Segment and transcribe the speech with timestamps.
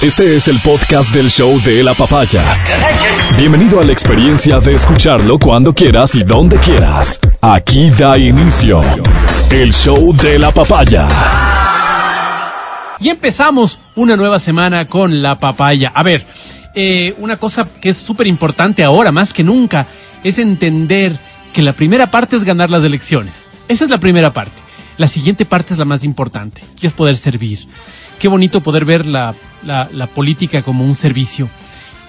[0.00, 2.62] Este es el podcast del show de la papaya.
[3.36, 7.18] Bienvenido a la experiencia de escucharlo cuando quieras y donde quieras.
[7.40, 8.80] Aquí da inicio
[9.50, 11.08] el show de la papaya.
[13.00, 15.90] Y empezamos una nueva semana con la papaya.
[15.92, 16.24] A ver,
[16.76, 19.84] eh, una cosa que es súper importante ahora, más que nunca,
[20.22, 21.18] es entender
[21.52, 23.48] que la primera parte es ganar las elecciones.
[23.66, 24.62] Esa es la primera parte.
[24.96, 27.66] La siguiente parte es la más importante, que es poder servir.
[28.20, 29.34] Qué bonito poder ver la,
[29.68, 31.48] la, política como un servicio.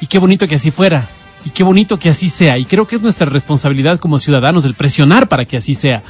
[0.02, 1.08] Y qué bonito que así fuera.
[1.46, 2.58] Y qué bonito que así sea.
[2.58, 6.04] Y creo que es nuestra responsabilidad como ciudadanos el presionar para que así sea.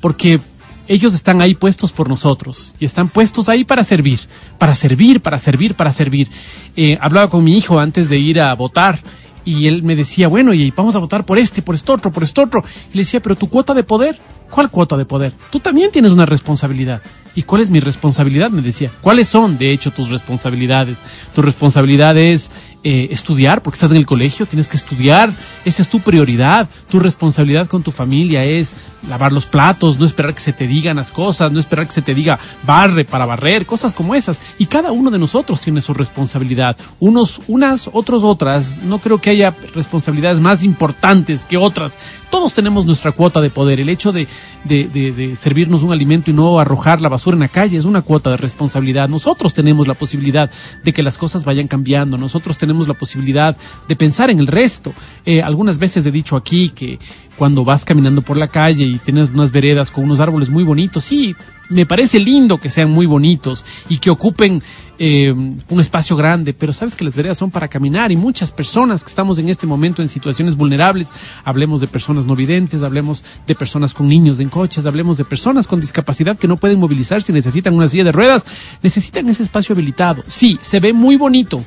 [0.00, 0.40] Porque
[0.86, 4.20] ellos están ahí puestos por nosotros y están puestos ahí para servir,
[4.58, 6.28] para servir, para servir, para servir.
[6.76, 8.98] Eh, hablaba con mi hijo antes de ir a votar
[9.44, 12.22] y él me decía, bueno, y vamos a votar por este, por esto otro, por
[12.22, 12.64] esto otro.
[12.92, 14.18] Y le decía, pero tu cuota de poder,
[14.50, 15.32] ¿cuál cuota de poder?
[15.50, 17.02] Tú también tienes una responsabilidad.
[17.34, 18.50] ¿Y cuál es mi responsabilidad?
[18.50, 18.90] Me decía.
[19.00, 20.98] ¿Cuáles son, de hecho, tus responsabilidades?
[21.34, 22.50] Tu responsabilidad es
[22.90, 25.30] eh, estudiar, porque estás en el colegio, tienes que estudiar,
[25.66, 26.70] esa es tu prioridad.
[26.88, 28.74] Tu responsabilidad con tu familia es
[29.06, 32.00] lavar los platos, no esperar que se te digan las cosas, no esperar que se
[32.00, 34.40] te diga barre para barrer, cosas como esas.
[34.56, 36.78] Y cada uno de nosotros tiene su responsabilidad.
[36.98, 38.78] Unos, unas, otros, otras.
[38.84, 41.98] No creo que haya responsabilidades más importantes que otras.
[42.30, 43.80] Todos tenemos nuestra cuota de poder.
[43.80, 44.26] El hecho de,
[44.64, 47.84] de, de, de servirnos un alimento y no arrojar la basura en la calle es
[47.84, 49.10] una cuota de responsabilidad.
[49.10, 50.50] Nosotros tenemos la posibilidad
[50.84, 52.16] de que las cosas vayan cambiando.
[52.16, 53.56] Nosotros tenemos la posibilidad
[53.88, 54.92] de pensar en el resto.
[55.24, 56.98] Eh, algunas veces he dicho aquí que
[57.36, 61.04] cuando vas caminando por la calle y tienes unas veredas con unos árboles muy bonitos,
[61.04, 61.34] sí,
[61.68, 64.62] me parece lindo que sean muy bonitos y que ocupen
[64.98, 69.04] eh, un espacio grande, pero sabes que las veredas son para caminar y muchas personas
[69.04, 71.08] que estamos en este momento en situaciones vulnerables,
[71.44, 75.68] hablemos de personas no videntes, hablemos de personas con niños en coches, hablemos de personas
[75.68, 78.44] con discapacidad que no pueden movilizarse y necesitan una silla de ruedas,
[78.82, 80.24] necesitan ese espacio habilitado.
[80.26, 81.62] Sí, se ve muy bonito.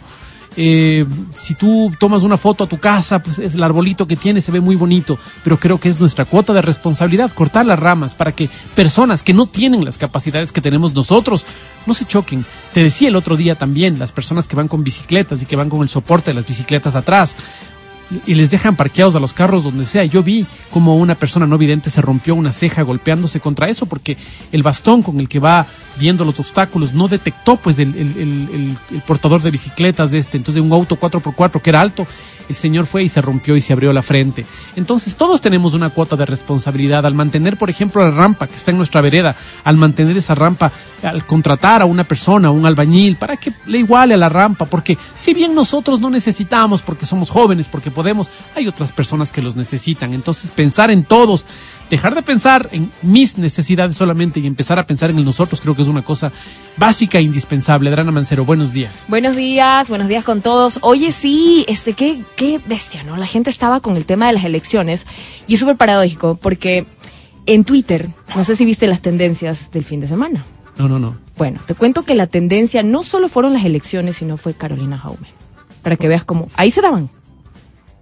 [0.58, 4.42] Eh, si tú tomas una foto a tu casa, pues es el arbolito que tiene,
[4.42, 8.16] se ve muy bonito, pero creo que es nuestra cuota de responsabilidad cortar las ramas
[8.16, 11.46] para que personas que no tienen las capacidades que tenemos nosotros
[11.86, 12.46] no se choquen.
[12.74, 15.70] Te decía el otro día también, las personas que van con bicicletas y que van
[15.70, 17.36] con el soporte de las bicicletas atrás,
[18.26, 20.04] y les dejan parqueados a los carros donde sea.
[20.06, 24.18] Yo vi como una persona no vidente se rompió una ceja golpeándose contra eso porque
[24.52, 25.66] el bastón con el que va
[26.00, 30.38] viendo los obstáculos no detectó pues el, el, portador de bicicletas de este.
[30.38, 32.08] Entonces un auto 4x4 que era alto,
[32.50, 34.46] el señor fue y se rompió y se abrió la frente.
[34.76, 38.72] Entonces todos tenemos una cuota de responsabilidad al mantener, por ejemplo, la rampa que está
[38.72, 40.72] en nuestra vereda, al mantener esa rampa,
[41.04, 44.66] al contratar a una persona, a un albañil, para que le iguale a la rampa,
[44.66, 48.01] porque si bien nosotros no necesitamos, porque somos jóvenes, porque podemos,
[48.56, 50.14] hay otras personas que los necesitan.
[50.14, 51.46] Entonces pensar en todos,
[51.90, 55.76] dejar de pensar en mis necesidades solamente y empezar a pensar en el nosotros creo
[55.76, 56.32] que es una cosa
[56.78, 57.90] básica e indispensable.
[57.90, 59.04] Adriana Mancero, buenos días.
[59.08, 60.80] Buenos días, buenos días con todos.
[60.82, 63.18] Oye, sí, este, qué, qué bestia, ¿no?
[63.18, 65.06] La gente estaba con el tema de las elecciones
[65.48, 66.86] y es súper paradójico porque
[67.46, 70.46] en Twitter, no sé si viste las tendencias del fin de semana.
[70.78, 71.18] No, no, no.
[71.38, 75.28] Bueno, te cuento que la tendencia no solo fueron las elecciones, sino fue Carolina Jaume.
[75.82, 77.10] Para que veas cómo, ahí se daban.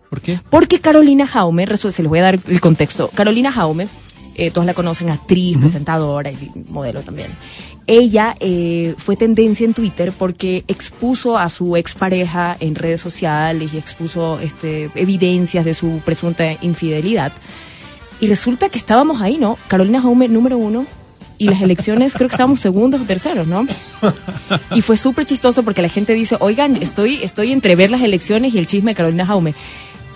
[0.09, 0.40] ¿Por qué?
[0.50, 3.09] Porque Carolina Jaume, se les voy a dar el contexto.
[3.14, 3.88] Carolina Jaume,
[4.36, 7.28] eh, todos la conocen, actriz, presentadora y modelo también.
[7.88, 13.78] Ella eh, fue tendencia en Twitter porque expuso a su expareja en redes sociales y
[13.78, 17.34] expuso este, evidencias de su presunta infidelidad.
[18.22, 19.58] Y resulta que estábamos ahí, ¿no?
[19.68, 20.86] Carolina Jaume, número uno.
[21.38, 23.66] Y las elecciones creo que estábamos segundos o terceros, ¿no?
[24.75, 28.53] Y fue súper chistoso porque la gente dice, oigan, estoy, estoy entre ver las elecciones
[28.53, 29.53] y el chisme de Carolina Jaume.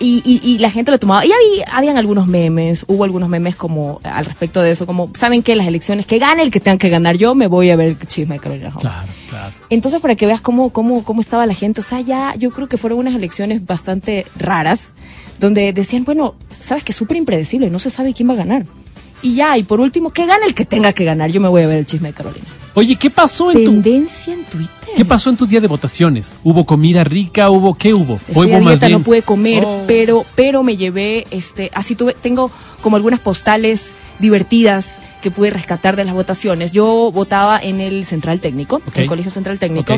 [0.00, 1.24] Y, y, y la gente lo tomaba.
[1.24, 5.42] Y había, habían algunos memes, hubo algunos memes como al respecto de eso, como, ¿saben
[5.42, 5.54] qué?
[5.54, 7.98] Las elecciones, que gane el que tenga que ganar, yo me voy a ver el
[8.08, 8.74] chisme de Carolina.
[8.78, 9.54] Claro, claro.
[9.70, 12.68] Entonces, para que veas cómo, cómo, cómo estaba la gente, o sea, ya yo creo
[12.68, 14.88] que fueron unas elecciones bastante raras,
[15.38, 18.66] donde decían, bueno, sabes que es súper impredecible, no se sabe quién va a ganar.
[19.22, 21.62] Y ya, y por último, que gane el que tenga que ganar, yo me voy
[21.62, 22.46] a ver el chisme de Carolina.
[22.74, 24.94] Oye, ¿qué pasó en tu Tendencia en Twitter.
[24.96, 26.30] ¿Qué pasó en tu día de votaciones?
[26.42, 27.50] ¿Hubo comida rica?
[27.50, 28.14] ¿Hubo qué hubo?
[28.28, 29.84] Estoy hubo a dieta, no pude comer, Oh.
[29.86, 32.50] pero, pero me llevé, este, así tuve, tengo
[32.80, 36.72] como algunas postales divertidas que pude rescatar de las votaciones.
[36.72, 39.96] Yo votaba en el Central Técnico, en el Colegio Central Técnico,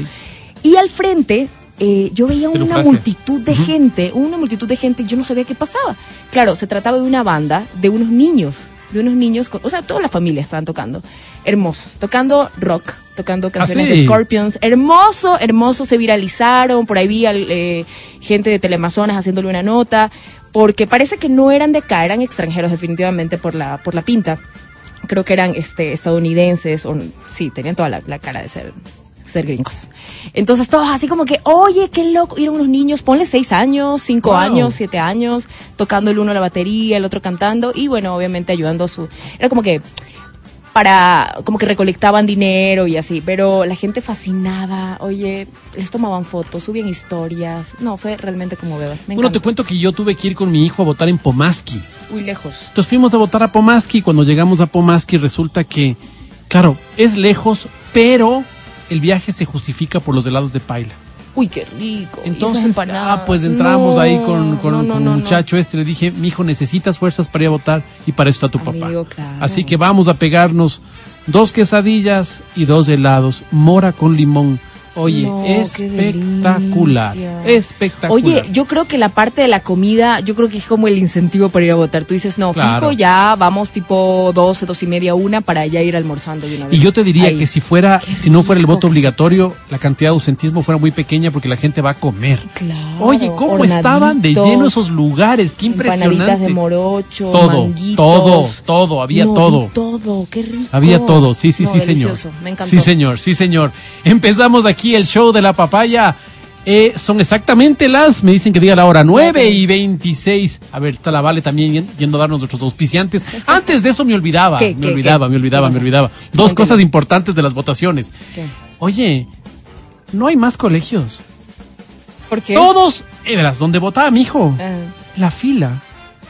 [0.63, 1.49] y al frente
[1.79, 5.45] eh, yo veía una multitud de gente, una multitud de gente, y yo no sabía
[5.45, 5.97] qué pasaba.
[6.31, 9.83] Claro, se trataba de una banda de unos niños, de unos niños, con- o sea,
[9.83, 11.03] toda la familia estaban tocando,
[11.45, 14.01] hermosos, tocando rock, tocando canciones Ah, sí?
[14.01, 17.85] de Scorpions, hermoso, hermoso, se viralizaron, por ahí vi al, eh,
[18.21, 20.11] gente de Teleamazonas haciéndole una nota,
[20.53, 24.39] porque parece que no eran de acá, eran extranjeros definitivamente por la, por la pinta.
[25.07, 26.97] Creo que eran este, estadounidenses, o
[27.29, 28.73] sí, tenían toda la, la cara de ser
[29.27, 29.89] ser gringos.
[30.33, 32.39] Entonces todos así como que, oye, qué loco.
[32.39, 34.39] Y eran unos niños, ponle seis años, cinco Wow.
[34.39, 38.85] años, siete años, tocando el uno la batería, el otro cantando y bueno, obviamente ayudando
[38.85, 39.09] a su...
[39.39, 39.81] Era como que
[40.73, 46.65] para, como que recolectaban dinero y así, pero la gente fascinada, oye, les tomaban fotos,
[46.65, 47.81] subían historias.
[47.81, 48.99] No, fue realmente como bebé.
[49.07, 51.17] Me Bueno, te cuento que yo tuve que ir con mi hijo a votar en
[51.17, 51.81] Pomaski.
[52.11, 52.65] Uy, lejos.
[52.69, 54.03] Entonces fuimos a votar a Pomaski.
[54.03, 55.97] Cuando llegamos a Pomaski resulta que,
[56.49, 58.45] claro, es lejos, pero
[58.91, 60.95] el viaje se justifica por los helados de paila.
[61.35, 62.23] Uy, qué rico.
[62.25, 65.77] Entonces, ah, pues entramos No, ahí con, con, no, no, con un muchacho este.
[65.77, 68.67] Le dije, mi hijo, necesitas fuerzas para ir a votar y para eso está tu
[68.67, 69.15] Amigo, papá.
[69.15, 69.45] claro.
[69.45, 70.81] Así que vamos a pegarnos
[71.27, 73.43] dos quesadillas y dos helados.
[73.51, 74.59] Mora con limón.
[74.97, 77.17] Oye, No, espectacular.
[77.45, 78.11] Espectacular.
[78.13, 80.99] Oye, yo creo que la parte de la comida, yo creo que es como el
[80.99, 82.05] incentivo para ir a votar.
[82.05, 82.89] Tú dices, no, Claro.
[82.89, 86.67] fijo, ya vamos tipo 12, 12 y media, una para ya ir almorzando de una
[86.69, 86.79] vez.
[86.79, 87.39] Y yo te diría Ahí.
[87.39, 90.79] que si fuera, Qué si no fuera el voto obligatorio, la cantidad de ausentismo fuera
[90.79, 92.41] muy pequeña porque la gente va a comer.
[92.55, 95.53] Claro, Oye, ¿cómo estaban de lleno esos lugares?
[95.57, 96.37] Qué impresionante.
[96.45, 97.97] de morocho, Todo, manguitos.
[97.97, 99.71] todo, todo, había No, todo.
[99.73, 100.69] todo, qué rico.
[100.73, 102.13] Había todo, sí, sí, No, sí, señor.
[102.43, 102.71] Me encantó.
[102.71, 103.73] Sí, señor, sí, señor.
[104.05, 106.17] Empezamos aquí el show de la papaya.
[106.69, 110.61] Eh, son exactamente las, me dicen que diga la hora, 9 y 26.
[110.73, 113.25] A ver, está la Vale también yen- yendo a darnos nuestros auspiciantes.
[113.47, 115.31] Antes de eso me olvidaba, ¿Qué, me qué, olvidaba, qué?
[115.31, 116.11] me olvidaba, ¿Qué me olvidaba.
[116.33, 118.11] Dos cosas importantes de las votaciones.
[118.81, 119.29] Oye,
[120.13, 121.21] no hay más colegios.
[122.29, 122.55] ¿Por qué?
[122.55, 124.73] Todos, eh, verás, donde votaba mi hijo, Ah,
[125.17, 125.81] la fila,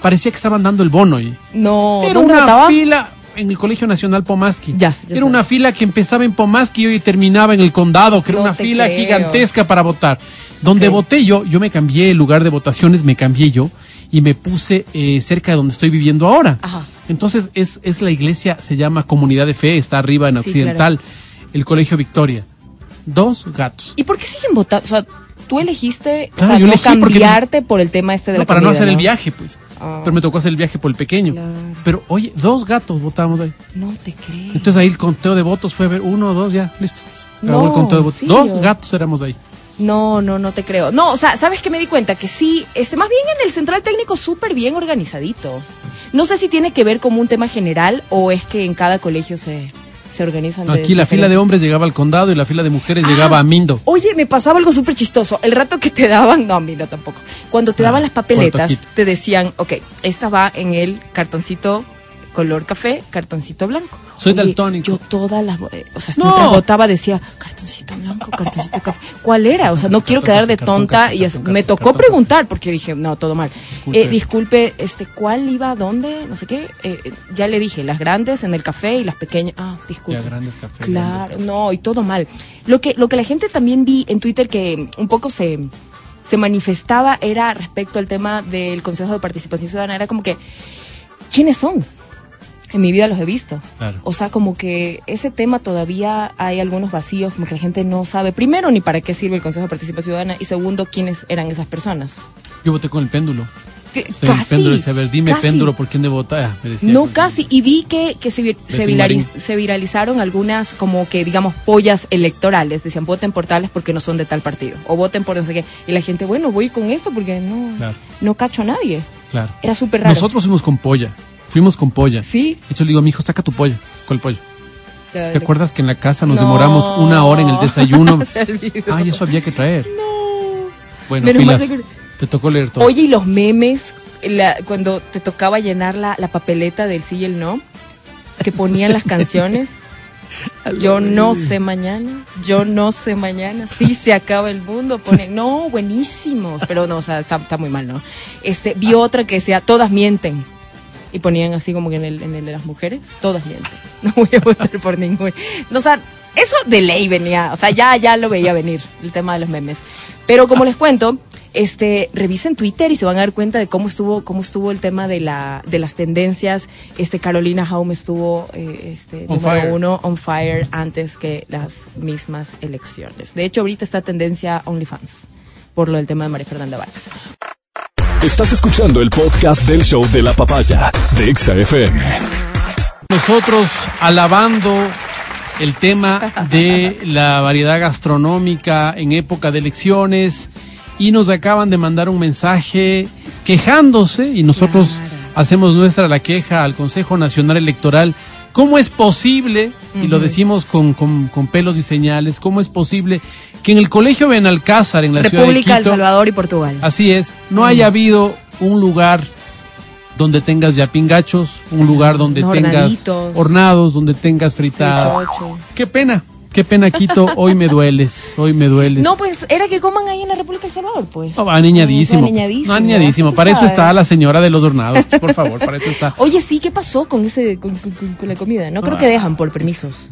[0.03, 2.69] parecía que estaban dando el bono y no, era ¿dónde una votaba?
[2.69, 4.75] fila en el Colegio Nacional Pomaski.
[4.77, 8.23] Ya, ya Era una fila que empezaba en Pomaski y hoy terminaba en el condado,
[8.23, 8.99] que era una fila creo.
[8.99, 10.19] gigantesca para votar.
[10.63, 13.71] Donde voté yo, yo me cambié el lugar de votaciones, me cambié yo
[14.11, 16.59] y me puse eh, cerca de donde estoy viviendo ahora.
[16.63, 16.85] Ajá.
[17.09, 20.99] Entonces es, es la iglesia, se llama Comunidad de Fe, está arriba en Sí, Occidental,
[21.53, 22.45] el Colegio Victoria.
[23.05, 23.93] Dos gatos.
[23.97, 24.85] ¿Y por qué siguen votando?
[24.85, 25.07] O sea,
[25.47, 28.39] tú elegiste o Claro, sea, yo no elegí porque- cambiarte por el tema este de
[28.39, 29.59] No, la para no hacer el viaje, pues.
[29.81, 30.01] Ah.
[30.05, 31.33] Pero me tocó hacer el viaje por el pequeño.
[31.33, 31.53] Claro.
[31.85, 33.53] Pero oye, dos gatos votamos ahí.
[33.75, 34.53] No te creo.
[34.55, 37.01] Entonces ahí el conteo de votos fue a ver uno, dos, ya, listo.
[37.43, 38.23] No, el conteo de votos.
[38.23, 38.45] ¿en serio?
[38.53, 39.37] Dos gatos éramos ahí.
[39.79, 40.91] No, no, no te creo.
[40.91, 42.15] No, o sea, ¿sabes qué me di cuenta?
[42.15, 45.61] Que sí, este, más bien en el central técnico súper bien organizadito.
[46.13, 48.99] No sé si tiene que ver como un tema general o es que en cada
[48.99, 49.71] colegio se,
[50.17, 50.71] se organizan.
[50.71, 53.09] Aquí la fila de hombres llegaba al condado y la fila de mujeres Ah.
[53.09, 53.81] llegaba a Mindo.
[53.85, 55.39] Oye, me pasaba algo súper chistoso.
[55.43, 57.21] El rato que te daban, no, mira tampoco.
[57.51, 61.85] Cuando te Ah, daban las papeletas, te decían, ok, esta va en el cartoncito
[62.37, 63.99] color café, cartoncito blanco.
[64.19, 64.85] Soy Oye, daltónico.
[64.87, 66.25] Yo todas las, eh, o sea, No.
[66.27, 69.01] mientras votaba decía, cartoncito blanco, cartoncito café.
[69.23, 69.73] ¿Cuál era?
[69.73, 72.71] O sea, no Cartón, quiero cartón, quedar de cartón, tonta y me tocó preguntar porque
[72.71, 73.51] dije, no, todo mal.
[73.71, 74.01] Disculpe.
[74.03, 76.27] Eh, disculpe, este, ¿cuál iba a dónde?
[76.29, 76.69] No sé qué.
[76.83, 77.01] Eh,
[77.35, 79.55] ya le dije, las grandes en el café y las pequeñas.
[79.57, 80.21] Ah, disculpe.
[80.23, 81.47] Ya, grandes café, Claro, grandes café.
[81.47, 82.29] no, y todo mal.
[82.67, 85.59] Lo que, lo que la gente también vi en Twitter que un poco se,
[86.23, 89.95] se manifestaba era respecto al tema del Consejo de Participación Ciudadana.
[89.95, 90.37] Era como que,
[91.33, 91.85] ¿quiénes son?
[92.73, 93.61] En mi vida los he visto.
[93.79, 93.99] Claro.
[94.03, 98.05] O sea, como que ese tema todavía hay algunos vacíos, como que la gente no
[98.05, 101.47] sabe, primero, ni para qué sirve el Consejo de Participación Ciudadana, y segundo, quiénes eran
[101.51, 102.17] esas personas.
[102.65, 103.47] Yo voté con el péndulo.
[103.95, 105.43] Que- sea, el péndulo ver, dime casi.
[105.43, 106.43] péndulo, ¿por quién debo votar?
[106.43, 109.27] Ah, me decía No casi, y vi que, que se, viraliz-
[109.57, 114.27] viralizaron algunas como que digamos pollas electorales, decían voten por tales porque no son de
[114.27, 117.11] tal partido, o voten por no sé qué, y la gente, bueno, voy con esto
[117.11, 117.95] porque no, Claro.
[118.21, 119.01] no cacho a nadie.
[119.31, 119.51] Claro.
[119.63, 120.15] Era súper raro.
[120.15, 121.15] Nosotros fuimos con polla.
[121.57, 122.23] Fuimos con polla.
[122.23, 122.59] Sí.
[122.69, 123.77] Y yo le digo, mi hijo, saca tu polla.
[124.07, 124.37] ¿Cuál polla?
[125.11, 126.43] ¿Te ¿Te acuerdas que en la casa nos No.
[126.43, 128.23] demoramos una hora en el desayuno?
[128.27, 128.85] Se.
[128.93, 129.87] Ay, eso había que traer.
[129.97, 130.67] No.
[131.09, 131.63] Bueno, Menos.
[132.21, 132.85] Te tocó leer todo.
[132.85, 137.25] Oye, y los memes, la- cuando te tocaba llenar la, la papeleta del sí y
[137.25, 137.59] el no,
[138.45, 139.71] que ponían las canciones.
[140.81, 142.11] Yo no sé mañana,
[142.45, 147.03] yo no sé mañana, sí se acaba el mundo, ponen, no, buenísimos, pero no, o
[147.03, 148.03] sea, está, está muy mal, ¿no?
[148.43, 150.45] Este, vi otra que decía, todas mienten,
[151.17, 154.13] y ponían así como que en el, en el de las mujeres, todas mienten, no
[154.15, 155.33] voy a votar por ninguna.
[155.71, 155.99] No, o sea,
[156.37, 159.49] eso de ley venía, o sea, ya, ya lo veía venir, el tema de los
[159.49, 159.79] memes.
[160.27, 161.19] Pero como les cuento,
[161.55, 164.81] este, revisen Twitter y se van a dar cuenta de cómo estuvo, cómo estuvo el
[164.81, 166.69] tema de la, de las tendencias.
[166.99, 169.73] Este, Carolina Haume estuvo, eh, este, On número fire.
[169.73, 173.35] uno on fire antes que las mismas elecciones.
[173.35, 175.29] De hecho, ahorita está tendencia OnlyFans
[175.75, 177.09] por lo del tema de María Fernanda Vargas.
[178.23, 182.03] Estás escuchando el podcast del show de la papaya de Exa FM.
[183.11, 183.67] Nosotros
[184.01, 184.75] alabando
[185.61, 190.49] el tema de la variedad gastronómica en época de elecciones
[190.99, 193.07] y nos acaban de mandar un mensaje
[193.45, 195.11] quejándose y nosotros Claro.
[195.37, 198.15] hacemos nuestra la queja al Consejo Nacional Electoral
[198.57, 203.21] ¿Cómo es posible, y lo decimos con, con- con pelos y señales, cómo es posible
[203.63, 206.79] que en el colegio Benalcázar, en la ciudad de República, El Quito, Salvador y Portugal.
[206.81, 209.21] así es, no haya habido un lugar
[210.17, 215.13] donde tengas ya pingachos, un lugar donde tengas hornados, donde tengas fritadas.
[215.75, 216.25] Qué pena,
[216.57, 219.05] qué pena Quito, hoy me dueles, hoy me dueles.
[219.05, 221.37] No, pues era que coman ahí en la República del Salvador, pues.
[221.37, 222.21] No, aniñadísimo.
[222.23, 222.33] No, pues.
[222.33, 222.67] aniñadísimo.
[222.69, 223.31] No, aniñadísimo.
[223.31, 225.05] Tú Para eso está la señora de los hornados.
[225.21, 226.15] Por favor, para eso está.
[226.19, 228.71] Oye, sí, ¿qué pasó con ese con, con- con- la comida?
[228.71, 228.99] No creo Ah.
[228.99, 230.09] que dejan por permisos.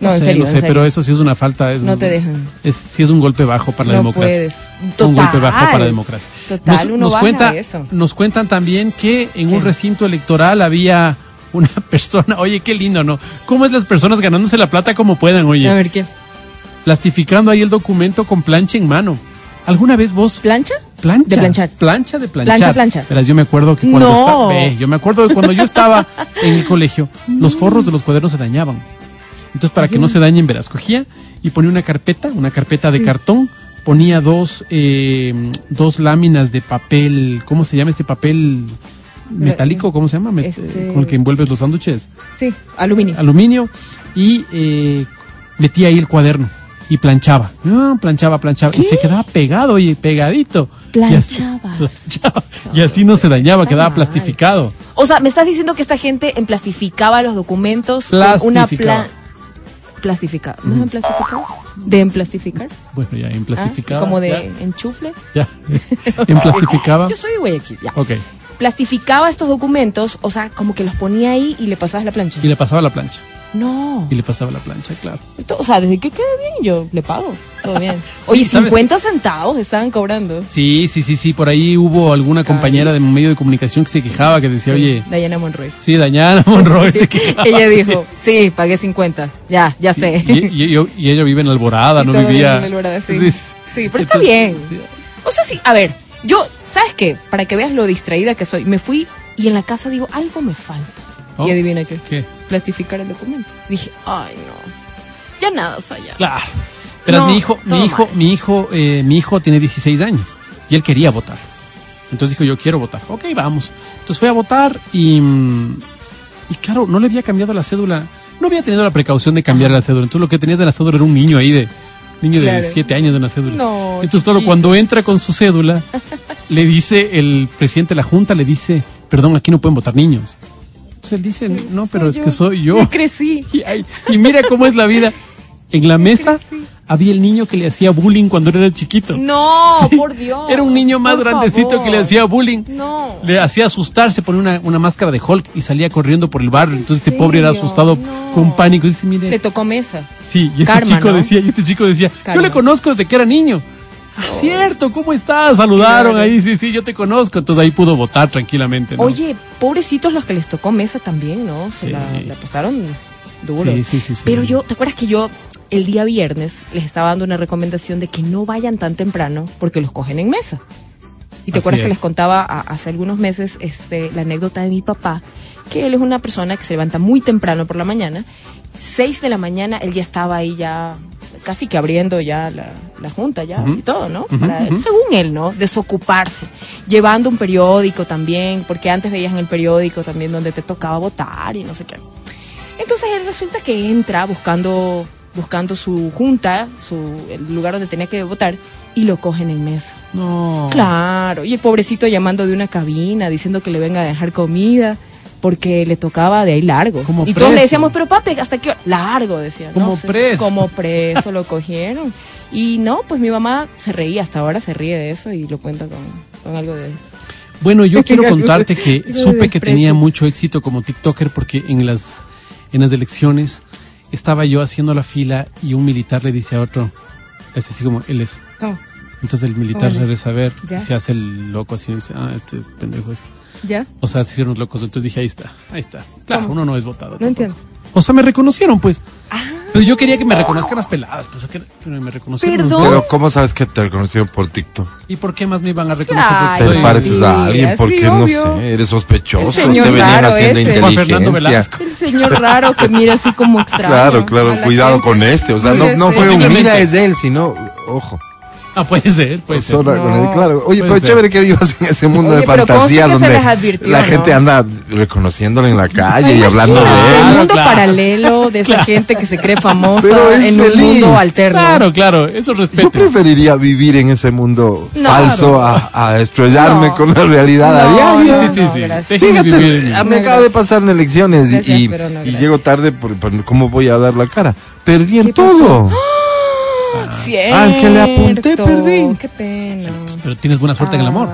[0.00, 0.74] No, en sé, serio, no en sé, serio.
[0.74, 1.72] pero eso sí es una falta.
[1.74, 2.42] Es, No te dejan.
[2.64, 4.34] Es, sí es un golpe bajo para la No democracia.
[4.34, 5.00] puedes.
[5.10, 6.30] Un golpe bajo para la democracia.
[6.48, 7.86] Total, uno baja cuenta, eso.
[7.90, 11.16] nos cuentan también que en un recinto electoral había
[11.52, 13.18] una persona, oye, qué lindo, ¿no?
[13.46, 15.68] ¿Cómo es las personas ganándose la plata como puedan, oye?
[15.68, 16.04] A ver, ¿qué?
[16.84, 19.18] Plastificando ahí el documento con plancha en mano.
[19.66, 20.74] ¿Alguna vez vos ¿Plancha?
[21.00, 21.28] Plancha.
[21.28, 21.68] De planchar.
[21.70, 22.56] Plancha de planchar.
[22.58, 23.04] Plancha, plancha.
[23.08, 24.14] Verás, yo me acuerdo que cuando No.
[24.14, 24.48] estaba.
[24.48, 26.06] ve, yo me acuerdo de cuando yo estaba
[26.44, 28.80] en el colegio, los forros de los cuadernos se dañaban.
[29.54, 31.04] Entonces, para que no se dañen, verás, cogía
[31.42, 33.48] y ponía una carpeta, una carpeta de cartón,
[33.84, 38.66] ponía dos, eh, dos láminas de papel, ¿cómo se llama este papel
[39.30, 39.92] metálico?
[39.92, 40.30] ¿Cómo se llama?
[40.30, 42.06] Met- Este- eh, Con el que envuelves los sándwiches.
[42.38, 43.14] Sí, aluminio.
[43.18, 43.68] Aluminio
[44.14, 45.04] y eh,
[45.58, 46.48] metía ahí el cuaderno
[46.88, 47.50] y planchaba.
[47.64, 48.72] Ah, planchaba, planchaba.
[48.76, 50.68] Y se quedaba pegado, oye, pegadito.
[50.94, 51.76] Y así- Planchaba.
[51.78, 52.44] planchaba.
[52.72, 53.94] Y así no se dañaba, quedaba mal.
[53.96, 54.72] plastificado.
[54.94, 59.02] O sea, me estás diciendo que esta gente emplastificaba los documentos con una Plastificaba.
[59.04, 59.10] pla
[60.02, 60.56] plastificada.
[60.62, 61.46] ¿No es emplastificado?
[61.76, 62.68] ¿De emplastificar?
[62.94, 63.30] Bueno, ya, ¿Ah?
[63.32, 64.00] emplastificaba.
[64.00, 65.12] Como de ya, enchufle.
[65.34, 65.48] Ya.
[66.28, 67.06] emplastificaba.
[67.10, 67.92] Yo soy de Guayaquil, ya.
[67.96, 68.10] Ok.
[68.58, 72.40] Plastificaba estos documentos, o sea, como que los ponía ahí y le pasabas la plancha.
[72.42, 73.20] Y le pasaba la plancha.
[73.54, 74.06] No.
[74.10, 75.18] Y le pasaba la plancha, claro.
[75.38, 77.32] Esto, o sea, desde que quede bien, yo le pago.
[77.62, 77.94] Todo bien.
[78.26, 78.68] Oye, ¿sabes?
[78.70, 80.42] 50 centavos estaban cobrando.
[80.48, 81.32] Sí, sí, sí, sí.
[81.32, 84.74] Por ahí hubo alguna compañera de un medio de comunicación que se quejaba, que decía,
[84.74, 85.70] Sí, oye, Diana Monroy.
[85.80, 87.44] sí, Dañana Monroy se quejaba.
[87.48, 89.30] Ella dijo, sí, pagué 50.
[89.48, 90.22] Ya, ya sé.
[90.26, 90.32] Y,
[90.64, 92.58] y- y- y ella vive en Alborada, no vivía.
[92.58, 93.18] en Alborada, sí.
[93.30, 93.38] Sí,
[93.74, 94.56] Sí, pero está bien.
[95.24, 95.94] O sea, sí, a ver,
[96.24, 96.44] yo,
[96.76, 97.16] ¿sabes qué?
[97.30, 99.06] Para que veas lo distraída que soy, me fui
[99.38, 101.00] y en la casa digo, algo me falta.
[101.38, 101.48] Oh.
[101.48, 101.98] Y adivina qué.
[102.06, 102.22] ¿Qué?
[102.50, 103.48] Plastificar el documento.
[103.66, 105.40] Dije, ay, no.
[105.40, 106.14] Ya nada, o sea, ya.
[106.16, 106.44] Claro.
[107.06, 108.16] Pero No, mi hijo, mi hijo, mal.
[108.16, 110.26] mi hijo, eh, mi hijo tiene 16 años
[110.68, 111.38] y él quería votar.
[112.12, 113.00] Entonces dijo, yo quiero votar.
[113.08, 113.70] Ok, vamos.
[114.00, 115.80] Entonces fue a votar y, mm,
[116.50, 118.02] y claro, no le había cambiado la cédula.
[118.38, 120.04] No había tenido la precaución de cambiar la cédula.
[120.04, 121.68] Entonces lo que tenías de la cédula era un niño ahí de,
[122.22, 122.66] niño de Claro.
[122.72, 123.56] 7 años de una cédula.
[123.56, 125.82] No, Entonces claro, cuando entra con su cédula,
[126.48, 130.36] le dice el presidente de la junta, le dice, perdón, aquí no pueden votar niños.
[130.94, 132.30] Entonces él dice, no, pero es que yo.
[132.30, 132.76] soy yo.
[132.78, 133.44] Ya crecí.
[133.52, 135.12] Y, ay, y mira cómo es la vida.
[135.72, 136.64] En la mesa crecí.
[136.86, 139.16] había el niño que le hacía bullying cuando era chiquito.
[139.16, 139.96] No, Sí.
[139.96, 140.48] por Dios.
[140.48, 141.84] Era un niño más grandecito favor.
[141.84, 142.62] que le hacía bullying.
[142.68, 143.16] No.
[143.24, 146.50] Le hacía asustar, se ponía una, una máscara de Hulk y salía corriendo por el
[146.50, 146.76] barrio.
[146.76, 148.32] Entonces este pobre era asustado No.
[148.32, 148.86] con pánico.
[148.86, 150.08] Dice, mire, Le tocó mesa.
[150.26, 151.16] sí, y este Karma, chico ¿no?
[151.16, 153.60] decía, y este chico decía, yo le conozco desde que era niño.
[154.18, 155.58] Ah, cierto, ¿cómo estás?
[155.58, 156.24] Saludaron Claro.
[156.24, 157.38] ahí, sí, sí, yo te conozco.
[157.40, 158.96] Entonces ahí pudo votar tranquilamente.
[158.96, 159.02] ¿no?
[159.02, 161.70] Oye, pobrecitos los que les tocó mesa también, ¿no?
[161.70, 161.92] Se Sí.
[161.92, 162.82] la, la pasaron
[163.42, 163.70] duro.
[163.70, 164.22] Sí, sí, sí, sí.
[164.24, 165.28] Pero yo, ¿te acuerdas que yo
[165.70, 169.80] el día viernes les estaba dando una recomendación de que no vayan tan temprano porque
[169.80, 170.60] los cogen en mesa?
[171.44, 171.90] Y te Así acuerdas que es.
[171.92, 175.22] les contaba a- hace algunos meses este, la anécdota de mi papá,
[175.70, 178.24] que él es una persona que se levanta muy temprano por la mañana.
[178.78, 180.96] Seis de la mañana él ya estaba ahí ya
[181.44, 184.24] casi que abriendo ya la, la junta ya y todo, ¿no?
[184.40, 185.52] Para él, según él, ¿no?
[185.52, 186.46] Desocuparse.
[186.88, 191.56] Llevando un periódico también, porque antes veías en el periódico también donde te tocaba votar
[191.56, 191.96] y no sé qué.
[192.78, 196.96] Entonces él resulta que entra buscando, buscando su junta, su,
[197.30, 198.54] el lugar donde tenía que votar,
[198.94, 199.94] y lo cogen en mesa.
[200.14, 200.68] No.
[200.72, 204.96] Claro, y el pobrecito llamando de una cabina, diciendo que le venga a dejar comida,
[205.40, 207.02] porque le tocaba de ahí largo.
[207.02, 208.80] Como y todos le decíamos, pero papi, ¿hasta qué hora?
[208.86, 209.70] Largo, decía.
[209.72, 210.42] Como no sé, preso.
[210.42, 212.12] Como preso lo cogieron.
[212.50, 215.58] Y no, pues mi mamá se reía, hasta ahora se ríe de eso y lo
[215.58, 215.98] cuenta con,
[216.42, 216.90] con algo de...
[217.60, 222.16] Bueno, yo quiero contarte que supe que tenía mucho éxito como TikToker porque en las,
[222.72, 223.60] en las elecciones
[224.12, 226.90] estaba yo haciendo la fila y un militar le dice a otro,
[227.54, 228.38] es así como, él es.
[229.22, 230.00] Entonces el militar Órale.
[230.00, 230.78] regresa a ver Ya.
[230.80, 233.18] se hace el loco así y dice, ah, este pendejo es.
[233.62, 233.86] ¿Ya?
[234.00, 234.82] O sea, se hicieron los locos.
[234.82, 236.04] Entonces dije, ahí está, ahí está.
[236.26, 236.52] Claro, ¿Cómo?
[236.52, 237.12] uno no es votado.
[237.12, 237.28] No tampoco.
[237.28, 237.56] entiendo.
[237.98, 239.00] O sea, me reconocieron, pues.
[239.30, 242.56] Ah, Pero yo quería que me reconozcan las peladas, pues, que, pero me reconocieron.
[242.68, 242.82] Perdón.
[242.84, 244.86] Pero ¿cómo sabes que te reconocieron por TikTok?
[245.08, 246.28] ¿Y por qué más me iban a reconocer?
[246.30, 247.68] Ay, Porque ¿Te soy- pareces a alguien?
[247.70, 249.46] sí, Porque no sé, eres sospechoso.
[249.46, 250.80] El señor te venían raro haciendo ese.
[250.80, 251.32] Juan Fernando.
[251.32, 251.78] Velasco.
[251.82, 253.88] el señor raro que mira así como extraño.
[253.88, 255.08] Claro, claro, la cuidado gente.
[255.08, 255.52] con este.
[255.54, 257.54] O sea, no, fue un mira es él, sino,
[257.88, 258.20] ojo.
[258.78, 259.76] Ah, puede ser, puede ser.
[259.76, 260.32] Sola con No.
[260.32, 260.62] claro.
[260.66, 261.08] Oye, Puede pero ser.
[261.08, 264.04] chévere que vivas en ese mundo Oye, de fantasía donde les advirtió, la ¿no?
[264.04, 267.36] gente anda reconociéndolo en la calle y hablando de Claro, El él.
[267.38, 267.70] mundo claro.
[267.70, 270.76] paralelo de esa gente que se cree famosa en un feliz.
[270.82, 271.58] mundo alterno.
[271.58, 272.90] Claro, claro, eso Yo respeto.
[272.90, 275.08] preferiría vivir en ese mundo No.
[275.08, 276.94] falso a, a estrellarme No.
[276.96, 278.54] con la realidad a No, diario.
[278.54, 279.18] Sí, sí, no, sí.
[279.18, 279.94] Fíjate, vivir.
[280.06, 283.70] me acabo de pasar en elecciones y- Gracias, y, y llego tarde por, por cómo
[283.70, 284.54] voy a dar la cara.
[284.84, 285.90] Perdí en ¿Qué pasó?
[287.12, 287.56] Cierto.
[287.56, 289.16] Al que le apunté, perdí.
[289.18, 289.90] Qué pena.
[290.22, 291.28] Pero tienes buena suerte en el amor.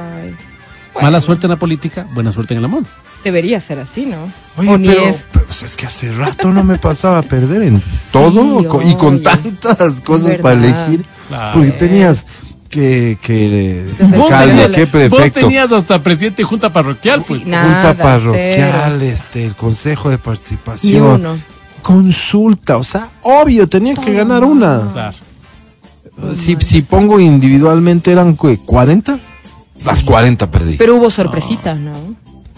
[1.01, 2.83] Mala suerte en la política, buena suerte en el amor.
[3.25, 4.17] Debería ser así, ¿no?
[4.57, 5.27] Oye, o pero, es.
[5.33, 9.23] pero, pues, es que hace rato no me pasaba a perder en todo y con
[9.23, 11.05] tantas cosas para elegir.
[11.29, 11.55] Claro.
[11.55, 12.27] Porque tenías
[12.69, 17.43] que, que del alcalde, tenías- qué Vos prefecto, tenías hasta presidente de junta parroquial, pues.
[17.45, 19.13] Sí, nada, junta parroquial, cero.
[19.13, 21.23] este, el consejo de participación,
[21.81, 24.91] consulta, o sea, obvio, tenía que ganar una.
[24.93, 25.17] Claro.
[26.35, 28.59] Si, si pongo individualmente eran ¿qué?
[28.65, 29.19] 40,
[29.85, 30.77] las 40 perdí.
[30.77, 31.93] Pero hubo sorpresitas, ¿no?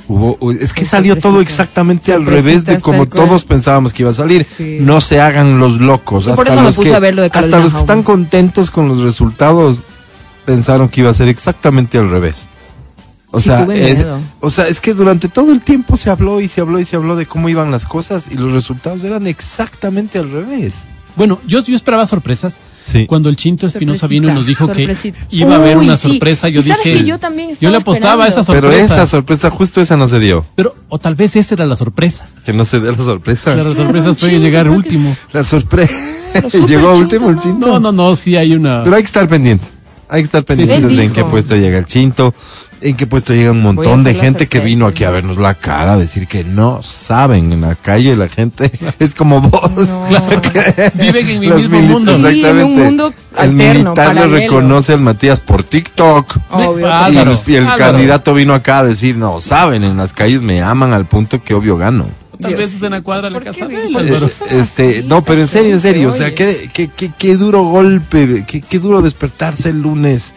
[0.06, 4.10] Hubo, hu- es que salió todo exactamente al revés de como todos pensábamos que iba
[4.10, 4.44] a salir.
[4.44, 4.78] Sí.
[4.80, 6.26] No se hagan los locos.
[6.28, 8.70] Y por eso me puse que, a ver lo de hasta los que están contentos
[8.70, 9.82] con los resultados
[10.44, 12.48] pensaron que iba a ser exactamente al revés.
[13.30, 14.04] O Sí, sea, es,
[14.40, 16.94] o sea, es que durante todo el tiempo se habló y se habló y se
[16.96, 20.84] habló de cómo iban las cosas y los resultados eran exactamente al revés.
[21.16, 22.56] Bueno, yo, yo esperaba sorpresas.
[22.90, 23.06] Sí.
[23.06, 24.94] Cuando el Chinto Espinosa vino y nos dijo que
[25.30, 26.10] iba a haber Uy, una sí.
[26.10, 26.98] sorpresa, yo Y sabes dije.
[26.98, 28.68] que yo también yo estaba le apostaba a esa sorpresa.
[28.74, 30.44] Pero esa sorpresa, justo esa no se dio.
[30.54, 32.26] Pero, o tal vez esa era la sorpresa.
[32.44, 33.54] Que no se dé la sorpresa.
[33.56, 35.16] La sorpresa fue Chinto, llegar creo que- último.
[35.32, 35.94] La sorpresa.
[36.68, 37.66] Llegó último el chinto.
[37.66, 38.82] No, no, no, sí hay una.
[38.84, 39.64] Pero hay que estar pendiente.
[40.08, 40.96] Hay que estar pendientes sí.
[40.96, 41.30] de en qué Dijo.
[41.30, 42.34] puesto llega el chinto,
[42.84, 45.94] en qué puesto llega un montón de gente que vino aquí a vernos la cara,
[45.94, 49.88] a decir que no saben en la calle, la gente es como vos.
[49.88, 50.06] No.
[50.06, 50.40] Claro,
[50.94, 52.12] viven en mi Los mismo mundo.
[52.16, 52.84] Sí, en un Exactamente.
[52.84, 56.36] mundo el alterno, militar le reconoce al Matías por TikTok.
[56.50, 56.86] Obvio.
[57.10, 60.92] Y el, el candidato vino acá a decir, no, saben, en las calles me aman
[60.92, 62.06] al punto que obvio gano.
[62.38, 65.04] Tal Dios, vez es en la cuadra de la ¿por qué casa de él, Este,
[65.04, 68.60] no, pero en serio, en serio, o sea, qué, qué, qué, qué duro golpe, qué,
[68.60, 70.34] qué duro despertarse el lunes.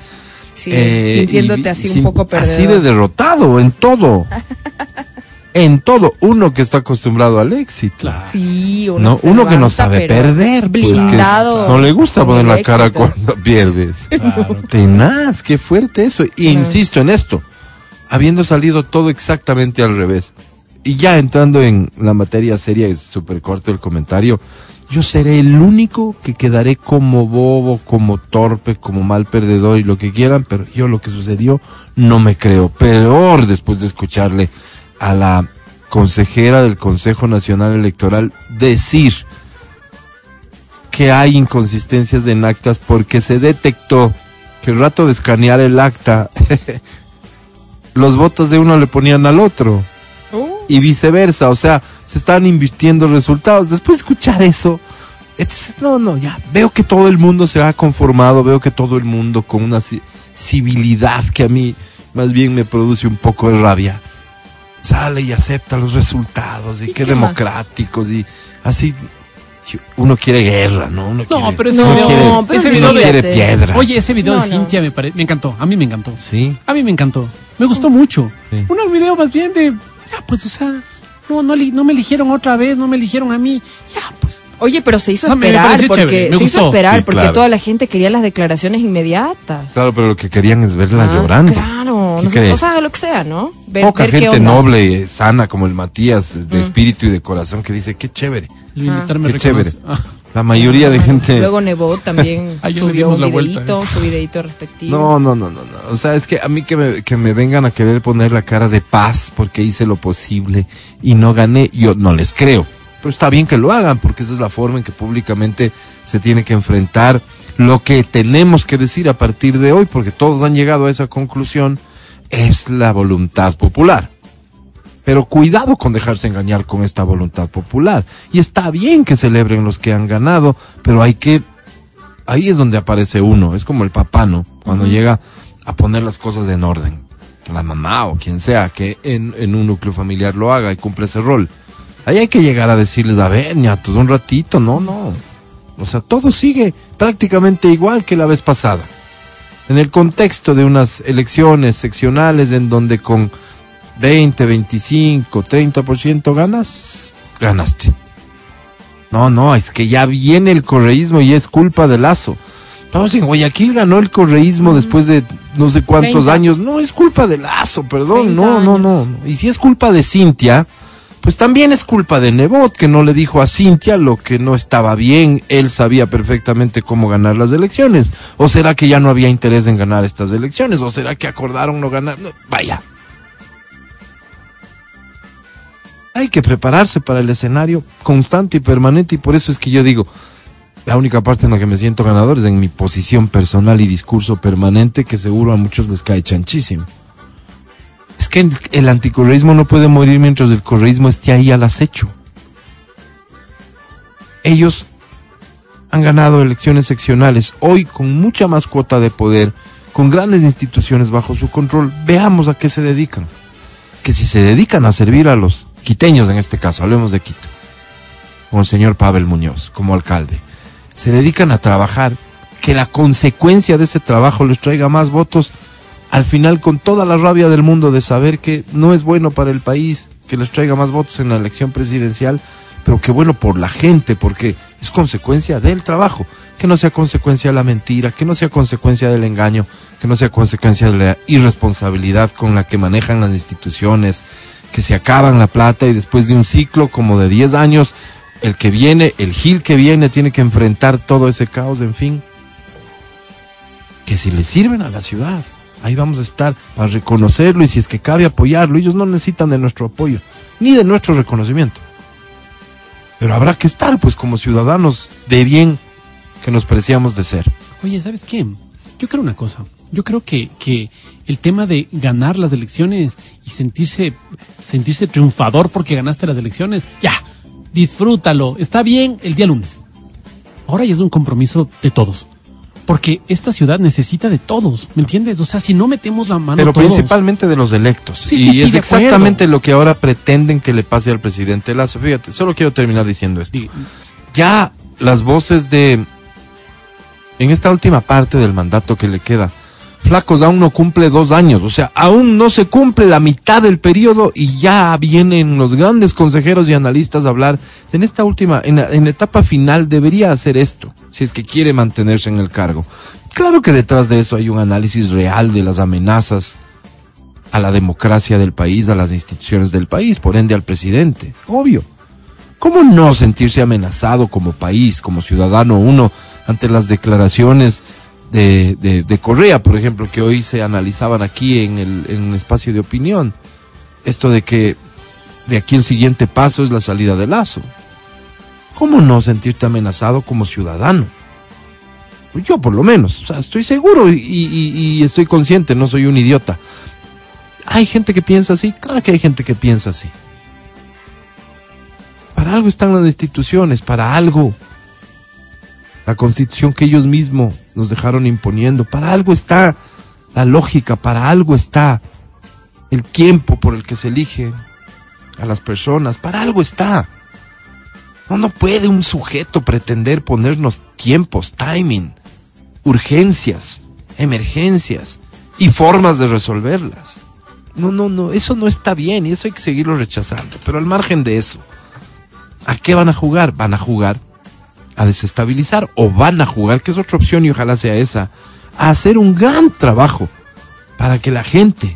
[0.58, 2.54] Sí, eh, sintiéndote y- así sin- un poco perdido.
[2.54, 4.26] Así de derrotado, en todo.
[5.54, 6.14] en todo.
[6.22, 7.96] Uno que está acostumbrado al éxito.
[8.00, 8.22] Claro.
[8.26, 12.22] Sí, uno, No, se uno que no sabe perder, pues que blindado no le gusta
[12.22, 14.08] con poner la cara cuando pierdes.
[14.10, 14.62] Claro.
[14.70, 16.24] Tenaz, qué fuerte eso.
[16.36, 17.42] Y insisto en esto,
[18.10, 20.34] habiendo salido todo exactamente al revés.
[20.84, 24.40] Y ya entrando en la materia seria, es súper corto el comentario.
[24.90, 29.98] Yo seré el único que quedaré como bobo, como torpe, como mal perdedor y lo
[29.98, 31.60] que quieran, pero yo lo que sucedió
[31.96, 32.70] no me creo.
[32.70, 34.50] Peor después de escucharle
[35.00, 35.48] a la
[35.90, 39.14] consejera del Consejo Nacional Electoral decir
[40.90, 44.14] que hay inconsistencias en actas porque se detectó
[44.62, 46.30] que el rato de escanear el acta,
[47.94, 49.84] los votos de uno le ponían al otro
[50.68, 53.70] y viceversa, o sea, se estaban invirtiendo resultados.
[53.70, 54.80] Después de escuchar eso,
[55.38, 58.98] entonces, no, no, ya veo que todo el mundo se ha conformado, veo que todo
[58.98, 60.02] el mundo con una ci-
[60.36, 61.76] civilidad que a mí
[62.14, 64.02] más bien me produce un poco de rabia,
[64.82, 68.26] sale y acepta los resultados y, ¿Y qué, democráticos y
[68.64, 68.94] así.
[69.98, 71.10] Uno quiere guerra, ¿no?
[71.10, 73.78] Uno No, quiere- pero ese uno video- quiere- pero ese uno video de- quiere piedras.
[73.78, 74.56] Oye, ese video No, de no.
[74.56, 75.56] Cintia me, pare- me encantó.
[75.60, 76.14] A mí me encantó.
[76.18, 76.58] Sí.
[76.66, 77.28] A mí me encantó.
[77.58, 78.32] Me gustó mucho.
[78.50, 78.66] Sí.
[78.70, 79.74] Un video más bien de.
[80.12, 80.82] Ya, pues, o sea.
[81.30, 83.62] No, no, no me eligieron otra vez, no me eligieron a mí.
[83.94, 84.44] Ya, pues.
[84.60, 87.34] Oye, pero se hizo Ah, esperar porque se hizo esperar Sí, porque claro.
[87.34, 89.74] toda la gente quería las declaraciones inmediatas.
[89.74, 91.54] Claro, pero lo que querían es verla Ah, llorando.
[91.54, 92.54] Claro, ¿Qué no sé, crees?
[92.54, 93.52] o sea, lo que sea, ¿no?
[93.68, 96.40] Ver, Poca ver gente noble, sana como el Matías, Mm.
[96.48, 99.70] de espíritu y de corazón, que dice, qué chévere, me qué chévere.
[99.88, 100.00] Ah,
[100.34, 101.40] La mayoría de gente...
[101.40, 103.88] Luego Nebot también Ayer subió un la vuelta, videito, ¿eh?
[103.92, 104.98] su videito respectivo.
[104.98, 105.92] No, no, no, no, no.
[105.92, 108.44] O sea, es que a mí que me, que me vengan a querer poner la
[108.44, 110.68] cara de paz porque hice lo posible
[111.02, 112.66] y no gané, yo no les creo.
[113.00, 115.72] Pero está bien que lo hagan porque esa es la forma en que públicamente
[116.04, 117.22] se tiene que enfrentar
[117.58, 121.08] lo que tenemos que decir a partir de hoy, porque todos han llegado a esa
[121.08, 121.80] conclusión,
[122.30, 124.12] es la voluntad popular.
[125.08, 128.04] Pero cuidado con dejarse engañar con esta voluntad popular.
[128.34, 131.42] Y está bien que celebren los que han ganado, pero hay que
[132.26, 133.56] ahí es donde aparece uno.
[133.56, 134.46] Es como el papá, ¿no?
[134.66, 135.22] Cuando llega
[135.64, 137.06] a poner las cosas en orden.
[137.54, 141.06] La mamá o quien sea que en, en un núcleo familiar lo haga y cumple
[141.06, 141.48] ese rol.
[142.04, 145.14] Ahí hay que llegar a decirles, a ver, ñatos, un ratito, no, no.
[145.78, 148.84] O sea, todo sigue prácticamente igual que la vez pasada.
[149.70, 153.32] En el contexto de unas elecciones seccionales en donde con
[154.00, 157.94] 20, 25, 30% ganas, ganaste.
[159.12, 162.36] No, no, es que ya viene el correísmo y es culpa de Lazo.
[162.94, 165.24] Vamos, en Guayaquil ganó el correísmo después de
[165.56, 166.34] no sé cuántos 30.
[166.34, 166.58] años.
[166.58, 168.28] No es culpa de Lazo, perdón.
[168.28, 169.02] 30 No, no, no.
[169.02, 169.20] años.
[169.26, 170.68] Y si es culpa de Cintia,
[171.22, 174.56] pues también es culpa de Nebot, que no le dijo a Cintia lo que no
[174.56, 175.42] estaba bien.
[175.50, 178.12] Él sabía perfectamente cómo ganar las elecciones.
[178.38, 180.82] ¿O será que ya no había interés en ganar estas elecciones?
[180.82, 182.20] ¿O será que acordaron no ganar?
[182.20, 182.82] No, vaya.
[186.18, 189.84] Hay que prepararse para el escenario constante y permanente y por eso es que yo
[189.84, 190.08] digo,
[190.88, 193.88] la única parte en la que me siento ganador es en mi posición personal y
[193.88, 196.86] discurso permanente que seguro a muchos les cae chanchísimo.
[198.18, 202.08] Es que el, el anticorreísmo no puede morir mientras el correísmo esté ahí al acecho.
[204.44, 204.88] Ellos
[205.92, 209.54] han ganado elecciones seccionales hoy con mucha más cuota de poder,
[209.94, 211.94] con grandes instituciones bajo su control.
[212.08, 213.28] Veamos a qué se dedican.
[214.02, 217.48] Que si se dedican a servir a los quiteños en este caso, hablemos de Quito,
[218.52, 220.38] con el señor Pavel Muñoz como alcalde,
[220.94, 222.18] se dedican a trabajar,
[222.60, 225.54] que la consecuencia de ese trabajo les traiga más votos,
[226.12, 229.50] al final con toda la rabia del mundo de saber que no es bueno para
[229.50, 232.42] el país, que les traiga más votos en la elección presidencial,
[232.84, 236.26] pero que bueno por la gente, porque es consecuencia del trabajo,
[236.58, 239.66] que no sea consecuencia de la mentira, que no sea consecuencia del engaño,
[240.02, 244.24] que no sea consecuencia de la irresponsabilidad con la que manejan las instituciones,
[244.72, 247.96] que se acaban la plata y después de un ciclo como de 10 años,
[248.42, 252.22] el que viene, el Gil que viene, tiene que enfrentar todo ese caos, en fin.
[254.06, 255.44] Que si le sirven a la ciudad,
[255.84, 259.50] ahí vamos a estar para reconocerlo y si es que cabe apoyarlo, ellos no necesitan
[259.50, 260.20] de nuestro apoyo,
[260.60, 261.82] ni de nuestro reconocimiento.
[263.20, 265.80] Pero habrá que estar, pues, como ciudadanos de bien
[266.44, 267.52] que nos preciamos de ser.
[267.84, 268.46] Oye, ¿sabes qué?
[269.00, 269.66] Yo creo una cosa.
[269.92, 270.90] Yo creo que, que
[271.28, 274.14] el tema de ganar las elecciones y sentirse,
[274.64, 277.14] sentirse triunfador porque ganaste las elecciones, ya,
[277.74, 278.56] disfrútalo.
[278.58, 279.82] Está bien el día lunes.
[280.68, 282.28] Ahora ya es un compromiso de todos.
[282.86, 285.42] Porque esta ciudad necesita de todos, ¿me entiendes?
[285.42, 288.20] O sea, si no metemos la mano Pero todos, principalmente de los electos.
[288.20, 288.78] Sí, y sí, sí, es acuerdo.
[288.78, 292.00] exactamente lo que ahora pretenden que le pase al presidente Lazo.
[292.00, 293.60] Fíjate, solo quiero terminar diciendo esto.
[294.34, 296.06] Ya las voces de
[297.40, 299.52] en esta última parte del mandato que le queda
[300.08, 303.78] Flacos aún no cumple dos años, o sea, aún no se cumple la mitad del
[303.78, 307.60] periodo y ya vienen los grandes consejeros y analistas a hablar
[307.92, 311.74] en esta última, en en la etapa final debería hacer esto, si es que quiere
[311.74, 312.86] mantenerse en el cargo.
[313.34, 316.56] Claro que detrás de eso hay un análisis real de las amenazas
[317.52, 321.84] a la democracia del país, a las instituciones del país, por ende al presidente, obvio.
[322.60, 326.12] ¿Cómo no sentirse amenazado como país, como ciudadano uno,
[326.48, 327.84] ante las declaraciones
[328.32, 332.74] de, de, de Correa, por ejemplo, que hoy se analizaban aquí en el, en espacio
[332.74, 333.34] de opinión?
[334.06, 334.76] Esto de que
[335.48, 337.62] de aquí el siguiente paso es la salida de Lazo.
[338.76, 341.08] ¿Cómo no sentirte amenazado como ciudadano?
[342.46, 346.06] Yo por lo menos, o sea, estoy seguro y, y- y estoy consciente, no soy
[346.06, 346.60] un idiota.
[347.66, 348.74] ¿Hay gente que piensa así?
[348.74, 350.08] Claro que hay gente que piensa así.
[352.36, 354.54] Para algo están las instituciones, para algo.
[356.06, 359.76] La constitución que ellos mismos nos dejaron imponiendo, para algo está
[360.34, 362.02] la lógica, para algo está
[362.90, 364.52] el tiempo por el que se elige
[365.40, 367.08] a las personas, para algo está.
[368.32, 372.16] No, no puede un sujeto pretender ponernos tiempos, timing,
[372.84, 373.82] urgencias,
[374.18, 375.20] emergencias
[375.60, 377.20] y formas de resolverlas.
[377.76, 380.58] No, no, no, eso no está bien y eso hay que seguirlo rechazando.
[380.66, 381.60] Pero al margen de eso,
[382.66, 383.52] ¿a qué van a jugar?
[383.52, 384.20] Van a jugar
[384.98, 388.30] a desestabilizar o van a jugar, que es otra opción y ojalá sea esa,
[388.78, 390.28] a hacer un gran trabajo
[390.98, 391.96] para que la gente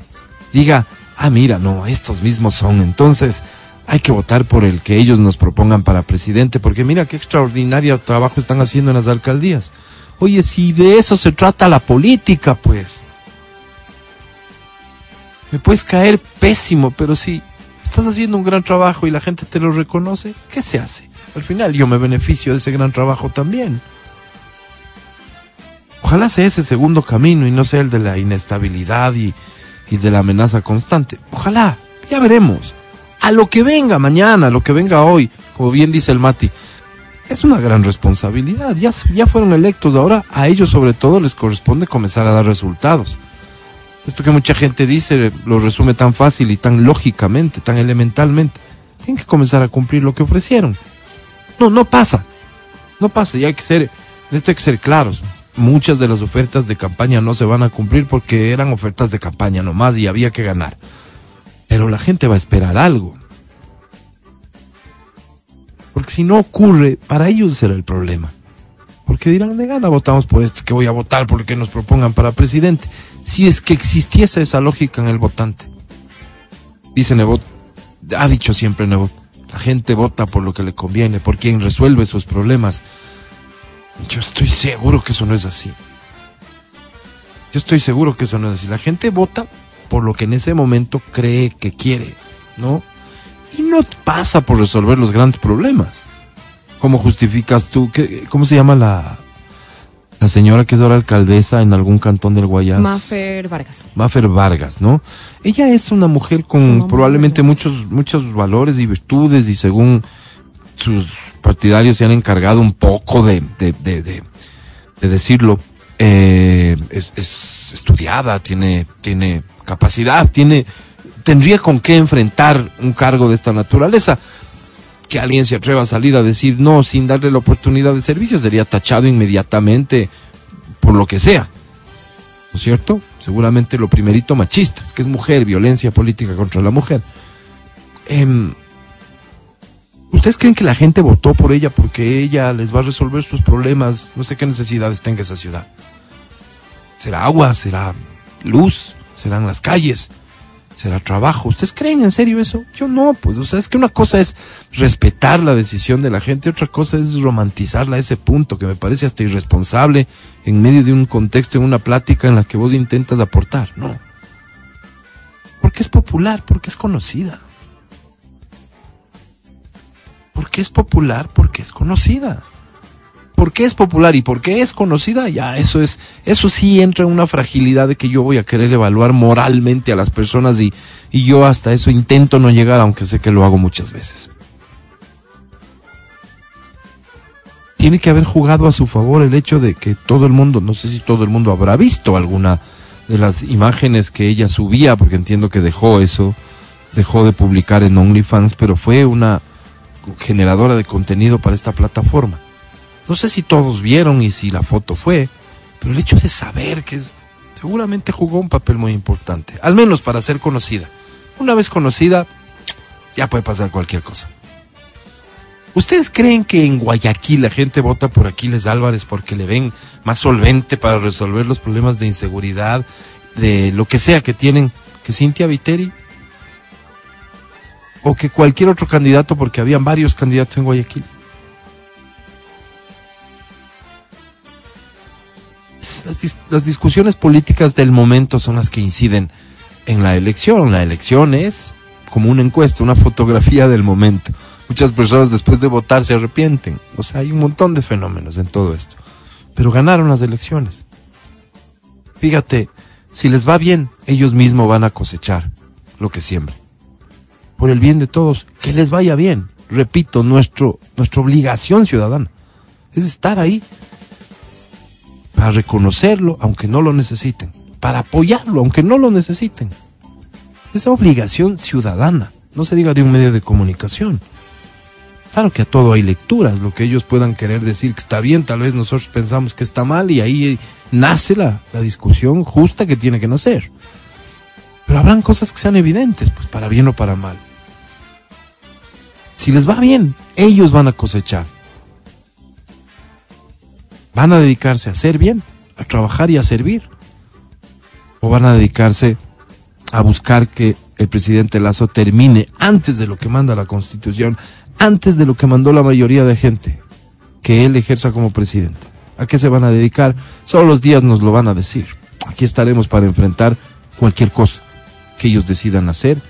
[0.54, 0.86] diga,
[1.18, 2.80] ah, mira, no, estos mismos son.
[2.80, 3.42] Entonces
[3.88, 8.00] hay que votar por el que ellos nos propongan para presidente, porque mira qué extraordinario
[8.00, 9.72] trabajo están haciendo en las alcaldías.
[10.20, 13.02] Oye, si de eso se trata la política, pues.
[15.52, 17.42] Me puedes caer pésimo, pero si
[17.84, 21.11] estás haciendo un gran trabajo y la gente te lo reconoce, ¿qué se hace?
[21.36, 23.82] Al final yo me beneficio de ese gran trabajo también.
[26.02, 29.34] Ojalá sea ese segundo camino y no sea el de la inestabilidad y,
[29.90, 31.20] y de la amenaza constante.
[31.32, 31.78] Ojalá,
[32.10, 32.74] ya veremos.
[33.22, 36.50] A lo que venga mañana, a lo que venga hoy, como bien dice el Mati,
[37.30, 38.76] es una gran responsabilidad.
[38.76, 43.18] Ya, ya fueron electos, ahora a ellos sobre todo les corresponde comenzar a dar resultados.
[44.06, 48.60] Esto que mucha gente dice lo resume tan fácil y tan lógicamente, tan elementalmente.
[49.06, 50.76] Tienen que comenzar a cumplir lo que ofrecieron.
[51.62, 52.26] No, no pasa.
[53.00, 53.38] No pasa.
[53.38, 53.92] Y hay que ser,
[54.32, 55.22] esto hay que ser claros.
[55.56, 59.20] Muchas de las ofertas de campaña no se van a cumplir porque eran ofertas de
[59.20, 60.76] campaña nomás y había que ganar.
[61.68, 63.16] Pero la gente va a esperar algo.
[65.94, 68.32] Porque si no ocurre, para ellos será el problema.
[69.06, 71.70] Porque dirán, de gana votamos por esto, que voy a votar por lo que nos
[71.70, 72.90] propongan para presidente.
[73.24, 75.66] Si es que existiese esa lógica en el votante.
[76.96, 77.44] Dice Nebot,
[78.18, 79.12] ha dicho siempre Nebot,
[79.52, 82.82] la gente vota por lo que le conviene, por quien resuelve sus problemas.
[84.10, 85.72] Yo estoy seguro que eso no es así.
[87.52, 88.68] Yo estoy seguro que eso no es así.
[88.68, 89.46] La gente vota
[89.90, 92.14] por lo que en ese momento cree que quiere,
[92.56, 92.82] ¿no?
[93.58, 96.04] Y no pasa por resolver los grandes problemas.
[96.80, 97.92] ¿Cómo justificas tú?
[97.92, 99.20] ¿Qué, ¿Cómo se llama la,
[100.22, 102.80] la señora que es ahora alcaldesa en algún cantón del Guayas?
[102.80, 103.86] Mafer Vargas.
[103.96, 105.02] Mafer Vargas, ¿no?
[105.44, 110.04] Ella es una mujer con probablemente muchos, muchos valores y virtudes y según
[110.76, 114.24] sus partidarios se han encargado un poco de, de, de, de-
[115.02, 115.58] de decirlo,
[115.98, 120.68] eh, es, es estudiada, tiene, tiene capacidad, tiene,
[121.24, 124.20] tendría con qué enfrentar un cargo de esta naturaleza.
[125.12, 128.38] Que alguien se atreva a salir a decir no sin darle la oportunidad de servicio
[128.38, 130.10] sería tachado inmediatamente
[130.80, 131.50] por lo que sea.
[132.54, 133.02] ¿no es cierto?
[133.20, 137.02] Seguramente lo primerito machista, es que es mujer, violencia política contra la mujer.
[138.08, 138.54] Em,
[140.12, 143.42] ¿Ustedes creen que la gente votó por ella porque ella les va a resolver sus
[143.42, 144.14] problemas?
[144.16, 145.68] No sé qué necesidades tenga esa ciudad.
[146.98, 147.54] ¿Será agua?
[147.54, 147.94] ¿Será
[148.44, 148.96] luz?
[149.16, 150.10] ¿Serán las calles?
[150.82, 151.50] ¿Será trabajo?
[151.50, 152.66] ¿Ustedes creen en serio eso?
[152.76, 154.36] Yo no, pues, o sea, es que una cosa es
[154.72, 158.74] respetar la decisión de la gente, otra cosa es romantizarla a ese punto, que me
[158.74, 160.08] parece hasta irresponsable
[160.44, 163.70] en medio de un contexto, en una plática en la que vos intentas aportar.
[163.76, 163.96] No.
[165.62, 167.40] Porque es popular, porque es conocida.
[170.34, 172.42] Porque es popular, porque es conocida.
[173.42, 175.28] ¿Por qué es popular y por qué es conocida?
[175.28, 178.72] Ya, eso es, eso sí entra en una fragilidad de que yo voy a querer
[178.72, 180.72] evaluar moralmente a las personas y,
[181.10, 184.30] y yo hasta eso intento no llegar, aunque sé que lo hago muchas veces.
[187.78, 190.76] Tiene que haber jugado a su favor el hecho de que todo el mundo, no
[190.76, 192.60] sé si todo el mundo habrá visto alguna
[193.08, 196.36] de las imágenes que ella subía, porque entiendo que dejó eso,
[196.94, 199.42] dejó de publicar en OnlyFans, pero fue una
[200.20, 202.40] generadora de contenido para esta plataforma.
[203.12, 205.28] No sé si todos vieron y si la foto fue,
[205.82, 207.12] pero el hecho de saber que es,
[207.60, 210.88] seguramente jugó un papel muy importante, al menos para ser conocida.
[211.38, 212.26] Una vez conocida,
[213.14, 214.30] ya puede pasar cualquier cosa.
[215.74, 219.74] ¿Ustedes creen que en Guayaquil la gente vota por Aquiles Álvarez porque le ven
[220.06, 222.86] más solvente para resolver los problemas de inseguridad,
[223.36, 224.72] de lo que sea que tienen,
[225.04, 225.92] que Cintia Viteri?
[228.04, 231.04] ¿O que cualquier otro candidato porque habían varios candidatos en Guayaquil?
[236.06, 239.32] Las, dis- las discusiones políticas del momento son las que inciden
[239.88, 240.72] en la elección.
[240.72, 241.74] La elección es
[242.12, 244.32] como una encuesta, una fotografía del momento.
[244.70, 246.80] Muchas personas después de votar se arrepienten.
[246.98, 248.96] O sea, hay un montón de fenómenos en todo esto.
[249.56, 250.86] Pero ganaron las elecciones.
[252.20, 252.70] Fíjate,
[253.12, 255.52] si les va bien, ellos mismos van a cosechar
[256.00, 256.58] lo que siembren.
[257.58, 259.50] Por el bien de todos, que les vaya bien.
[259.70, 262.30] Repito, nuestro, nuestra obligación ciudadana
[262.94, 263.64] es estar ahí
[265.42, 269.70] para reconocerlo, aunque no lo necesiten, para apoyarlo, aunque no lo necesiten.
[270.72, 274.22] Es obligación ciudadana, no se diga de un medio de comunicación.
[275.34, 278.44] Claro que a todo hay lecturas, lo que ellos puedan querer decir que está bien,
[278.44, 280.58] tal vez nosotros pensamos que está mal y ahí eh,
[280.92, 283.72] nace la, la discusión justa que tiene que nacer.
[284.86, 287.36] Pero habrán cosas que sean evidentes, pues para bien o para mal.
[289.38, 291.48] Si les va bien, ellos van a cosechar.
[294.14, 295.44] ¿Van a dedicarse a hacer bien,
[295.78, 296.90] a trabajar y a servir?
[298.20, 299.18] ¿O van a dedicarse
[299.92, 304.38] a buscar que el presidente Lazo termine antes de lo que manda la Constitución,
[304.80, 306.80] antes de lo que mandó la mayoría de gente,
[307.42, 308.80] que él ejerza como presidente?
[309.18, 310.16] ¿A qué se van a dedicar?
[310.46, 311.86] Solo los días nos lo van a decir.
[312.28, 313.58] Aquí estaremos para enfrentar
[313.98, 314.62] cualquier cosa
[315.18, 316.22] que ellos decidan hacer,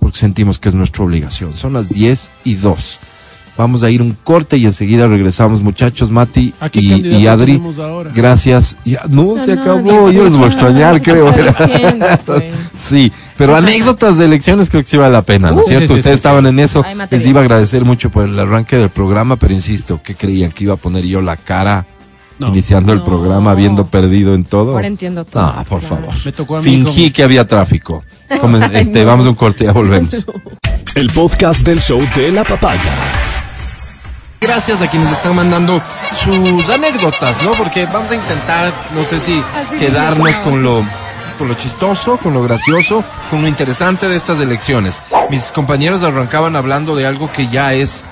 [0.00, 1.54] porque sentimos que es nuestra obligación.
[1.54, 3.00] Son las 10 y 2.
[3.56, 7.60] Vamos a ir un corte y enseguida regresamos, muchachos, Mati ¿A qué y, Adri.
[8.14, 8.76] Gracias.
[8.84, 9.80] Ya, no, No, se no, acabó.
[9.82, 11.30] no, Yo les voy a extrañar, no, creo.
[11.68, 12.44] diciendo, pues.
[12.88, 15.88] Sí, pero anécdotas de elecciones creo que sí vale la pena, ¿no es Uh, cierto?
[15.88, 16.82] sí, sí, Ustedes sí, estaban en eso.
[17.10, 20.50] Les iba a agradecer mucho por el arranque del programa, pero insisto, ¿qué creían?
[20.50, 21.86] ¿Que iba a poner yo la cara
[22.38, 22.48] No.
[22.48, 24.72] iniciando el programa, habiendo perdido en todo?
[24.72, 25.42] Ahora entiendo todo.
[25.42, 25.96] Ah, por Claro.
[25.96, 26.14] favor.
[26.24, 28.02] Me tocó a mí Fingí como- que había tráfico.
[28.30, 28.38] Ay,
[28.72, 29.06] este, no.
[29.08, 30.26] Vamos a un corte, ya volvemos.
[30.94, 32.92] El podcast del show de la papaya.
[34.42, 35.80] Gracias a quienes están mandando
[36.20, 37.52] sus anécdotas, ¿no?
[37.52, 40.84] Porque vamos a intentar, no sé si Así quedarnos con lo
[41.38, 45.00] con lo chistoso, con lo gracioso, con lo interesante de estas elecciones.
[45.30, 48.04] Mis compañeros arrancaban hablando de algo que ya es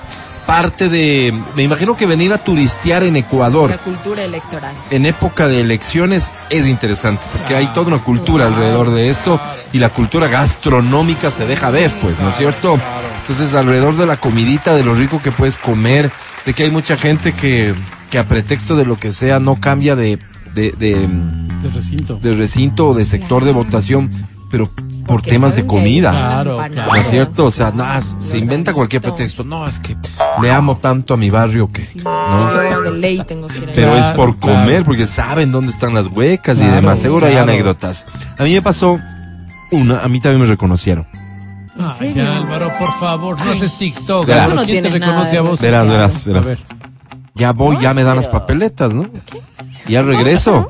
[0.45, 4.75] parte de, me imagino que venir a turistear en Ecuador La cultura electoral.
[4.89, 9.39] en época de elecciones es interesante, porque hay toda una cultura alrededor de esto
[9.71, 12.77] y la cultura gastronómica se deja ver, pues, ¿no es cierto?
[13.21, 16.11] Entonces, alrededor de la comidita, de lo rico que puedes comer,
[16.45, 17.73] de que hay mucha gente que,
[18.09, 20.19] que a pretexto de lo que sea no cambia de,
[20.53, 21.07] de, de,
[21.61, 22.15] De recinto.
[22.21, 24.11] de recinto o de sector de votación,
[24.51, 24.69] pero
[25.07, 26.11] por temas de comida.
[26.11, 26.87] Claro, empanadas.
[26.87, 27.45] ¿No es cierto?
[27.45, 29.43] O sea, nada, se inventa cualquier pretexto.
[29.43, 29.95] No, es que
[30.41, 32.53] le amo tanto a mi barrio que, ¿no?
[32.81, 33.71] De ley tengo que ir.
[33.73, 34.59] Pero es Claro, por claro.
[34.59, 36.99] comer, porque saben dónde están las huecas y Claro, demás.
[36.99, 37.51] Seguro hay claro.
[37.51, 38.05] anécdotas.
[38.37, 38.99] A mí me pasó
[39.71, 41.07] una, a mí también me reconocieron.
[41.99, 42.19] Ay?
[42.19, 44.25] Álvaro, por favor, no haces TikTok.
[44.27, 44.49] Verás.
[44.49, 45.59] Tú no ¿Quién te reconoce a vos?
[45.61, 45.97] Verás, social.
[45.97, 46.45] verás, A verás.
[46.45, 46.59] ver.
[47.33, 49.07] Ya voy, ya me dan las papeletas, ¿no?
[49.87, 50.69] Ya regreso.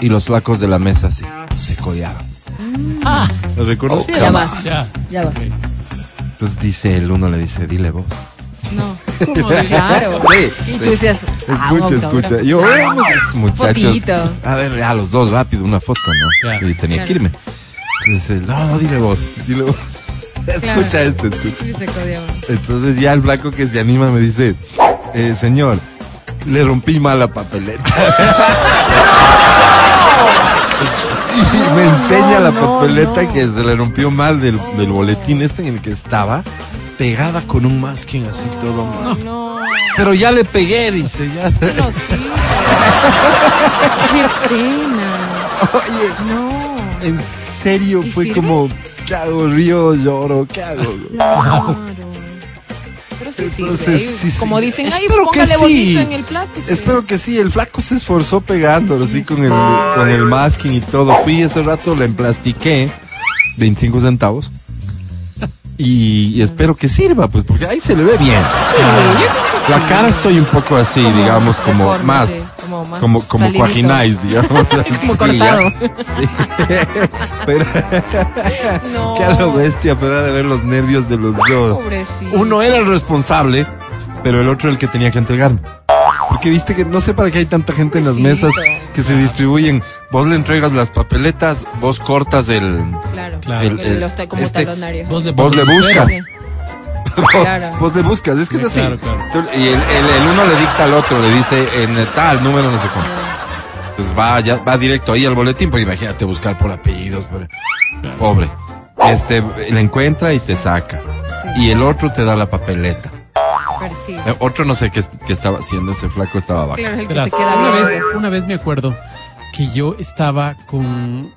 [0.00, 1.24] Y los flacos de la mesa sí,
[1.62, 2.22] se codearon.
[3.04, 4.12] Ah, ¿Los reconozco?
[4.12, 4.64] Ya vas.
[4.64, 4.86] ya.
[5.10, 5.34] Ya vas.
[6.32, 8.04] Entonces dice, el uno le dice, dile vos.
[8.72, 8.96] No.
[9.26, 9.64] ¿Cómo diría?
[9.66, 10.20] Claro.
[10.30, 12.42] Sí, Y tú decías, ah, Escucha, escucha.
[12.42, 12.60] Yo,
[13.34, 13.56] muchachos.
[13.56, 14.30] Fotito.
[14.44, 16.00] A ver, ya los dos rápido, una foto,
[16.42, 16.68] ¿no?
[16.68, 17.06] Y tenía Claro.
[17.06, 17.30] que irme.
[18.06, 19.76] Entonces, no, no, dile vos, dile vos.
[20.60, 20.80] Claro.
[20.80, 21.64] Escucha esto, escucha.
[22.48, 24.54] Entonces ya el flaco que se anima me dice,
[25.12, 25.76] eh, señor,
[26.46, 27.82] le rompí mal la papeleta.
[31.36, 35.74] y me enseña la papeleta que se le rompió mal del, del boletín este en
[35.74, 36.42] el que estaba,
[36.98, 39.24] pegada con un masking así todo mal.
[39.24, 39.58] No,
[39.96, 41.44] Pero ya le pegué, dice, ya.
[41.50, 42.16] no, sí.
[44.12, 45.48] Qué pena.
[45.72, 47.06] Oye, No.
[47.06, 47.18] en
[47.62, 48.36] serio ¿Y fue sirve?
[48.36, 48.68] como,
[49.06, 49.46] ¿qué hago?
[49.46, 50.82] Río, lloro, ¿qué hago?
[51.12, 51.76] Claro.
[53.34, 53.62] Pero sí.
[53.62, 54.38] Entonces, sí.
[54.38, 56.66] Como dicen, ahí póngale bonito en el plástico.
[56.68, 59.50] Espero que sí, el flaco se esforzó pegándolo así con el,
[59.96, 61.14] con el masking y todo.
[61.24, 62.90] Fui ese rato, la emplastiqué,
[63.56, 64.50] 25 centavos.
[65.78, 68.42] Y, y espero que sirva, pues, porque ahí se le ve bien.
[68.42, 69.86] Sí, yo creo que La sí.
[69.86, 72.34] cara estoy un poco así, Como digamos, como más, sí,
[72.78, 74.50] como más como, como cuajináis, digamos.
[75.00, 75.70] Como Sí, cortado.
[75.80, 76.28] Sí.
[77.46, 77.64] Pero,
[78.94, 79.14] No.
[79.16, 81.82] qué a lo bestia, pero era de ver los nervios de los dos.
[81.82, 82.36] Pobrecito.
[82.36, 83.66] Uno era el responsable,
[84.22, 85.60] pero el otro el que tenía que entregarme.
[86.28, 88.50] Porque viste que no sé para qué hay tanta gente en las mesas
[88.92, 89.82] que se distribuyen.
[90.10, 92.84] Vos le entregas las papeletas, vos cortas el.
[93.12, 93.38] Claro.
[93.40, 93.66] Claro.
[93.66, 95.06] El- el- ta- como este- talonario.
[95.06, 96.12] Vos le, Vos le pones buscas.
[97.30, 97.66] Claro.
[97.80, 98.80] Vos le buscas, es que Sí, es así.
[98.80, 99.48] claro, claro.
[99.54, 102.70] Y el, el- el uno le dicta al otro, le dice en eh, tal número,
[102.70, 103.04] no sé cómo.
[103.96, 107.24] Pues va, ya, va directo ahí al boletín, porque imagínate buscar por apellidos.
[107.26, 107.48] por-
[108.18, 108.48] Pobre.
[109.04, 111.00] Este, le encuentra y te saca.
[111.56, 111.62] Sí.
[111.64, 113.10] Y el otro te da la papeleta.
[114.04, 114.14] Sí.
[114.14, 116.76] Eh, Otro no sé qué, qué estaba haciendo, ese flaco estaba abajo.
[116.76, 117.84] Claro, es el que Verás, se queda una, bien.
[117.86, 118.94] vez, una vez me acuerdo
[119.54, 121.32] que yo estaba con...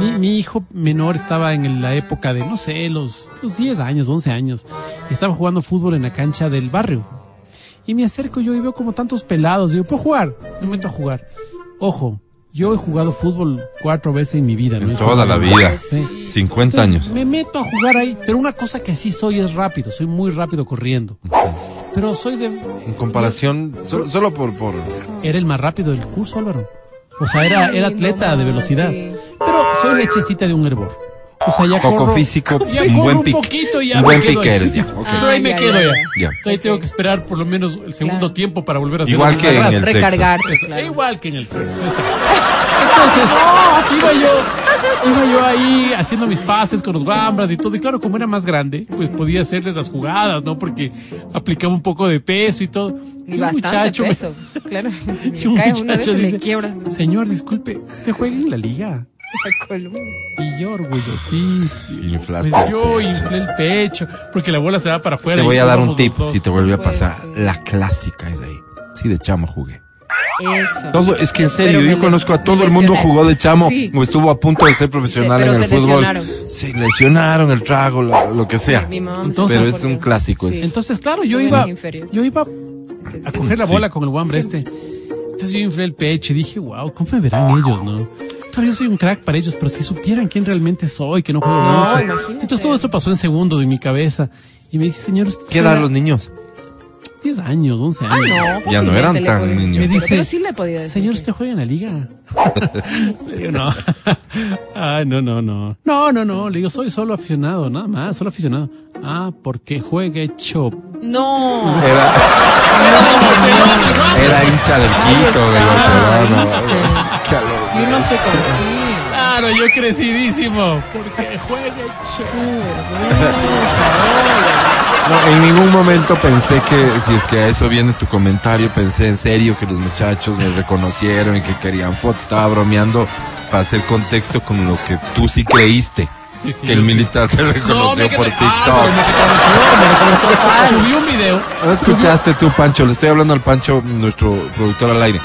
[0.00, 4.08] Mi, mi hijo menor estaba en la época de, no sé, los, los 10 años,
[4.08, 4.66] 11 años.
[5.10, 7.06] Y estaba jugando fútbol en la cancha del barrio.
[7.86, 9.72] Y me acerco yo y veo como tantos pelados.
[9.72, 10.36] Digo, ¿puedo jugar?
[10.60, 11.28] Me meto a jugar.
[11.78, 12.20] Ojo,
[12.52, 14.80] yo he jugado fútbol cuatro veces en mi vida.
[14.96, 15.76] toda la vida.
[15.76, 16.26] Sí.
[16.26, 17.14] 50 Entonces, años.
[17.14, 20.30] Me meto a jugar ahí, pero una cosa que sí soy es rápido, soy muy
[20.30, 21.18] rápido corriendo.
[21.94, 22.46] Pero soy de...
[22.46, 24.74] En comparación, solo, solo por, por...
[25.22, 26.68] Era el más rápido del curso, Álvaro.
[27.20, 28.90] O sea, era, era atleta no de velocidad.
[28.90, 31.06] Pero soy lechecita de un hervor.
[31.46, 33.36] O sea, ya Poco corro, físico, ya un corro buen un pique.
[33.36, 34.56] poquito y ya Un me buen quedo pique ahí.
[34.56, 35.06] eres, ya, ok.
[35.10, 36.30] Pero ahí me Ah, quedo ya, ya.
[36.44, 36.50] ya.
[36.50, 38.32] Ahí tengo que esperar por lo menos el segundo Claro.
[38.32, 40.82] tiempo para volver a hacer Igual un que en el Es- claro.
[40.86, 42.02] Igual que en el sexo, exacto.
[42.82, 43.36] Entonces,
[43.98, 44.30] iba yo,
[45.06, 47.74] iba yo ahí haciendo mis pases con los guambras y todo.
[47.76, 50.58] Y claro, como era más grande, pues podía hacerles las jugadas, ¿no?
[50.58, 50.92] Porque
[51.32, 52.96] aplicaba un poco de peso y todo.
[53.26, 54.34] Y un bastante muchacho me- peso.
[54.68, 54.90] Claro.
[55.42, 58.36] y un Cae uno de muchacho esos y le dice, quiebra Señor, disculpe, ¿usted juega
[58.36, 59.06] en la liga?
[60.38, 62.04] Y yo orgullosísimo.
[62.14, 63.08] Inflaste Pues el yo pecho.
[63.10, 65.36] inflé el pecho, porque la bola se va para afuera.
[65.36, 66.32] Te y voy a dar un tip dos.
[66.32, 67.24] si te vuelve a Puede pasar.
[67.36, 68.56] La clásica es ahí.
[68.94, 69.82] Sí, de chamo jugué.
[70.40, 70.90] Eso.
[70.92, 73.90] Todo, es que en serio, yo conozco a todo el mundo jugó de chamo Sí.
[73.94, 76.00] o estuvo a punto de ser profesional Sí, en el se fútbol.
[76.02, 76.24] lesionaron.
[76.48, 78.86] Se lesionaron el trago, lo, lo que sea.
[78.88, 80.02] Mi mamá Entonces- Pero es un Dios.
[80.02, 81.66] clásico, es- Entonces, claro, yo iba,
[82.12, 83.72] yo iba a coger la Sí.
[83.72, 84.58] bola con el guambre este.
[84.58, 88.08] Entonces yo inflé el pecho y dije, wow, ¿cómo me verán ellos, no?
[88.52, 91.40] Claro, yo soy un crack para ellos, pero si supieran quién realmente soy, que no
[91.40, 92.00] juego No, mucho.
[92.00, 92.32] imagínate.
[92.42, 94.30] Entonces todo esto pasó en segundos en mi cabeza.
[94.72, 96.30] Y me dice, señor, usted ¿Qué edad los niños?
[97.22, 98.62] 10 años, 11 Ah, años.
[98.66, 98.72] no.
[98.72, 99.78] Ya no eran tan niños.
[99.78, 100.92] Me dice, Pero sí le he podido decir.
[100.94, 101.90] Señor, que- ¿usted juega en la liga?
[103.28, 103.74] Le digo, no.
[104.74, 105.76] Ay, no, no, no.
[105.84, 106.48] No, no, no.
[106.50, 108.68] Le digo, soy solo aficionado, nada más, solo aficionado.
[109.02, 110.74] Ah, porque juegue chop.
[111.02, 111.80] No.
[111.82, 112.12] Era,
[114.24, 116.42] era hincha del Quito, del Barcelona.
[116.42, 117.28] ¿viste?
[117.28, 117.74] Qué alegría.
[117.74, 118.96] Y uno se confía.
[119.10, 120.80] Claro, yo crecidísimo.
[120.92, 121.72] Porque juegue
[125.08, 129.06] No, en ningún momento pensé que, si es que a eso viene tu comentario, pensé
[129.06, 132.22] en serio que los muchachos me reconocieron y que querían fotos.
[132.22, 133.06] Estaba bromeando
[133.50, 136.08] para hacer contexto con lo que tú sí creíste.
[136.42, 136.84] Sí, sí, que el sí.
[136.84, 138.40] militar se reconoció por TikTok.
[138.42, 140.78] Ah, pero me reconoció, me reconoció.
[140.80, 141.42] Subí un video.
[141.64, 142.84] ¿No escuchaste tú, Pancho?
[142.84, 145.20] Le estoy hablando al Pancho, nuestro productor al aire.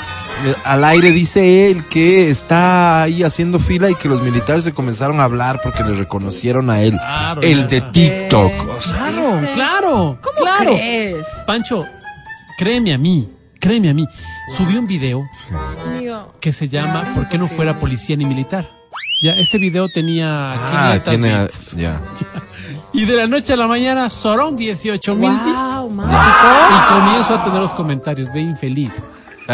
[0.64, 5.20] Al aire dice él que está ahí haciendo fila y que los militares se comenzaron
[5.20, 6.92] a hablar porque le reconocieron a él.
[6.98, 7.82] Claro, el de.
[7.82, 8.52] TikTok.
[8.78, 9.52] O sea, Claro, ¿Viste?
[9.54, 10.20] claro.
[10.22, 10.74] ¿Cómo claro.
[10.74, 11.28] crees?
[11.48, 11.86] Pancho,
[12.58, 13.30] créeme a mí,
[13.60, 14.08] créeme a mí.
[14.58, 15.24] Subí un video
[16.40, 18.68] que se llama ¿Por qué no fuera policía ni militar?
[19.24, 21.44] Ya, este video tenía ah, 500 tiene.
[21.44, 21.72] vistas.
[21.76, 22.02] Ya.
[22.94, 25.64] Y de la noche a la mañana, Sorón, 18 mil vistas.
[25.76, 26.86] wow, Y man.
[26.90, 28.94] comienzo a tener los comentarios, ve infeliz.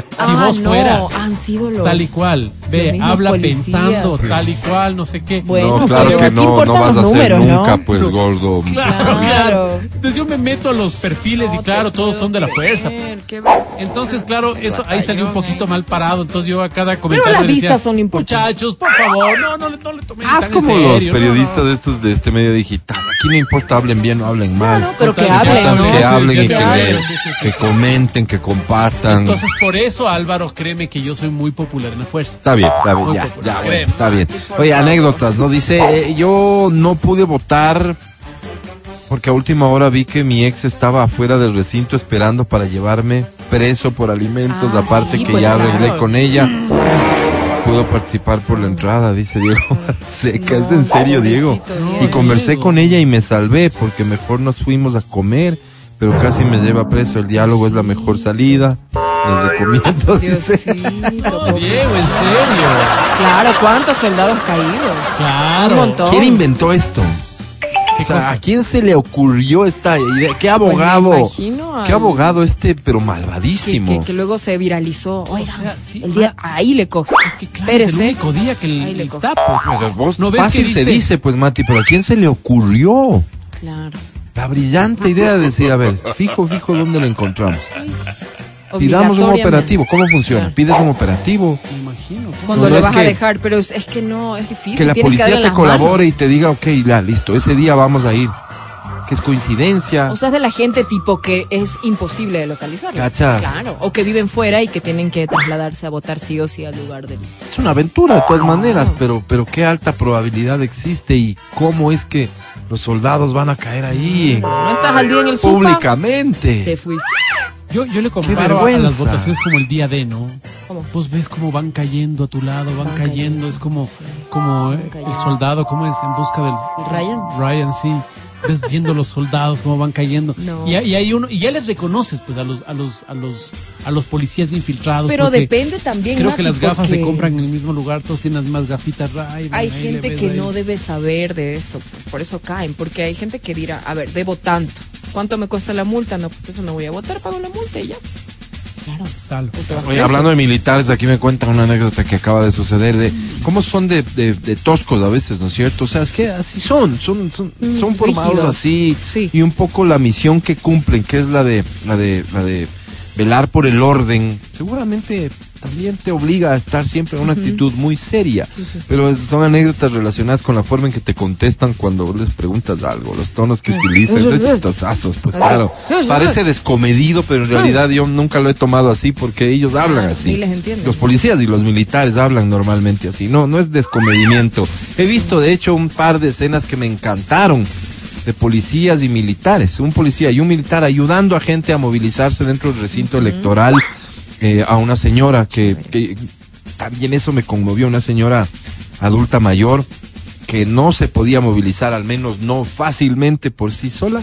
[0.02, 1.84] Si Ah, vos no, fueras han sido los...
[1.84, 3.56] tal y cual, ve, habla policías.
[3.66, 5.42] pensando tal y cual, no sé qué.
[5.42, 7.58] Bueno, no, claro pero que no, no vas a los ser números, ¿no?
[7.60, 8.64] nunca, pues, gordo.
[8.74, 9.20] Claro, Claro.
[9.20, 9.80] claro.
[9.82, 12.90] Entonces yo me meto a los perfiles y No claro, todos son de la fuerza.
[12.90, 15.68] creer, qué ver- Entonces, claro, eso ahí salió un poquito eh.
[15.68, 16.24] mal parado.
[16.24, 18.38] Entonces yo a cada comentario las le decía, vistas son importantes.
[18.38, 21.20] Muchachos, por favor, no, no, le- no le tomen Haz en como los serio, no,
[21.20, 21.66] periodistas no".
[21.66, 22.98] de estos de este medio digital.
[22.98, 24.80] Aquí no importa hablen bien o hablen mal.
[24.80, 25.92] Claro, pero que hablen, ¿no?
[25.92, 29.20] que hablen y que, comenten, que compartan.
[29.20, 32.34] Entonces, por eso, Álvaro, créeme que yo soy muy popular en la fuerza.
[32.38, 33.56] Está bien, está bien, ya, popular.
[33.56, 34.28] ya, bueno, está bien.
[34.58, 35.50] Oye, anécdotas, ¿no?
[35.50, 35.80] Dice,
[36.10, 37.96] eh, yo no pude votar
[39.10, 43.26] porque a última hora vi que mi ex estaba afuera del recinto esperando para llevarme
[43.50, 45.70] preso por alimentos, Ah, aparte sí, que pues ya claro.
[45.72, 46.50] arreglé con ella.
[47.66, 49.60] Pudo participar por la entrada, dice Diego.
[50.10, 51.60] Seca, ¿es en serio, Diego?
[52.00, 52.64] No, Y conversé Diego.
[52.64, 55.60] con ella y me salvé porque mejor nos fuimos a comer,
[56.00, 57.20] pero casi me lleva preso.
[57.20, 58.78] El diálogo es la mejor salida.
[59.30, 60.18] Les recomiendo.
[60.18, 62.68] Diosito, No, por- Diego, en serio.
[63.20, 64.98] Claro, ¿cuántos soldados caídos?
[65.18, 65.74] Claro.
[65.74, 66.10] Un montón.
[66.10, 67.02] ¿Quién inventó esto?
[67.98, 68.32] ¿Qué O sea, cosa?
[68.32, 70.38] ¿a quién se le ocurrió esta idea?
[70.38, 71.10] ¿Qué abogado?
[71.10, 74.00] Pues imagino ¿Qué abogado este, pero Que, malvadísimo?
[74.00, 75.24] que- que luego se viralizó.
[75.24, 76.56] Oiga, sea, sí, el día ah.
[76.58, 77.16] ahí le coge.
[77.26, 79.96] Es que claro, es el único día que Ahí le está, pues.
[79.96, 80.92] Vos, ¿No ves fácil que se dice?
[80.92, 83.24] dice, pues Mati, pero ¿a quién se le ocurrió?
[83.60, 83.98] Claro.
[84.36, 87.58] La brillante idea de decir, a ver, fijo, fijo, ¿dónde lo encontramos?
[88.78, 89.86] Pidamos un operativo.
[89.90, 90.42] ¿Cómo funciona?
[90.42, 90.56] Claro.
[90.56, 91.60] Pides un operativo.
[91.72, 92.32] Me imagino.
[92.46, 94.78] Cuando No, le vas a dejar, pero es, es que no, es difícil.
[94.78, 96.08] Que la tienes policía te colabore manos.
[96.08, 98.30] y te diga, ok, ya, listo, ese día vamos a ir.
[99.08, 100.12] Que es coincidencia.
[100.12, 102.94] O sea, es de la gente tipo que es imposible de localizar.
[102.94, 103.40] Cachas.
[103.40, 103.78] Claro.
[103.80, 106.76] O que viven fuera y que tienen que trasladarse a votar sí o sí al
[106.76, 107.20] lugar del.
[107.50, 112.04] Es una aventura de todas maneras, pero, pero qué alta probabilidad existe y cómo es
[112.04, 112.28] que
[112.70, 116.64] los soldados van a caer ahí No estás al día en el públicamente.
[116.66, 117.06] Te fuiste.
[117.72, 120.30] Yo, yo le comparo a- las votaciones como el día D, ¿no?
[120.68, 120.86] ¿Cómo?
[120.94, 123.90] Vos ves cómo van cayendo a tu lado, van, Van cayendo, cayendo, es como,
[124.30, 125.96] como eh, el soldado, ¿cómo es?
[126.04, 126.54] En busca del...
[126.92, 127.20] Ryan.
[127.38, 127.92] Ryan, sí.
[128.48, 130.36] Ves viendo los soldados cómo van cayendo.
[130.48, 130.66] No.
[130.68, 133.50] Y, y hay uno, y ya les reconoces, pues, a los, a los, a los,
[133.84, 135.10] a los policías infiltrados.
[135.10, 136.18] Pero depende también.
[136.18, 138.68] Creo Mati, que las gafas se compran en el mismo lugar, todos tienen las más
[138.68, 139.50] gafitas Ray.
[139.52, 140.38] Hay gente que ahí.
[140.38, 143.94] no debe saber de esto, pues por eso caen, porque hay gente que dirá, a
[143.94, 144.72] ver, debo tanto,
[145.18, 146.20] ¿cuánto me cuesta la multa?
[146.20, 147.96] No, pues eso no voy a votar, pago la multa y ya.
[148.86, 149.04] Claro.
[149.28, 149.50] Tal.
[149.88, 153.12] Oye, hablando de militares, aquí me cuentan una anécdota que acaba de suceder de
[153.42, 155.86] cómo son de, de- de toscos a veces, ¿no es cierto?
[155.86, 158.56] O sea, es que así son, son, son, Mm, son formados rígidos.
[158.56, 159.32] así Sí.
[159.34, 162.68] y un poco la misión que cumplen, que es la de, la de, la de
[163.16, 167.96] velar por el orden, seguramente también te obliga a estar siempre en una actitud muy
[167.96, 168.48] seria.
[168.88, 172.84] Pero es- son anécdotas relacionadas con la forma en que te contestan cuando les preguntas
[172.84, 174.54] algo, los tonos que utilizan, Eso es de es.
[174.54, 175.72] chistosazos, pues claro.
[176.08, 176.48] Parece es.
[176.48, 180.38] descomedido, pero en realidad yo nunca lo he tomado así porque ellos hablan Claro, así.
[180.38, 180.86] les.
[180.86, 183.28] Los policías y los militares hablan normalmente así.
[183.28, 184.68] No, no es descomedimiento.
[184.98, 187.66] He visto, de hecho, un par de escenas que me encantaron
[188.26, 189.80] de policías y militares.
[189.80, 193.74] Un policía y un militar ayudando a gente a movilizarse dentro del recinto electoral.
[194.42, 196.18] Eh, a una señora que, que
[196.78, 198.48] también eso me conmovió, una señora
[199.00, 199.86] adulta mayor
[200.48, 204.22] que no se podía movilizar, al menos no fácilmente por sí sola.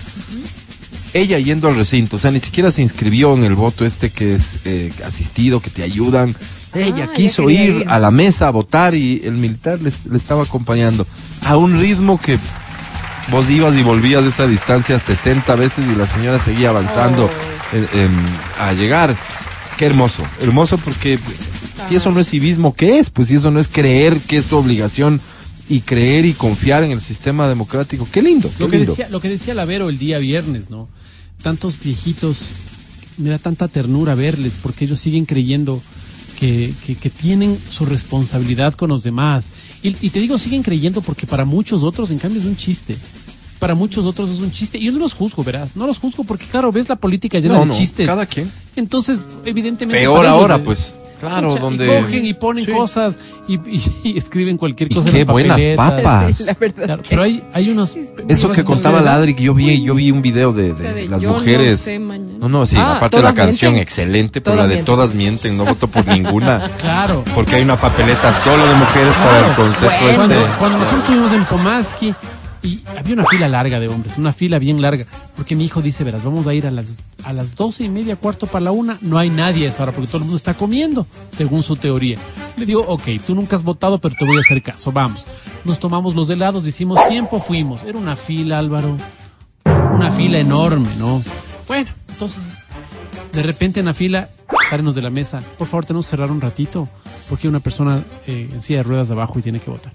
[1.13, 4.35] Ella yendo al recinto, o sea, ni siquiera se inscribió en el voto este que
[4.35, 6.35] es eh, asistido, que te ayudan.
[6.75, 7.85] Ella ella quiso ir, ir.
[7.89, 11.07] a la mesa a votar y el militar le, le estaba acompañando
[11.43, 12.39] a un ritmo que
[13.31, 17.31] vos ibas y volvías de esa distancia 60 veces y la señora seguía avanzando
[17.75, 18.63] Oh.
[18.63, 19.17] a llegar.
[19.77, 21.19] Qué hermoso, hermoso porque
[21.89, 23.11] si eso no es civismo, ¿qué es?
[23.11, 25.21] Pues si eso no es creer que es tu obligación
[25.69, 28.93] y creer y confiar en el sistema democrático, qué lindo, qué Lo que, lindo.
[28.93, 30.89] decía, lo que decía Lavero el día viernes, ¿no?
[31.43, 32.47] Tantos viejitos,
[33.19, 35.83] me da tanta ternura verles porque ellos siguen creyendo
[36.39, 39.47] que, que, que tienen su responsabilidad con los demás.
[39.83, 42.97] Y, y te digo, siguen creyendo porque para muchos otros, en cambio, es un chiste.
[43.65, 44.77] Para muchos otros es un chiste.
[44.77, 45.75] Y yo no los juzgo, verás.
[45.75, 48.07] No los juzgo porque, claro, ves la política llena No, de no, chistes.
[48.07, 48.53] cada quien.
[48.77, 50.01] Entonces, evidentemente.
[50.03, 50.95] Peor ahora, pues.
[51.21, 51.87] Claro, donde.
[51.87, 52.73] Y cogen y ponen Sí.
[52.73, 55.11] cosas y, y- y escriben cualquier Y cosa.
[55.11, 56.41] qué en las buenas papas.
[56.41, 56.85] La verdad.
[56.85, 57.97] Claro, pero hay, hay unos.
[58.29, 61.09] Eso que contaba Ladri, que yo vi, yo vi un video de, de La de
[61.09, 61.81] las yo no mujeres.
[61.81, 61.99] sé.
[61.99, 63.83] No, no, sí, Ah, aparte de la canción, mienten.
[63.83, 64.85] excelente, pero Todas la de mienten.
[64.95, 66.71] todas mienten, no voto por ninguna.
[66.79, 67.25] Claro.
[67.35, 70.51] Porque hay una papeleta solo de mujeres para el concepto Cuando, este.
[70.59, 72.15] cuando nosotros estuvimos en Pomaski
[72.65, 75.05] y había una fila larga de hombres, una fila bien larga,
[75.37, 78.17] porque mi hijo dice, verás, vamos a ir a las a las doce y media,
[78.17, 80.55] cuarto para la una, no hay nadie a esa hora porque todo el mundo está
[80.55, 82.19] comiendo, según su teoría.
[82.57, 85.27] Le digo, ok, tú nunca has votado, pero te voy a hacer caso, vamos.
[85.65, 87.83] Nos tomamos los helados, hicimos tiempo, fuimos.
[87.83, 88.97] Era una fila, Álvaro,
[89.65, 91.23] una fila enorme, ¿no?
[91.67, 92.53] Bueno, entonces,
[93.33, 94.29] de repente en la fila,
[94.69, 96.89] salimos de la mesa, por favor, tenemos que cerrar un ratito,
[97.29, 99.93] porque una persona eh, de ruedas de abajo y tiene que votar.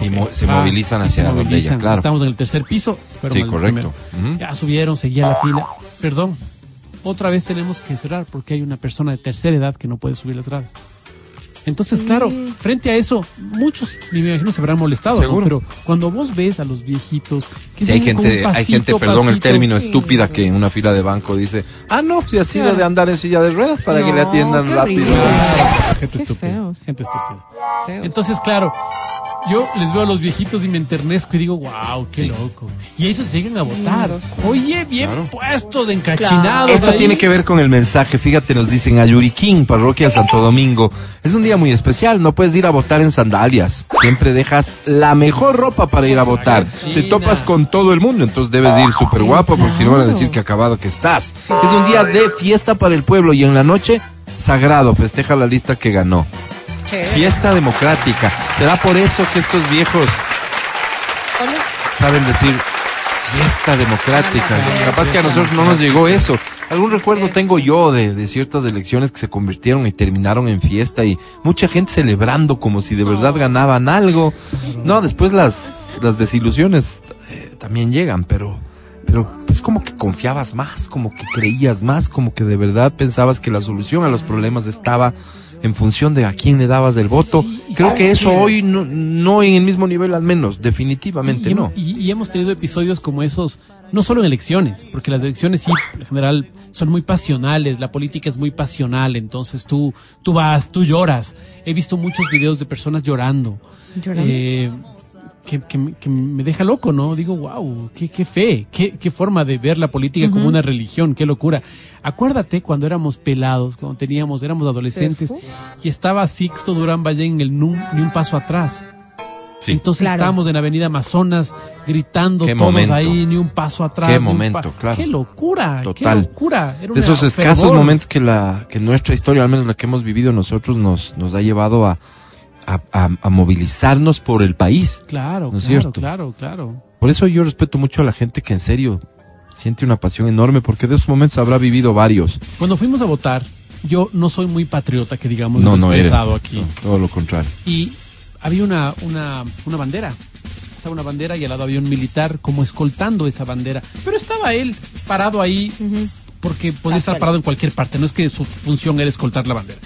[0.00, 1.80] Y mo- se Ah, movilizan hacia se donde ella, movilizan.
[1.80, 1.96] claro.
[1.96, 2.98] Estamos en el tercer piso.
[3.20, 3.92] fueron Sí, correcto.
[4.12, 4.30] primero.
[4.30, 4.38] Ujú.
[4.38, 5.66] Ya subieron, seguía la fila.
[6.00, 6.36] Perdón,
[7.02, 10.14] otra vez tenemos que cerrar porque hay una persona de tercera edad que no puede
[10.14, 10.72] subir las gradas.
[11.64, 12.30] Entonces, claro,
[12.60, 15.40] frente a eso, muchos, me imagino, se habrán molestado, ¿no?
[15.42, 18.98] Pero cuando vos ves a los viejitos que Sí, hay gente, un hay gente, pasito,
[19.00, 19.86] perdón el pasito, término, Sí.
[19.88, 22.76] estúpida que en una fila de banco dice, ah, no, pues así Claro.
[22.76, 25.06] de andar en silla de ruedas para que le No, atiendan rápido.
[25.06, 25.16] horrible.
[25.98, 26.78] gente Qué estúpida, feos.
[26.86, 27.46] gente estúpida.
[27.86, 28.04] Feo.
[28.04, 28.72] Entonces, claro,
[29.50, 32.28] yo les veo a los viejitos y me enternezco y digo, wow, qué Sí.
[32.28, 32.66] loco.
[32.98, 34.10] Y ellos llegan a votar.
[34.48, 35.28] Oye, bien Claro.
[35.30, 36.70] puestos, de encachinados.
[36.70, 36.98] Esto ahí.
[36.98, 38.18] tiene que ver con el mensaje.
[38.18, 40.90] Fíjate, nos dicen Ayuriquín, parroquia Santo Domingo.
[41.22, 42.20] Es un día muy especial.
[42.22, 43.84] No puedes ir a votar en sandalias.
[44.00, 46.64] Siempre dejas la mejor ropa para ir a votar.
[46.66, 50.02] Te topas con todo el mundo, entonces debes ir súper guapo porque si no van
[50.02, 51.32] a decir que acabado que estás.
[51.46, 54.00] Es un día de fiesta para el pueblo y en la noche,
[54.38, 54.94] sagrado.
[54.94, 56.26] Festeja la lista que ganó.
[56.86, 57.10] Chévere.
[57.10, 58.32] Fiesta democrática.
[58.58, 60.08] ¿Será por eso que estos viejos
[61.40, 61.52] Hola.
[61.98, 62.54] saben decir
[63.32, 64.46] fiesta democrática.
[64.50, 66.38] Ah, Capaz que a nosotros no nos llegó eso.
[66.70, 71.04] Algún recuerdo tengo yo de, de ciertas elecciones que se convirtieron y terminaron en fiesta
[71.04, 74.32] y mucha gente celebrando como si de verdad ganaban algo.
[74.84, 78.58] No, después las, las desilusiones eh, también llegan, pero,
[79.06, 83.38] pero es como que confiabas más, como que creías más, como que de verdad pensabas
[83.38, 85.12] que la solución a los problemas estaba
[85.62, 87.42] en función de a quién le dabas el voto.
[87.42, 88.36] Sí, Creo que eso qué?
[88.36, 91.72] hoy no, no en el mismo nivel al menos, definitivamente y, no.
[91.76, 93.58] y- y hemos tenido episodios como esos,
[93.92, 98.28] no solo en elecciones, porque las elecciones sí, en general, son muy pasionales, la política
[98.28, 101.34] es muy pasional, entonces tú, tú vas, tú lloras.
[101.64, 103.58] He visto muchos videos de personas llorando.
[104.02, 104.30] Llorando.
[104.30, 104.70] Eh,
[105.46, 107.14] que, que me- que me deja loco, ¿no?
[107.16, 111.14] Digo, wow, qué, qué fe, qué, qué forma de ver la política como una religión,
[111.14, 111.62] qué locura.
[112.02, 115.32] Acuérdate cuando éramos pelados, cuando teníamos, éramos adolescentes,
[115.82, 118.84] y estaba Sixto Durán Valle en el Num- ni un paso atrás.
[119.60, 119.72] Sí.
[119.72, 120.16] Entonces Claro.
[120.16, 121.52] estábamos en Avenida Amazonas
[121.86, 122.94] gritando todos momento.
[122.94, 124.10] ahí, ni un paso atrás.
[124.10, 124.96] Qué momento, claro.
[124.96, 126.20] Qué locura, Total.
[126.22, 126.76] qué locura.
[126.80, 127.76] Era de esos escasos fervor.
[127.78, 131.34] momentos que la que nuestra historia, al menos la que hemos vivido nosotros, nos, nos
[131.34, 131.98] ha llevado a,
[132.66, 135.02] a, a- a movilizarnos por el país.
[135.06, 136.00] Claro, ¿No es claro, cierto?
[136.00, 136.82] claro, claro.
[137.00, 139.00] Por eso yo respeto mucho a la gente que en serio
[139.56, 142.38] siente una pasión enorme, porque de esos momentos habrá vivido varios.
[142.58, 143.44] Cuando fuimos a votar,
[143.82, 146.12] yo no soy muy patriota, que digamos, no, no eres.
[146.12, 146.56] aquí.
[146.60, 147.48] no, todo lo contrario.
[147.64, 147.92] Y
[148.40, 150.12] había una, una, una bandera.
[150.76, 153.82] Estaba una bandera y al lado había un militar como escoltando esa bandera.
[154.04, 154.74] Pero estaba él
[155.06, 155.72] parado ahí
[156.40, 157.98] porque podía estar parado en cualquier parte.
[157.98, 159.80] No es que su función era escoltar la bandera.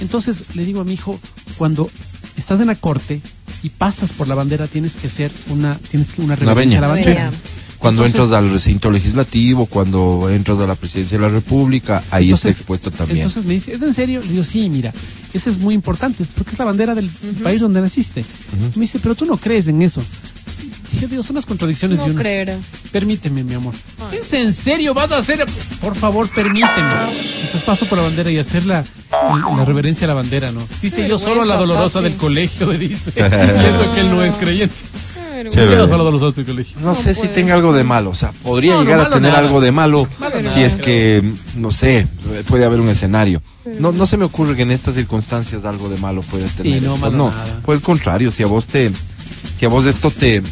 [0.00, 1.18] Entonces le digo a mi hijo,
[1.56, 1.90] cuando
[2.36, 3.20] estás en la corte
[3.62, 6.82] y pasas por la bandera, tienes que hacer una, tienes que una Una reverencia a
[6.82, 7.30] la bandera.
[7.78, 12.32] Cuando Entonces- entras al recinto legislativo, cuando entras a la presidencia de la República, ahí
[12.32, 13.18] está Entonces- expuesto también.
[13.18, 14.20] Entonces me dice, ¿es en serio?
[14.20, 14.92] Le digo, sí, mira,
[15.32, 17.08] eso es muy importante, es porque es la bandera del
[17.42, 18.24] país donde naciste.
[18.74, 20.02] Me dice, pero tú no crees en eso.
[20.90, 22.20] Sí, Dios, son las contradicciones de No uno.
[22.22, 22.58] creerás.
[22.90, 23.74] Permíteme, mi amor.
[24.12, 24.94] ¿Es en serio?
[24.94, 25.44] ¿Vas a hacer?
[25.80, 27.40] Por favor, permíteme.
[27.42, 28.84] Entonces paso por la bandera y hacer la,
[29.56, 30.66] la reverencia a la bandera, ¿no?
[30.82, 32.10] Dice, Qué yo solo a la dolorosa papi.
[32.10, 33.12] del colegio, dice.
[33.16, 34.74] y eso que él no es creyente.
[35.50, 35.76] Chévere.
[35.76, 36.76] Yo solo a la dolorosa del colegio.
[36.80, 39.30] No, sé si tenga algo de malo, o sea, podría No, no, llegar a tener
[39.30, 39.38] nada.
[39.38, 41.22] algo de malo Malo si nada, es que,
[41.54, 42.08] no sé,
[42.48, 43.40] puede haber un escenario.
[43.78, 46.82] No, no se me ocurre que en estas circunstancias algo de malo puede tener.
[46.82, 46.98] no, esto.
[46.98, 47.60] malo no, nada.
[47.64, 48.90] por el contrario, si a vos te,
[49.56, 50.42] si a vos esto te,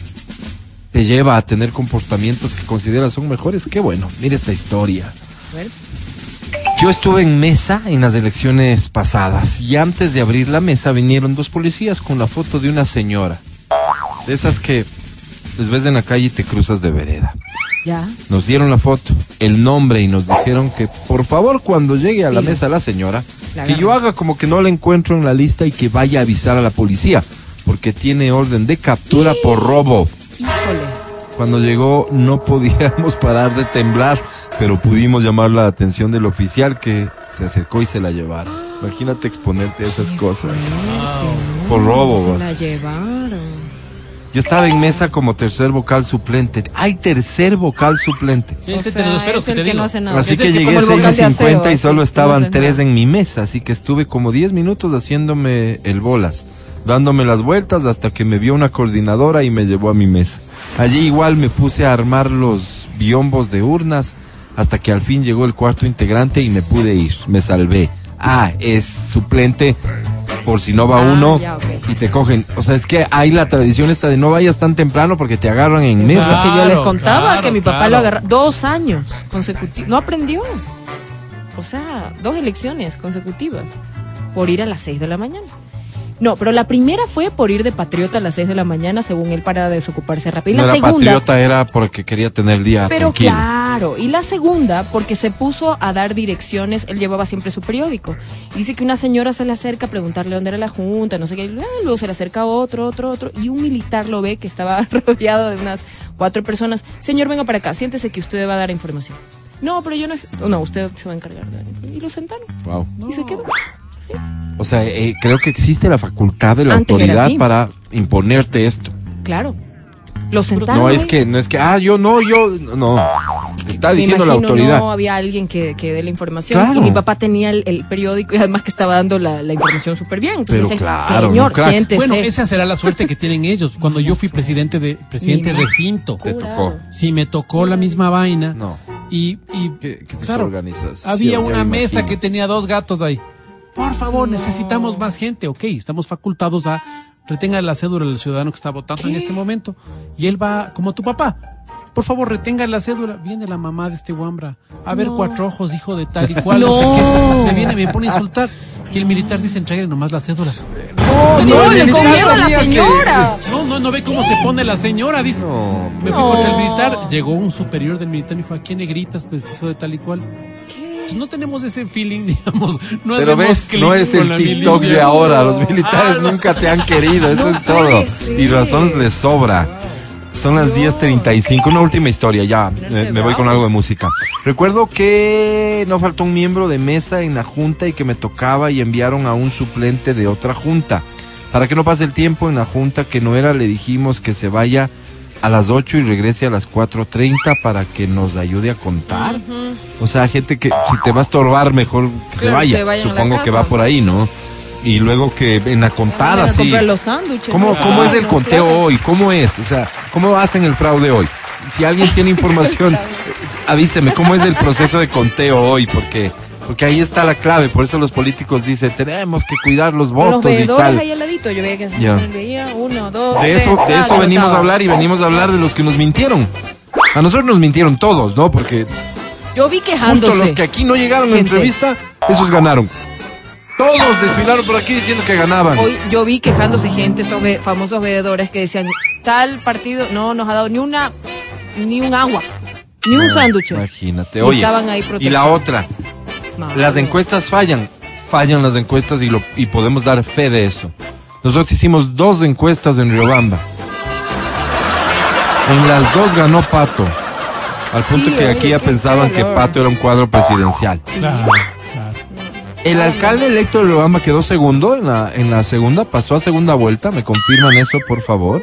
[0.97, 4.09] te lleva a tener comportamientos que consideras son mejores, qué bueno.
[4.19, 5.13] Mira esta historia.
[6.81, 11.35] Yo estuve en mesa en las elecciones pasadas y antes de abrir la mesa vinieron
[11.35, 13.39] dos policías con la foto de una señora.
[14.27, 14.87] De esas que
[15.59, 17.35] les ves en la calle y te cruzas de vereda.
[17.85, 18.09] Ya.
[18.31, 22.31] Nos dieron la foto, el nombre y nos dijeron que por favor cuando llegue a
[22.31, 23.23] la mesa la señora,
[23.55, 26.21] La que yo haga como que no la encuentro en la lista y que vaya
[26.21, 27.23] a avisar a la policía,
[27.67, 30.09] porque tiene orden de captura por robo.
[31.37, 34.19] Cuando llegó no podíamos parar de temblar,
[34.59, 38.55] pero pudimos llamar la atención del oficial que se acercó y se la llevaron.
[38.83, 40.53] Imagínate exponerte a esas cosas.
[41.69, 42.35] Por robo.
[42.35, 43.76] Se la llevaron.
[44.37, 46.63] Yo estaba en mesa como tercer vocal suplente.
[46.75, 48.55] Hay tercer vocal suplente.
[48.67, 49.79] Este O sea, de los feros es que el te que digo.
[49.79, 50.21] no hace nada.
[50.21, 52.83] Así que llegué de 6 y 50 y solo estaban no tres nada.
[52.83, 56.45] en mi mesa, así que estuve como 10 minutos haciéndome el bolas,
[56.85, 60.41] dándome las vueltas hasta que me vio una coordinadora y me llevó a mi mesa.
[60.77, 64.17] Allí igual me puse a armar los biombos de urnas
[64.55, 67.89] hasta que al fin llegó el cuarto integrante y me pude ir, me salvé.
[68.19, 69.77] Ah, es suplente
[70.47, 72.47] por si no va Ah, uno ya, y te cogen.
[72.57, 75.51] O sea, es que hay la tradición esta de no vayas tan temprano porque te
[75.51, 76.37] agarran en Es mesa.
[76.37, 77.91] lo que yo les Claro, contaba, claro, que mi papá claro.
[77.91, 79.91] lo agarró dos años consecutivos.
[79.91, 80.43] No aprendió.
[81.59, 83.65] O sea, dos elecciones consecutivas
[84.35, 85.47] por ir a las 6 de la mañana.
[86.19, 89.03] No, pero la primera fue por ir de patriota a las 6 de la mañana,
[89.03, 90.57] según él, para desocuparse rápido.
[90.57, 93.33] Y no la segunda, patriota, era porque quería tener el día pero tranquilo.
[93.33, 98.17] claro, y la segunda, porque se puso a dar direcciones, él llevaba siempre su periódico.
[98.55, 101.27] Y dice que una señora se le acerca a preguntarle dónde era la junta, no
[101.27, 104.39] sé qué, y luego se le acerca otro, otro, otro, y un militar lo ve
[104.39, 105.83] que estaba rodeado de unas
[106.17, 106.83] cuatro personas.
[106.99, 109.19] Señor, venga para acá, siéntese que usted va a dar información.
[109.61, 110.15] No, pero yo no.
[110.49, 111.97] No, usted se va a encargar de dar información.
[111.97, 112.47] Y lo sentaron.
[112.65, 112.87] Wow.
[113.09, 113.45] Y se quedó.
[114.07, 114.13] Sí.
[114.59, 118.91] O sea, eh, creo que existe la facultad de la Antes autoridad para imponerte esto.
[119.23, 119.55] Claro.
[120.33, 120.83] Lo sentaron.
[120.83, 122.99] No es que, no es que, ah, yo no, yo, no.
[123.69, 124.79] Está Me diciendo la imagino, autoridad.
[124.81, 126.59] No había alguien que, que dé la información.
[126.59, 126.81] Claro.
[126.81, 129.95] Y mi papá tenía el, el periódico y además que estaba dando la, la información
[129.95, 130.41] súper bien.
[130.41, 131.97] Entonces Pero claro, señor, siéntese.
[132.09, 133.75] Bueno, esa será la suerte que tienen ellos.
[133.79, 136.75] Cuando yo fui presidente de presidente Mi recinto, Te tocó.
[136.91, 138.53] sí me tocó la misma vaina.
[138.53, 138.79] No.
[139.11, 140.51] Y, y Qué- qué claro,
[141.05, 143.21] había una me mesa que tenía dos gatos ahí.
[143.77, 145.47] Por favor, necesitamos más gente.
[145.49, 146.83] Ok, estamos facultados a
[147.29, 149.77] retenga la cédula del ciudadano que está votando en este momento.
[150.17, 151.37] Y él va como tu papá.
[151.93, 153.15] Por favor, retenga la cédula.
[153.17, 154.57] Viene la mamá de este guambra.
[154.85, 156.61] A ver, cuatro ojos, hijo de tal y cual.
[156.61, 156.73] No.
[156.73, 156.95] sé No.
[156.97, 157.53] qué.
[157.53, 158.49] Me viene, me pone a insultar.
[158.93, 160.53] Y el militar dice, entregue nomás la cédula.
[160.97, 163.37] No, no, le con militar miedo a la que- señora.
[163.51, 165.41] No, no, no ve cómo se pone la señora, dice.
[165.43, 165.91] No.
[166.03, 166.31] Me fui No.
[166.31, 169.27] contra el militar, llegó un superior del militar y me dijo, ¿a quién le gritas,
[169.27, 170.23] pues, hijo de tal y cual?
[171.07, 172.79] Pues no tenemos ese feeling, digamos.
[173.05, 175.43] No Pero ves, no es el TikTok de ahora.
[175.45, 176.33] Los Ah, militares no.
[176.33, 177.29] nunca te han querido.
[177.31, 178.07] Eso No es todo.
[178.07, 178.41] ser.
[178.41, 179.69] Y razones les sobra.
[180.33, 181.67] Son las 10.35.
[181.69, 182.71] Una última historia, ya.
[182.91, 184.09] Eh, me voy con algo de música.
[184.45, 188.71] Recuerdo que no faltó un miembro de mesa en la junta y que me tocaba
[188.71, 191.03] y enviaron a un suplente de otra junta.
[191.53, 194.35] Para que no pase el tiempo en la junta que no era, le dijimos que
[194.35, 194.91] se vaya
[195.41, 199.37] a las 8 y regrese a las 4.30 para que nos ayude a contar.
[200.01, 202.85] O sea, gente que si te va a estorbar, mejor que se Claro, vaya.
[202.97, 204.29] se Supongo que va por ahí, ¿no?
[204.85, 206.59] Y luego que en la contada, sí.
[206.59, 207.49] comprar los sándwiches.
[207.49, 207.81] ¿Cómo, ¿no?
[207.81, 208.81] ¿Cómo es el conteo claro.
[208.83, 208.97] hoy?
[208.99, 209.59] ¿Cómo es?
[209.59, 211.27] O sea, ¿cómo hacen el fraude hoy?
[211.77, 212.97] Si alguien tiene información,
[213.67, 215.87] avíseme, ¿cómo es el proceso de conteo hoy?
[215.87, 216.31] Porque,
[216.67, 217.69] porque ahí está la clave.
[217.69, 220.99] Por eso los políticos dicen, tenemos que cuidar los Los votos y tal.
[221.01, 224.19] ahí al ladito, yo veía que se veía uno, dos, De tres, eso, de eso
[224.19, 226.47] venimos a hablar y venimos a hablar de los que nos mintieron.
[227.15, 228.51] A nosotros nos mintieron todos, ¿no?
[228.53, 228.87] Porque
[229.57, 230.39] Yo vi justo quejándose.
[230.39, 231.97] los que aquí no llegaron a la entrevista,
[232.29, 232.89] esos ganaron.
[233.79, 235.79] Todos desfilaron por aquí diciendo que ganaban.
[235.79, 238.87] Hoy yo vi quejándose gente, estos ve- famosos veedores que decían,
[239.25, 241.13] tal partido no nos ha dado ni una,
[241.77, 242.43] ni un agua,
[243.07, 243.73] ni un sándwich.
[243.73, 244.59] Imagínate, Y oye.
[244.59, 245.87] estaban ahí y la otra,
[246.57, 246.77] Madre.
[246.81, 247.89] las encuestas fallan.
[248.31, 250.91] Fallan las encuestas y, lo, y podemos dar fe de eso.
[251.45, 253.59] Nosotros hicimos dos encuestas en Riobamba.
[255.71, 257.05] En las dos ganó Pato.
[257.97, 259.45] Al punto Sí, que oye, aquí ya pensaban que.
[259.45, 261.01] Pato era un cuadro presidencial.
[261.19, 261.67] Claro, claro.
[262.85, 266.75] El alcalde electo de Riobamba quedó segundo en la, en la segunda, pasó a segunda
[266.75, 267.11] vuelta.
[267.11, 268.63] ¿Me confirman eso, por favor?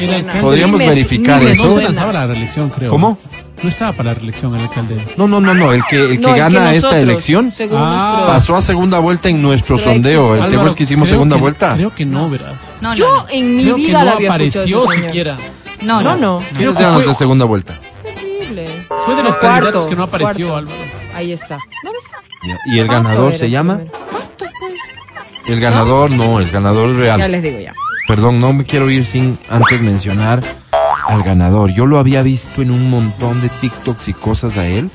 [0.00, 1.62] No me Podríamos me- verificar me eso.
[1.64, 1.88] No se suena.
[1.90, 2.90] lanzaba la reelección, creo.
[2.90, 3.18] ¿Cómo?
[3.62, 4.96] No estaba para la reelección el alcalde.
[5.16, 5.72] No, no, no, no.
[5.72, 8.24] El que, el que No, el que gana esta elección Ah.
[8.26, 10.28] pasó a segunda vuelta en nuestro sondeo.
[10.34, 11.74] El Álvaro, tema es que hicimos creo segunda que- vuelta.
[11.74, 12.74] Creo que no, verás.
[12.80, 13.26] No, no, Yo no.
[13.30, 15.36] en mi creo que vida no la había apareció escuchado siquiera.
[15.82, 16.38] No, No, no.
[16.56, 17.74] Creo ¿Quiénes que fue- de segunda vuelta?
[18.48, 18.86] Terrible.
[19.04, 20.70] Fue de los Cuarto, candidatos que no apareció, cuarto.
[20.72, 20.90] Álvaro.
[21.14, 21.58] Ahí está.
[21.84, 22.02] ¿No ves?
[22.66, 23.80] Y el ganador se llama.
[24.10, 24.74] Pato, pues.
[25.46, 27.32] El ganador, no, el ganador es Ya real.
[27.32, 27.74] les digo ya.
[28.08, 30.42] Perdón, no me quiero ir sin antes mencionar
[31.08, 31.70] al ganador.
[31.72, 34.90] Yo lo había visto en un montón de TikToks y cosas a él.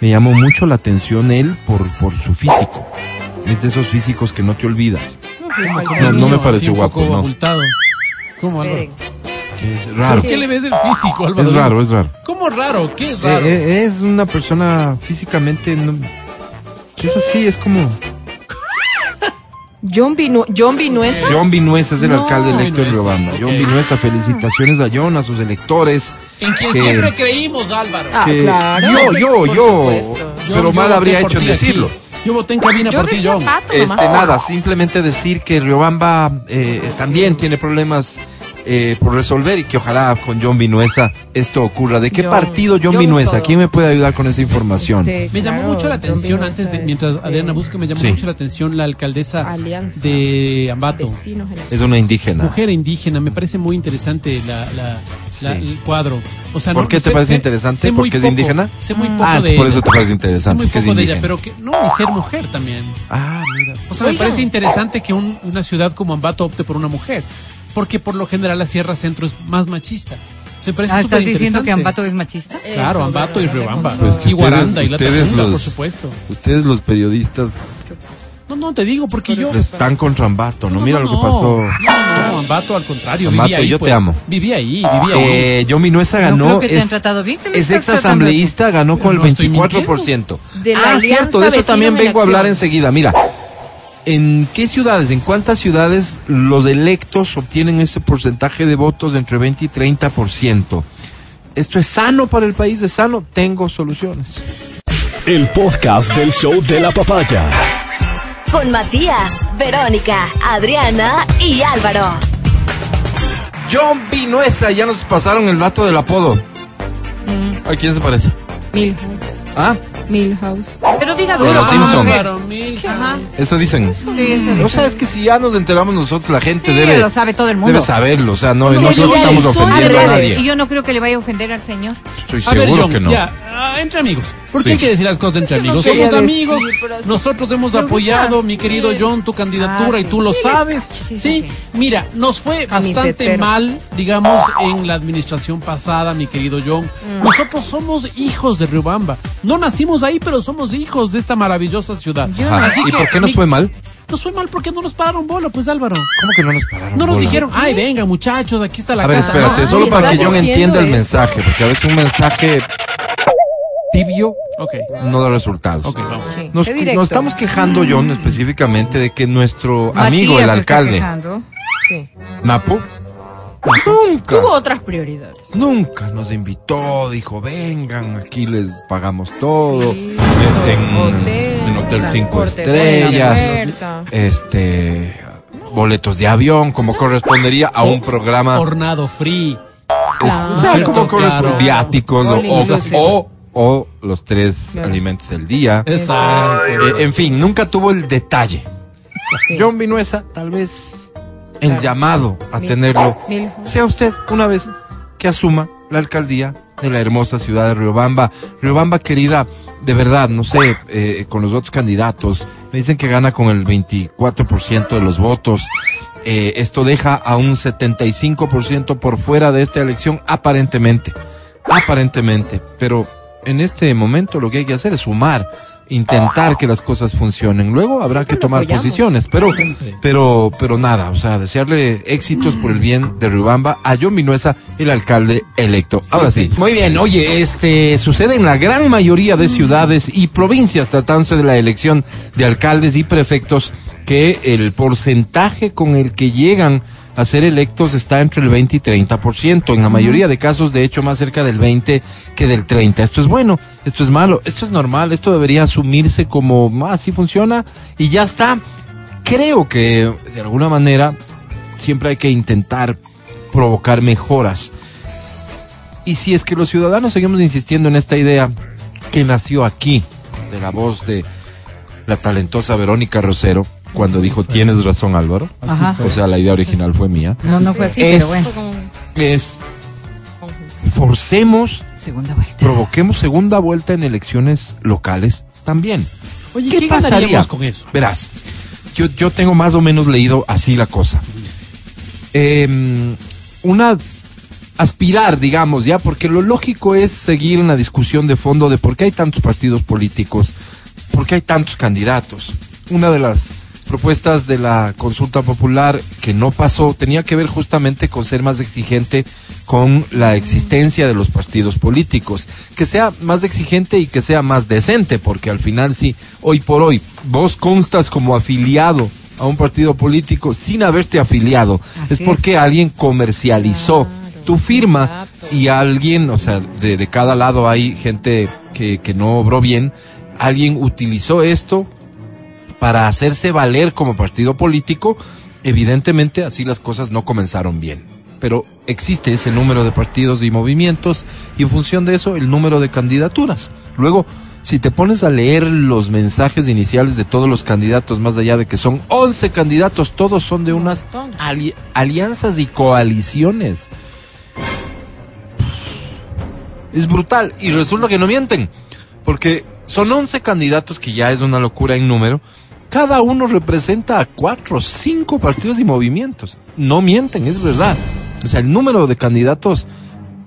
[0.00, 2.86] Me llamó mucho la atención él por, por su físico.
[3.46, 5.18] Es de esos físicos que no te olvidas.
[5.40, 7.18] No, pues, No, no me pareció guapo, poco no.
[7.18, 7.60] abultado.
[8.40, 8.80] ¿Cómo, Álvaro?
[9.62, 10.20] Es raro.
[10.22, 11.48] ¿Por qué le ves el físico, Álvaro?
[11.48, 12.08] Es raro, es raro.
[12.24, 12.94] ¿Cómo raro?
[12.96, 13.44] ¿Qué es raro?
[13.44, 15.76] Eh, eh, es una persona físicamente.
[15.76, 15.94] no-
[17.02, 17.80] es así, es como.
[19.94, 21.26] John, Vinu John Vinuesa.
[21.32, 23.32] John Vinuesa es el No, alcalde electo de Riobamba.
[23.32, 23.38] ok.
[23.40, 26.10] John Vinuesa, felicitaciones a John, a sus electores.
[26.40, 28.10] en quien que- siempre creímos, Álvaro.
[28.12, 28.86] Ah, que claro.
[29.12, 30.14] Yo, yo, Por yo.
[30.48, 31.66] Pero yo mal habría hecho en ti aquí.
[31.66, 31.90] decirlo.
[32.26, 33.42] Yo voté en cabina Yo por ti, John.
[33.42, 38.16] pato Este, nada, simplemente decir que Riobamba eh, también tiene problemas
[38.66, 42.00] eh, por resolver y que ojalá con John Vinuesa esto ocurra.
[42.00, 43.30] ¿De qué John- partido John John Vinuesa?
[43.38, 43.42] todo.
[43.46, 45.08] ¿Quién me puede ayudar con esa información?
[45.08, 48.00] Este, Me llamó claro, mucho la atención antes de, mientras eh, Adriana busca, me llamó
[48.00, 48.08] Sí.
[48.08, 50.00] mucho la atención la alcaldesa Alianza.
[50.00, 51.04] de Ambato.
[51.70, 52.44] Es una indígena.
[52.44, 54.98] Mujer indígena, me parece muy interesante la, la-
[55.42, 55.68] la- Sí.
[55.72, 56.20] el cuadro.
[56.52, 57.80] O sea, ¿Por no- qué te sé- parece sé- interesante?
[57.80, 58.68] sé muy ¿Porque es indígena?
[58.78, 59.68] Sé muy poco Ah, de por ella.
[59.68, 61.36] eso te parece Sé interesante, muy que es poco de ella, indígena.
[61.38, 62.84] pero que no, y ser mujer también.
[63.08, 63.72] Ah, mira.
[63.88, 67.22] O sea, me parece interesante que un- una ciudad como Ambato opte por una mujer,
[67.74, 70.16] porque por lo general la Sierra Centro es más machista.
[70.64, 72.56] Se parece Ah, ¿Estás diciendo que Ambato es machista?
[72.74, 73.46] Claro, Ambato y.
[73.46, 73.94] Riobamba.
[73.98, 76.10] Pues que y ustedes- Guaranda y la por los- supuesto.
[76.28, 77.50] Ustedes los periodistas
[78.46, 79.50] No, no, te digo, porque yo...
[79.52, 80.80] están contra Ambato, ¿no?
[80.80, 81.60] Mira lo que pasó.
[81.62, 83.28] No, no, Ambato al contrario.
[83.28, 83.92] Ambato, viví ahí, yo te pues.
[83.92, 84.14] amo.
[84.26, 85.24] Viví ahí, viví ahí.
[85.30, 86.44] Eh, John Vinuesa No ganó.
[86.46, 89.22] creo que te es, han tratado bien, ¿qué le es ex asambleísta, ganó con No
[89.22, 90.38] el estoy 24%.
[90.62, 92.90] De la ah, cierto, de eso también en vengo a hablar enseguida.
[92.92, 93.14] Mira,
[94.06, 99.38] ¿en qué ciudades, en cuántas ciudades los electos obtienen ese porcentaje de votos de entre
[99.38, 100.82] 20 y 30%?
[101.54, 102.80] ¿Esto es sano para el país?
[102.82, 103.24] ¿Es sano?
[103.32, 104.42] Tengo soluciones.
[105.26, 107.44] El podcast del show de la papaya.
[108.50, 112.14] Con Matías, Verónica, Adriana y Álvaro.
[113.72, 116.36] John Vinuesa, ya nos pasaron el dato del apodo.
[117.64, 118.30] ¿A quién se parece?
[118.72, 119.38] Milhouse.
[119.56, 119.76] ¿Ah?
[120.10, 120.78] Milhouse.
[120.98, 121.52] Pero diga duro.
[121.54, 122.06] los Simpsons.
[122.10, 122.40] Claro.
[123.38, 123.94] Eso dicen.
[123.94, 124.68] Sí, eso No dice.
[124.68, 126.98] sabes que si ya nos enteramos nosotros, la gente Sí, debe.
[126.98, 127.72] lo sabe todo el mundo.
[127.72, 130.32] Debe saberlo, o sea, no, no creo que estamos ofendiendo a redes.
[130.32, 130.44] Y nadie.
[130.44, 131.96] yo no creo que le vaya a ofender al señor.
[132.18, 133.10] Estoy A ver, seguro John, que no.
[133.10, 134.24] ya, ah, entre amigos.
[134.52, 134.72] ¿Por qué Sí.
[134.72, 135.84] hay que decir las cosas entre no amigos?
[135.84, 136.62] Somos amigos.
[137.06, 138.90] Nosotros hemos apoyado, más mi querido.
[138.98, 140.08] John, tu candidatura Ah, y sí.
[140.10, 140.82] tú lo sabes.
[140.90, 141.48] sí, Sí, sí, sí.
[141.74, 146.84] Mira, nos fue bastante mal, digamos, en la administración pasada, mi querido John.
[146.84, 147.24] Mm.
[147.24, 149.16] Nosotros somos hijos de Riobamba.
[149.42, 152.28] No nacimos ahí, pero somos hijos de esta maravillosa ciudad.
[152.50, 153.70] Así ¿Y que, por qué nos mi- fue mal?
[154.10, 155.94] Nos fue mal porque no nos pararon bola, pues Álvaro.
[155.94, 156.98] ¿Cómo que no nos pararon?
[156.98, 157.26] No nos bola?
[157.28, 159.28] dijeron, ay, venga, muchachos, aquí está la A ver, casa.
[159.28, 162.60] espérate, No, solo para que John entienda el mensaje, porque a veces un mensaje
[164.04, 164.34] tibio
[165.04, 165.86] no da resultados.
[165.86, 166.26] ok, vamos.
[166.28, 166.50] Sí.
[166.52, 171.42] Nos, estamos quejando, John, específicamente de que nuestro Matías amigo, el alcalde, quejando.
[171.88, 172.08] Sí.
[172.44, 172.78] Napo,
[173.86, 175.36] nunca, Tuvo otras prioridades.
[175.54, 180.16] nunca nos invitó, dijo, vengan, aquí les pagamos todo, Sí,
[180.66, 183.52] en, hotel, en hotel cinco estrellas,
[184.10, 185.18] este,
[185.74, 189.58] boletos de avión, como correspondería a un programa, Hornado free.
[190.18, 190.54] Claro.
[190.54, 191.58] o sea, Cierto, como corresponde, claro.
[191.58, 192.26] viáticos
[192.94, 195.82] o- o los tres alimentos del día.
[195.86, 196.66] Exacto.
[196.98, 198.64] Eh, en fin, nunca tuvo el detalle.
[199.48, 199.56] Sí.
[199.58, 201.10] John Vinuesa, tal vez
[201.60, 201.82] el Claro.
[201.82, 204.68] llamado a Mil- tenerlo mil- sea usted una vez
[205.18, 208.30] que asuma la alcaldía de la hermosa ciudad de Riobamba.
[208.62, 209.46] Riobamba querida,
[209.82, 213.64] de verdad, no sé, eh, con los otros candidatos, me dicen que gana con el
[213.66, 215.68] 24% de los votos.
[216.24, 221.12] Eh, esto deja a un 75% por fuera de esta elección, aparentemente.
[221.64, 222.60] Aparentemente.
[222.78, 223.06] Pero
[223.44, 225.46] en este momento lo que hay que hacer es sumar,
[225.90, 227.72] intentar que las cosas funcionen.
[227.72, 229.50] Luego habrá que tomar posiciones, pero,
[230.00, 234.56] pero, pero nada, o sea, desearle éxitos por el bien de Riobamba a John Vinuesa,
[234.78, 236.00] el alcalde electo.
[236.10, 236.48] Ahora sí.
[236.58, 241.44] Muy bien, oye, este sucede en la gran mayoría de ciudades y provincias tratándose de
[241.44, 242.04] la elección
[242.36, 243.72] de alcaldes y prefectos
[244.06, 246.82] que el porcentaje con el que llegan
[247.20, 249.74] a ser electos está entre el 20 y 30%.
[249.74, 252.02] En la mayoría de casos, de hecho, más cerca del 20
[252.34, 253.02] que del 30.
[253.02, 257.12] Esto es bueno, esto es malo, esto es normal, esto debería asumirse como "Ah, así
[257.12, 257.64] funciona
[257.98, 258.58] y ya está.
[259.24, 261.16] Creo que de alguna manera
[261.76, 262.98] siempre hay que intentar
[263.52, 264.72] provocar mejoras.
[266.04, 268.50] Y si es que los ciudadanos seguimos insistiendo en esta idea
[269.10, 270.02] que nació aquí,
[270.50, 271.24] de la voz de
[272.06, 275.48] la talentosa Verónica Rosero, cuando dijo, tienes razón Álvaro.
[275.66, 275.96] Ajá.
[276.04, 277.36] O sea, la idea original fue mía.
[277.42, 278.48] No, no fue así, Es- pero bueno.
[279.16, 279.56] Es,
[280.94, 282.56] forcemos, Segunda vuelta.
[282.58, 286.06] provoquemos segunda vuelta en elecciones locales también.
[286.54, 287.44] Oye, ¿Qué ¿qué, pasaría?
[287.44, 287.84] con eso?
[287.92, 288.30] Verás,
[288.94, 291.20] yo, yo tengo más o menos leído así la cosa.
[292.32, 293.14] Eh,
[293.62, 293.98] una
[294.78, 298.96] aspirar, digamos, ya, porque lo lógico es seguir en la discusión de fondo de por
[298.96, 300.52] qué hay tantos partidos políticos,
[301.12, 302.54] por qué hay tantos candidatos.
[302.88, 303.48] Una de las
[303.90, 308.60] propuestas de la consulta popular que no pasó tenía que ver justamente con ser más
[308.60, 309.24] exigente
[309.66, 314.68] con la existencia de los partidos políticos, que sea más exigente y que sea más
[314.68, 319.10] decente, porque al final sí, hoy por hoy, vos constas como afiliado
[319.40, 324.06] a un partido político sin haberte afiliado, Así es porque alguien comercializó
[324.44, 329.40] tu firma y alguien, o sea, de, de cada lado hay gente que, que no
[329.40, 329.92] obró bien,
[330.38, 331.88] alguien utilizó esto
[332.80, 335.16] para hacerse valer como partido político,
[335.62, 338.04] evidentemente así las cosas no comenzaron bien.
[338.40, 341.26] Pero existe ese número de partidos y movimientos
[341.58, 343.70] y en función de eso el número de candidaturas.
[343.98, 344.24] Luego,
[344.62, 348.66] si te pones a leer los mensajes iniciales de todos los candidatos, más allá de
[348.66, 351.06] que son 11 candidatos, todos son de unas
[351.38, 353.90] ali- alianzas y coaliciones.
[356.92, 357.52] Es brutal.
[357.60, 358.68] Y resulta que no mienten.
[359.24, 362.40] Porque son 11 candidatos, que ya es una locura en número.
[362.90, 366.58] Cada uno representa a cuatro, cinco partidos y movimientos.
[366.76, 367.96] No mienten, es verdad.
[368.44, 369.86] O sea, el número de candidatos,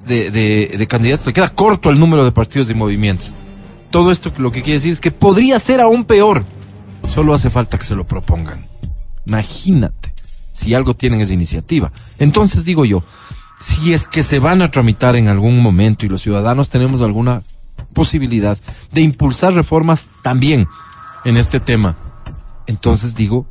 [0.05, 3.33] de, de, candidatos, le queda corto al número de partidos y movimientos.
[3.91, 6.43] Todo esto lo que quiere decir es que podría ser aún peor.
[7.07, 8.65] Solo hace falta que se lo propongan.
[9.25, 10.13] Imagínate
[10.51, 11.93] si algo tienen esa iniciativa.
[12.19, 13.03] Entonces digo yo,
[13.61, 17.43] si es que se van a tramitar en algún momento y los ciudadanos tenemos alguna
[17.93, 18.57] posibilidad
[18.91, 20.67] de impulsar reformas también
[21.23, 21.95] en este tema,
[22.67, 23.45] entonces digo,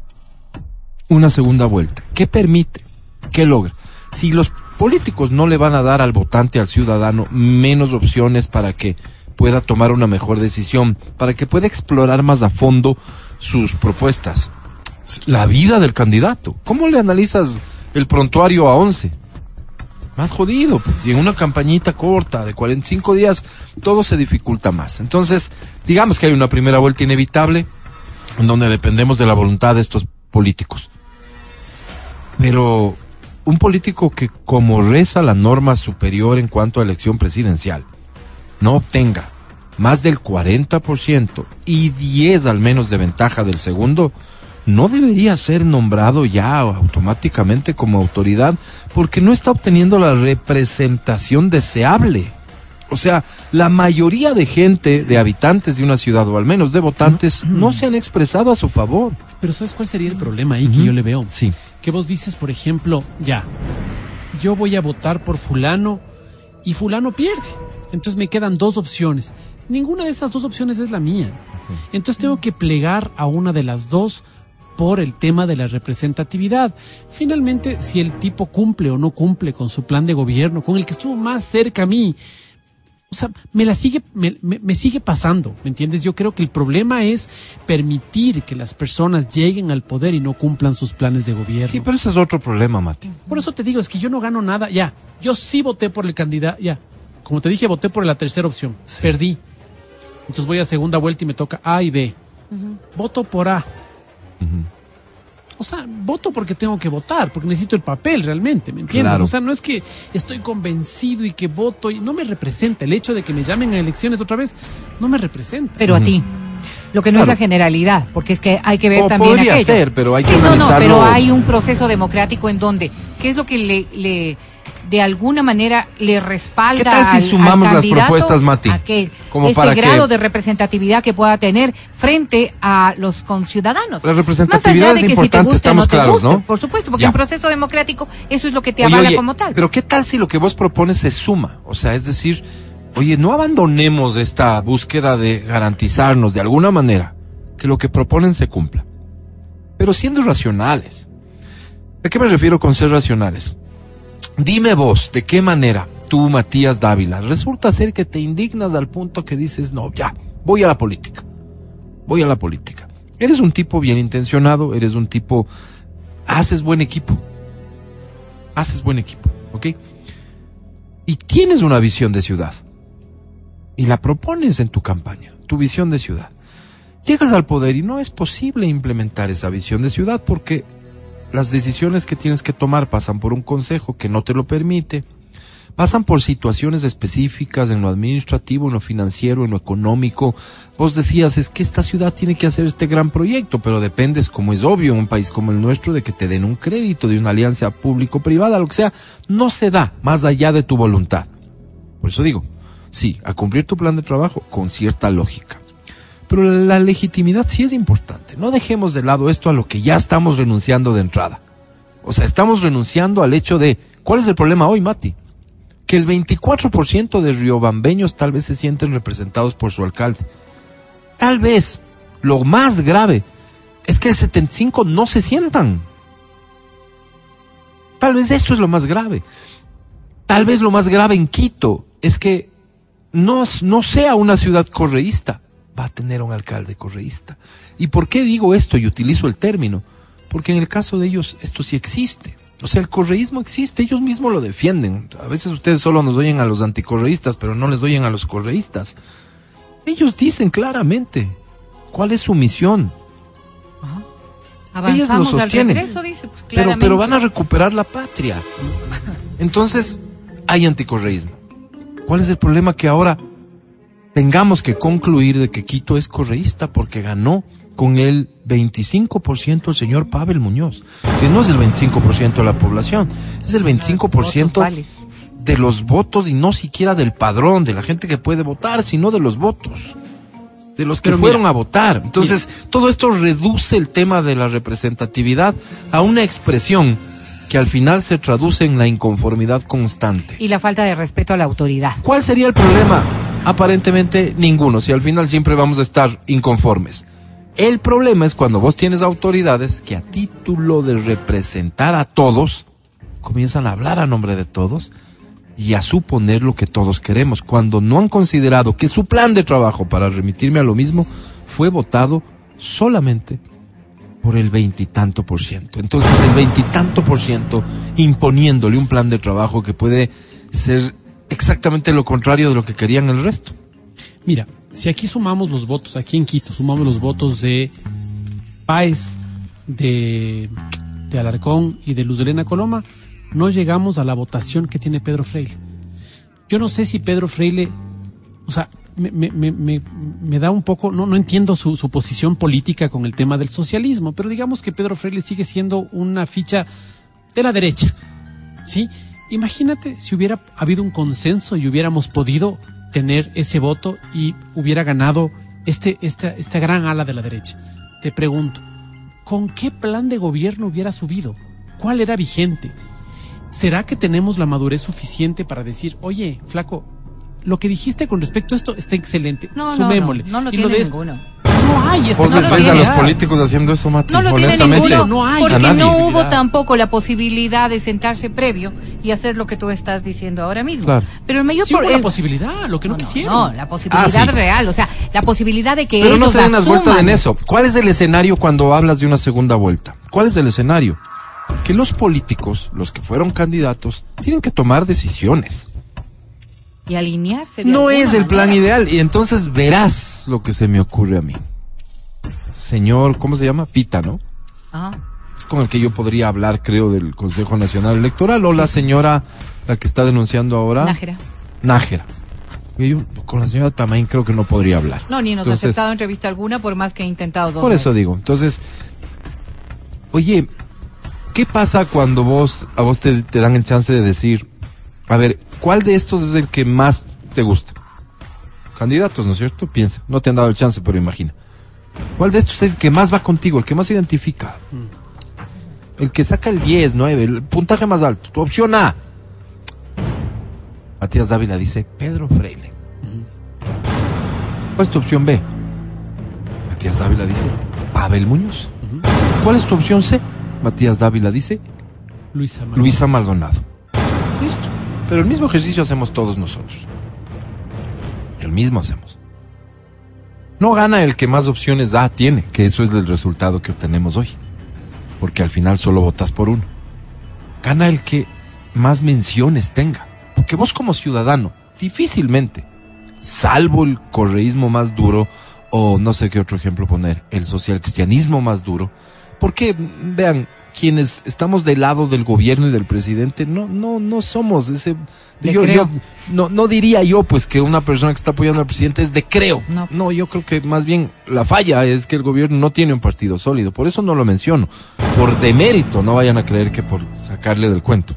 [1.09, 2.03] una segunda vuelta.
[2.15, 2.85] ¿Qué permite?
[3.31, 3.75] ¿Qué logra?
[4.13, 8.73] Si los políticos no le van a dar al votante, al ciudadano, menos opciones para
[8.73, 8.97] que
[9.37, 12.97] pueda tomar una mejor decisión, para que pueda explorar más a fondo
[13.39, 14.51] sus propuestas.
[15.27, 16.57] La vida del candidato.
[16.65, 17.61] ¿Cómo le analizas
[17.95, 19.11] el prontuario a 11?
[20.17, 21.07] Más jodido, pues.
[21.07, 23.45] Y en una campañita corta de 45 días,
[23.83, 25.01] todo se dificulta más.
[25.01, 25.51] Entonces,
[25.87, 27.67] digamos que hay una primera vuelta inevitable,
[28.39, 30.91] en donde dependemos de la voluntad de estos políticos.
[32.39, 32.97] Pero
[33.45, 37.85] un político que como reza la norma superior en cuanto a elección presidencial,
[38.61, 39.29] no obtenga
[39.79, 44.13] más del 40% y 10 al menos de ventaja del segundo,
[44.65, 48.55] no debería ser nombrado ya automáticamente como autoridad
[48.95, 52.33] porque no está obteniendo la representación deseable.
[52.93, 56.81] O sea, la mayoría de gente, de habitantes de una ciudad o al menos de
[56.81, 59.13] votantes, no se han expresado a su favor.
[59.41, 61.25] Pero ¿sabes cuál sería el problema ahí que yo le veo?
[61.31, 61.53] Sí.
[61.81, 63.45] Que vos dices, por ejemplo, ya,
[64.43, 66.01] yo voy a votar por fulano
[66.65, 67.43] y fulano pierde.
[67.93, 69.33] Entonces me quedan dos opciones.
[69.71, 71.31] Ninguna de esas dos opciones es la mía.
[71.93, 74.23] Entonces tengo que plegar a una de las dos
[74.77, 76.75] por el tema de la representatividad.
[77.11, 80.85] Finalmente, si el tipo cumple o no cumple con su plan de gobierno, con el
[80.85, 82.15] que estuvo más cerca a mí,
[83.13, 86.03] o sea, me la sigue, me, me- me sigue pasando, ¿me entiendes?
[86.03, 87.29] Yo creo que el problema es
[87.67, 91.69] permitir que las personas lleguen al poder y no cumplan sus planes de gobierno.
[91.69, 93.11] Sí, pero ese es otro problema, Mati.
[93.29, 94.95] Por eso te digo, es que yo no gano nada, ya.
[95.21, 96.79] Yo sí voté por el candidato, ya.
[97.23, 98.75] Como te dije, voté por la tercera opción.
[99.03, 99.37] Perdí.
[100.23, 102.15] Entonces voy a segunda vuelta y me toca A y B.
[102.97, 103.65] Voto por A.
[105.59, 109.13] O sea, voto porque tengo que votar, porque necesito el papel realmente, ¿me entiendes?
[109.13, 109.25] Claro.
[109.25, 109.83] O sea, no es que
[110.13, 112.85] estoy convencido y que voto y no me representa.
[112.85, 114.55] El hecho de que me llamen a elecciones otra vez
[115.01, 115.75] no me representa.
[115.79, 116.23] Pero a ti.
[116.93, 119.55] Lo que no es la generalidad, porque es que hay que ver O también podría
[119.55, 119.67] aquello.
[119.67, 123.31] ser, pero hay que Sí, no, no, pero hay un proceso democrático en donde, ¿qué
[123.31, 124.37] es lo que le, le
[124.93, 128.69] de alguna manera le respalda ¿Qué tal si al- sumamos al las propuestas, Mati?
[128.69, 133.23] a que Como ese para que- grado de representatividad que pueda tener frente a los
[133.23, 134.05] conciudadanos.
[134.05, 135.97] La representatividad Más allá es de que si te importante, guste o estamos no te
[135.97, 137.09] claros, por supuesto, porque Ya.
[137.09, 139.55] en proceso democrático eso es lo que te Oye, avala oye, como tal.
[139.55, 141.61] Pero ¿qué tal si lo que vos propones se suma?
[141.65, 142.45] O sea, es decir,
[142.95, 147.15] oye, no abandonemos esta búsqueda de garantizarnos de alguna manera
[147.57, 148.85] que lo que proponen se cumpla.
[149.79, 151.09] Pero siendo racionales.
[152.05, 153.57] ¿A qué me refiero con ser racionales?
[154.37, 159.25] Dime vos, ¿de qué manera tú, Matías Dávila, resulta ser que te indignas al punto
[159.25, 160.15] que dices, no, ya,
[160.45, 161.25] voy a la política.
[162.07, 162.87] Voy a la política.
[163.19, 165.47] Eres un tipo bien intencionado, eres un tipo,
[166.27, 167.19] haces buen equipo.
[168.55, 169.69] Haces buen equipo, ¿ok?
[171.07, 172.53] Y tienes una visión de ciudad.
[173.77, 176.29] Y la propones en tu campaña, tu visión de ciudad.
[177.07, 180.67] Llegas al poder y no es posible implementar esa visión de ciudad porque
[181.33, 185.05] las decisiones que tienes que tomar pasan por un consejo que no te lo permite,
[185.75, 190.35] pasan por situaciones específicas en lo administrativo, en lo financiero, en lo económico.
[190.77, 194.53] Vos decías, es que esta ciudad tiene que hacer este gran proyecto, pero dependes, como
[194.53, 197.19] es obvio en un país como el nuestro, de que te den un crédito, de
[197.19, 198.93] una alianza público-privada, lo que sea,
[199.29, 201.27] no se da más allá de tu voluntad.
[202.01, 202.45] Por eso digo,
[202.91, 205.62] sí, a cumplir tu plan de trabajo con cierta lógica.
[206.33, 208.39] Pero la legitimidad sí es importante.
[208.39, 211.43] No dejemos de lado esto a lo que ya estamos renunciando de entrada.
[212.03, 215.15] O sea, estamos renunciando al hecho de, ¿cuál es el problema hoy, Mati?
[215.85, 220.21] Que el 24% de riobambeños tal vez se sienten representados por su alcalde.
[221.19, 221.83] Tal vez
[222.23, 223.25] lo más grave
[223.85, 225.83] es que el 75 no se sientan.
[227.99, 229.23] Tal vez esto es lo más grave.
[230.25, 232.49] Tal vez lo más grave en Quito es que
[233.13, 235.43] no, no sea una ciudad correísta,
[235.79, 237.39] va a tener un alcalde correísta.
[237.79, 239.83] ¿Y por qué digo esto y utilizo el término?
[240.29, 242.37] Porque en el caso de ellos esto sí existe.
[242.63, 245.09] O sea, el correísmo existe, ellos mismos lo defienden.
[245.23, 248.25] A veces ustedes solo nos oyen a los anticorreístas, pero no les oyen a los
[248.25, 248.95] correístas.
[249.85, 251.29] Ellos dicen claramente
[251.91, 252.93] cuál es su misión.
[254.87, 255.77] Ellos lo al sostienen.
[255.77, 258.41] regreso, dice, pues Pero, pero van a recuperar la patria.
[259.39, 260.01] Entonces,
[260.47, 261.33] hay anticorreísmo.
[262.07, 263.19] ¿Cuál es el problema que ahora
[264.15, 267.45] tengamos que concluir de que Quito es correísta porque ganó
[267.77, 270.83] con el 25% el señor Pavel Muñoz,
[271.21, 273.09] que no es el 25% de la población,
[273.45, 274.85] es el 25% Votos vale.
[275.43, 279.11] de los votos y no siquiera del padrón, de la gente que puede votar, sino
[279.11, 279.97] de los votos,
[280.77, 282.03] de los que Pero fueron mira, a votar.
[282.05, 285.55] Entonces, todo esto reduce el tema de la representatividad
[285.91, 286.99] a una expresión
[287.49, 290.37] que al final se traduce en la inconformidad constante.
[290.39, 291.93] Y la falta de respeto a la autoridad.
[292.03, 293.03] ¿Cuál sería el problema?
[293.45, 297.07] Aparentemente ninguno, si al final siempre vamos a estar inconformes.
[297.57, 302.67] El problema es cuando vos tienes autoridades que a título de representar a todos,
[303.21, 304.93] comienzan a hablar a nombre de todos
[305.57, 309.43] y a suponer lo que todos queremos, cuando no han considerado que su plan de
[309.45, 311.07] trabajo para remitirme a lo mismo
[311.47, 312.23] fue votado
[312.57, 313.39] solamente
[314.23, 315.81] por el veintitanto por ciento.
[315.81, 317.63] Entonces el veintitanto por ciento
[317.97, 320.11] imponiéndole un plan de trabajo que puede
[320.53, 320.95] ser
[321.33, 323.53] exactamente lo contrario de lo que querían el resto.
[324.25, 327.71] Mira, si aquí sumamos los votos, aquí en Quito, sumamos los votos de
[328.67, 329.17] Páez,
[329.67, 330.49] de,
[331.11, 332.85] de Alarcón y de Luz Elena Coloma,
[333.33, 335.57] no llegamos a la votación que tiene Pedro Freile.
[336.49, 337.69] Yo no sé si Pedro Freile,
[338.47, 339.83] o sea, me, me, me,
[340.23, 343.49] me, da un poco, no, no entiendo su, su posición política con el tema del
[343.49, 346.67] socialismo, pero digamos que Pedro Freile sigue siendo una ficha
[347.35, 347.95] de la derecha.
[348.65, 348.89] ¿Sí?
[349.33, 352.59] Imagínate si hubiera habido un consenso y hubiéramos podido
[352.93, 355.31] tener ese voto y hubiera ganado
[355.65, 357.59] este, esta, esta gran ala de la derecha.
[358.03, 358.61] Te pregunto,
[359.25, 361.35] ¿con qué plan de gobierno hubiera subido?
[361.79, 362.73] ¿Cuál era vigente?
[363.51, 366.85] ¿Será que tenemos la madurez suficiente para decir, oye, flaco,
[367.43, 370.25] lo que dijiste con respecto a esto está excelente, No, no, sumémosle?
[370.25, 371.21] no, no lo Y lo tiene esto- ninguno.
[371.67, 372.79] No hay esa Vos no les lo ves a tiene.
[372.81, 374.13] los políticos haciendo eso, Mati.
[374.13, 375.41] No lo tiene ninguno, no hay.
[375.43, 380.05] porque no hubo tampoco la posibilidad de sentarse previo y hacer lo que tú estás
[380.05, 380.87] diciendo ahora mismo.
[380.87, 381.05] Claro.
[381.27, 383.33] Pero el mayor Sí hubo por- la el- posibilidad, lo que no, no, quisieron.
[383.33, 384.31] no, la posibilidad Ah, sí.
[384.31, 387.37] real, o sea, la posibilidad de que Pero no se den las vueltas en eso.
[387.47, 389.97] ¿Cuál es el escenario cuando hablas de una segunda vuelta?
[390.11, 390.99] ¿Cuál es el escenario?
[391.65, 395.67] Que los políticos, los que fueron candidatos, tienen que tomar decisiones.
[396.89, 397.63] y alinearse.
[397.63, 401.23] de No es el plan ideal y entonces verás lo que se me ocurre a
[401.23, 401.35] mí.
[402.53, 403.67] Señor, ¿cómo se llama?
[403.67, 404.21] Pita, ¿no?
[404.73, 404.99] Ajá.
[405.39, 409.25] Es con el que yo podría hablar, creo, del Consejo Nacional Electoral o la señora,
[409.67, 410.85] la que está denunciando ahora.
[410.85, 411.17] Nájera.
[411.63, 412.05] Nájera.
[412.79, 415.03] Yo con la señora Tamain creo que no podría hablar.
[415.09, 417.91] No, ni nos ha aceptado entrevista alguna por más que he intentado dos Por eso
[417.91, 417.97] veces.
[417.97, 418.15] digo.
[418.15, 418.61] Entonces,
[420.13, 420.49] oye,
[421.35, 424.49] ¿qué pasa cuando vos, a vos te, te dan el chance de decir,
[425.09, 427.75] a ver, ¿cuál de estos es el que más te gusta?
[428.79, 429.67] Candidatos, ¿no es cierto?
[429.67, 430.03] Piensa.
[430.09, 431.35] No te han dado el chance, pero imagina.
[432.19, 434.57] ¿Cuál de estos es el que más va contigo, el que más se identifica?
[435.99, 438.31] El que saca el 10, 9, el puntaje más alto.
[438.31, 438.95] Tu opción A.
[441.01, 442.73] Matías Dávila dice Pedro Freile.
[444.77, 445.41] ¿Cuál es tu opción B?
[446.69, 447.51] Matías Dávila dice
[447.93, 448.71] Pavel Muñoz.
[449.45, 450.21] ¿Cuál es tu opción C?
[450.63, 451.61] Matías Dávila dice
[452.35, 452.81] Luisa Manuel.
[452.81, 453.61] Luisa Maldonado.
[454.43, 454.69] Listo.
[455.09, 456.87] Pero el mismo ejercicio hacemos todos nosotros.
[458.41, 459.19] El mismo hacemos.
[460.63, 464.17] No gana el que más opciones A tiene, que eso es el resultado que obtenemos
[464.17, 464.29] hoy.
[465.19, 466.63] Porque al final solo votas por uno.
[467.65, 468.29] Gana el que
[468.73, 470.07] más menciones tenga.
[470.37, 472.65] Porque vos como ciudadano, difícilmente,
[473.19, 475.27] salvo el correísmo más duro,
[475.71, 478.93] o no sé qué otro ejemplo poner, el social cristianismo más duro,
[479.41, 480.47] porque vean,
[480.79, 484.97] quienes estamos del lado del gobierno y del presidente, no, no, no somos ese.
[485.41, 485.89] Yo, yo-
[486.33, 489.25] no, no diría yo pues que una persona que está apoyando al presidente es de
[489.25, 489.63] creo.
[489.91, 490.13] No.
[490.13, 493.39] yo creo que más bien la falla es que el gobierno no tiene un partido
[493.39, 493.73] sólido.
[493.73, 494.69] Por eso no lo menciono.
[495.17, 498.15] Por demérito, no vayan a creer que por sacarle del cuento.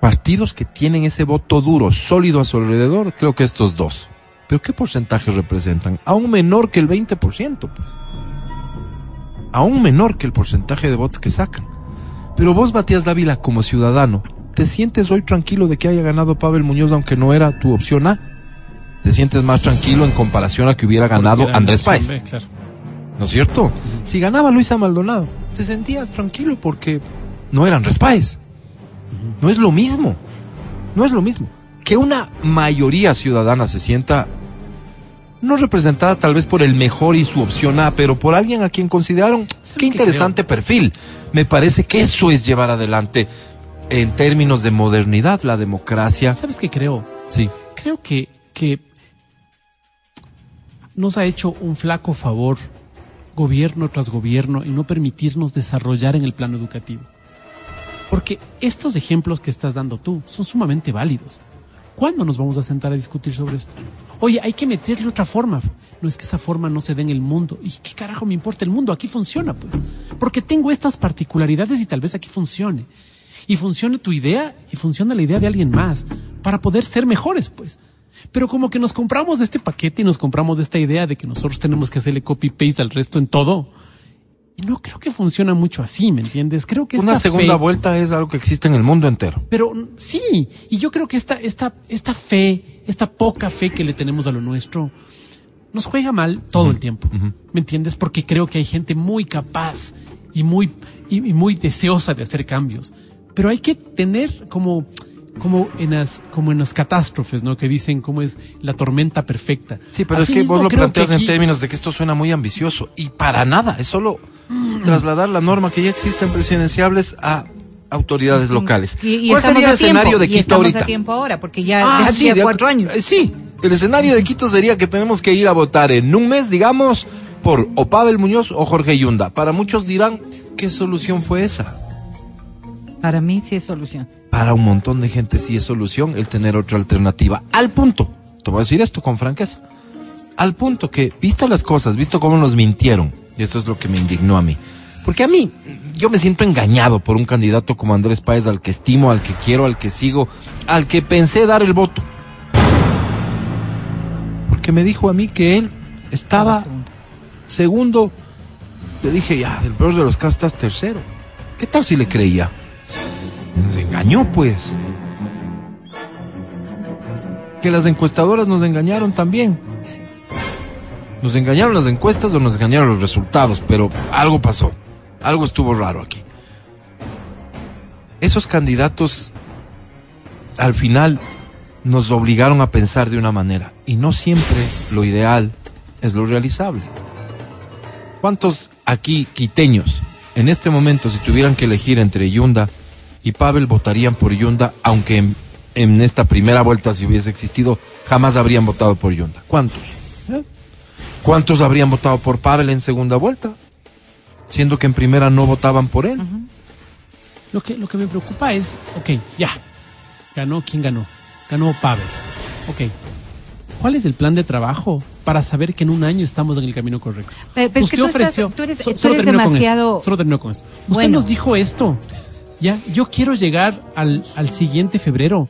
[0.00, 4.08] Partidos que tienen ese voto duro, sólido a su alrededor, creo que estos dos.
[4.48, 6.00] Pero ¿qué porcentaje representan?
[6.04, 7.16] Aún menor que el 20%,
[7.70, 7.88] pues.
[9.52, 11.66] Aún menor que el porcentaje de votos que sacan.
[12.36, 14.22] Pero vos, Matías Dávila, como ciudadano,
[14.54, 18.06] ¿te sientes hoy tranquilo de que haya ganado Pavel Muñoz aunque no era tu opción
[18.06, 18.20] A?
[19.02, 22.06] ¿Te sientes más tranquilo en comparación a que hubiera ganado Andrés Páez?
[22.06, 22.46] claro.
[23.18, 23.70] ¿No es cierto?
[24.04, 27.00] Si ganaba Luisa Maldonado, te sentías tranquilo porque
[27.50, 28.38] no era Andrés Páez.
[29.40, 30.16] No es lo mismo.
[30.96, 31.48] No es lo mismo.
[31.84, 34.26] Que una mayoría ciudadana se sienta
[35.42, 38.70] no representada tal vez por el mejor y su opción A, pero por alguien a
[38.70, 40.92] quien consideraron qué interesante perfil.
[41.32, 43.26] Me parece que eso es llevar adelante
[43.90, 46.32] en términos de modernidad la democracia.
[46.32, 47.04] ¿Sabes qué creo?
[47.28, 47.50] Sí.
[47.74, 48.80] Creo que, que
[50.94, 52.56] nos ha hecho un flaco favor
[53.34, 57.02] gobierno tras gobierno en no permitirnos desarrollar en el plano educativo.
[58.10, 61.40] Porque estos ejemplos que estás dando tú son sumamente válidos.
[61.96, 63.74] ¿Cuándo nos vamos a sentar a discutir sobre esto?
[64.24, 65.60] Oye, hay que meterle otra forma.
[66.00, 67.58] No es que esa forma no se dé en el mundo.
[67.60, 68.92] ¿Y qué carajo me importa el mundo?
[68.92, 69.74] Aquí funciona, pues.
[70.20, 72.86] Porque tengo estas particularidades y tal vez aquí funcione.
[73.48, 76.06] Y funcione tu idea y funciona la idea de alguien más.
[76.40, 77.80] Para poder ser mejores, pues.
[78.30, 81.58] Pero como que nos compramos este paquete y nos compramos esta idea de que nosotros
[81.58, 83.70] tenemos que hacerle copy-paste al resto en todo.
[84.66, 86.66] No creo que funciona mucho así, ¿me entiendes?
[86.66, 89.42] Creo que Una esta segunda fe- vuelta es algo que existe en el mundo entero.
[89.48, 93.92] pero sí, y yo creo que esta, esta, esta fe, esta poca fe que le
[93.94, 94.90] tenemos a lo nuestro,
[95.72, 97.08] nos juega mal todo el tiempo.
[97.52, 97.96] ¿Me entiendes?
[97.96, 99.92] Porque creo que hay gente muy capaz
[100.34, 100.70] y muy,
[101.08, 102.92] y, y muy deseosa de hacer cambios.
[103.34, 104.84] Pero hay que tener como,
[105.38, 107.56] como en las, como en las catástrofes, ¿no?
[107.56, 109.78] Que dicen cómo es la tormenta perfecta.
[109.92, 112.90] Sí, pero es que vos lo planteas en términos de que esto suena muy ambicioso
[112.96, 114.20] y para nada, es solo
[114.84, 117.44] trasladar la norma que ya existe en presidenciables a
[117.90, 118.96] autoridades locales.
[119.02, 120.78] Y, y ¿Cuál sería el a tiempo, escenario de y Quito estamos ahorita?
[120.80, 122.90] a tiempo ahora, porque ya Ah, sí, de cuatro años.
[122.94, 126.28] eh, Sí, el escenario de Quito sería que tenemos que ir a votar en un
[126.28, 127.06] mes, digamos,
[127.42, 129.30] por o Pavel Muñoz o Jorge Yunda.
[129.30, 130.20] Para muchos dirán,
[130.56, 131.78] ¿qué solución fue esa?
[133.02, 134.08] Para mí sí es solución.
[134.30, 137.42] Para un montón de gente sí es solución el tener otra alternativa.
[137.50, 138.08] Al punto,
[138.44, 139.60] te voy a decir esto con franqueza,
[140.36, 143.88] al punto que, visto las cosas, visto cómo nos mintieron, y eso es lo que
[143.88, 144.56] me indignó a mí,
[145.04, 145.50] porque a mí,
[145.96, 149.34] yo me siento engañado por un candidato como Andrés Páez, al que estimo, al que
[149.34, 150.28] quiero, al que sigo,
[150.68, 152.00] al que pensé dar el voto.
[154.48, 155.70] Porque me dijo a mí que él
[156.12, 156.64] estaba
[157.48, 158.12] segundo.
[159.02, 161.00] Le dije, ya, el peor de los casos estás tercero.
[161.58, 162.48] ¿Qué tal si le creía?
[164.02, 164.72] Engañó, pues.
[167.62, 169.60] Que las encuestadoras nos engañaron también.
[171.22, 174.72] Nos engañaron las encuestas o nos engañaron los resultados, pero algo pasó.
[175.22, 176.20] Algo estuvo raro aquí.
[178.20, 179.30] Esos candidatos
[180.58, 181.20] al final
[181.84, 184.58] nos obligaron a pensar de una manera y no siempre
[184.90, 185.52] lo ideal
[186.00, 186.82] es lo realizable.
[188.20, 190.02] ¿Cuántos aquí quiteños
[190.34, 192.68] en este momento si tuvieran que elegir entre Yunda
[193.22, 195.36] y Pavel votarían por Yunda aunque en,
[195.74, 199.42] en esta primera vuelta si hubiese existido jamás habrían votado por Yunda?
[199.48, 199.78] ¿Cuántos?
[200.30, 200.42] ¿Eh?
[201.22, 203.52] ¿Cuántos habrían votado por Pavel en segunda vuelta?
[204.50, 206.20] Siendo que en primera no votaban por él.
[207.52, 209.50] Lo que, lo que me preocupa es, ok, ya,
[210.34, 211.06] ganó, ¿quién ganó?
[211.50, 212.04] Ganó Pavel.
[212.68, 212.90] Ok,
[213.80, 216.74] ¿cuál es el plan de trabajo para saber que en un año estamos en el
[216.74, 217.32] camino correcto?
[217.54, 220.16] Pero- pero es que tú estás- tú eres- tú eres termino con demasiado- esto, solo
[220.16, 220.64] termino con esto.
[220.64, 221.18] Usted Bueno.
[221.18, 221.96] nos dijo esto,
[222.62, 225.48] ya, yo quiero llegar al, al siguiente febrero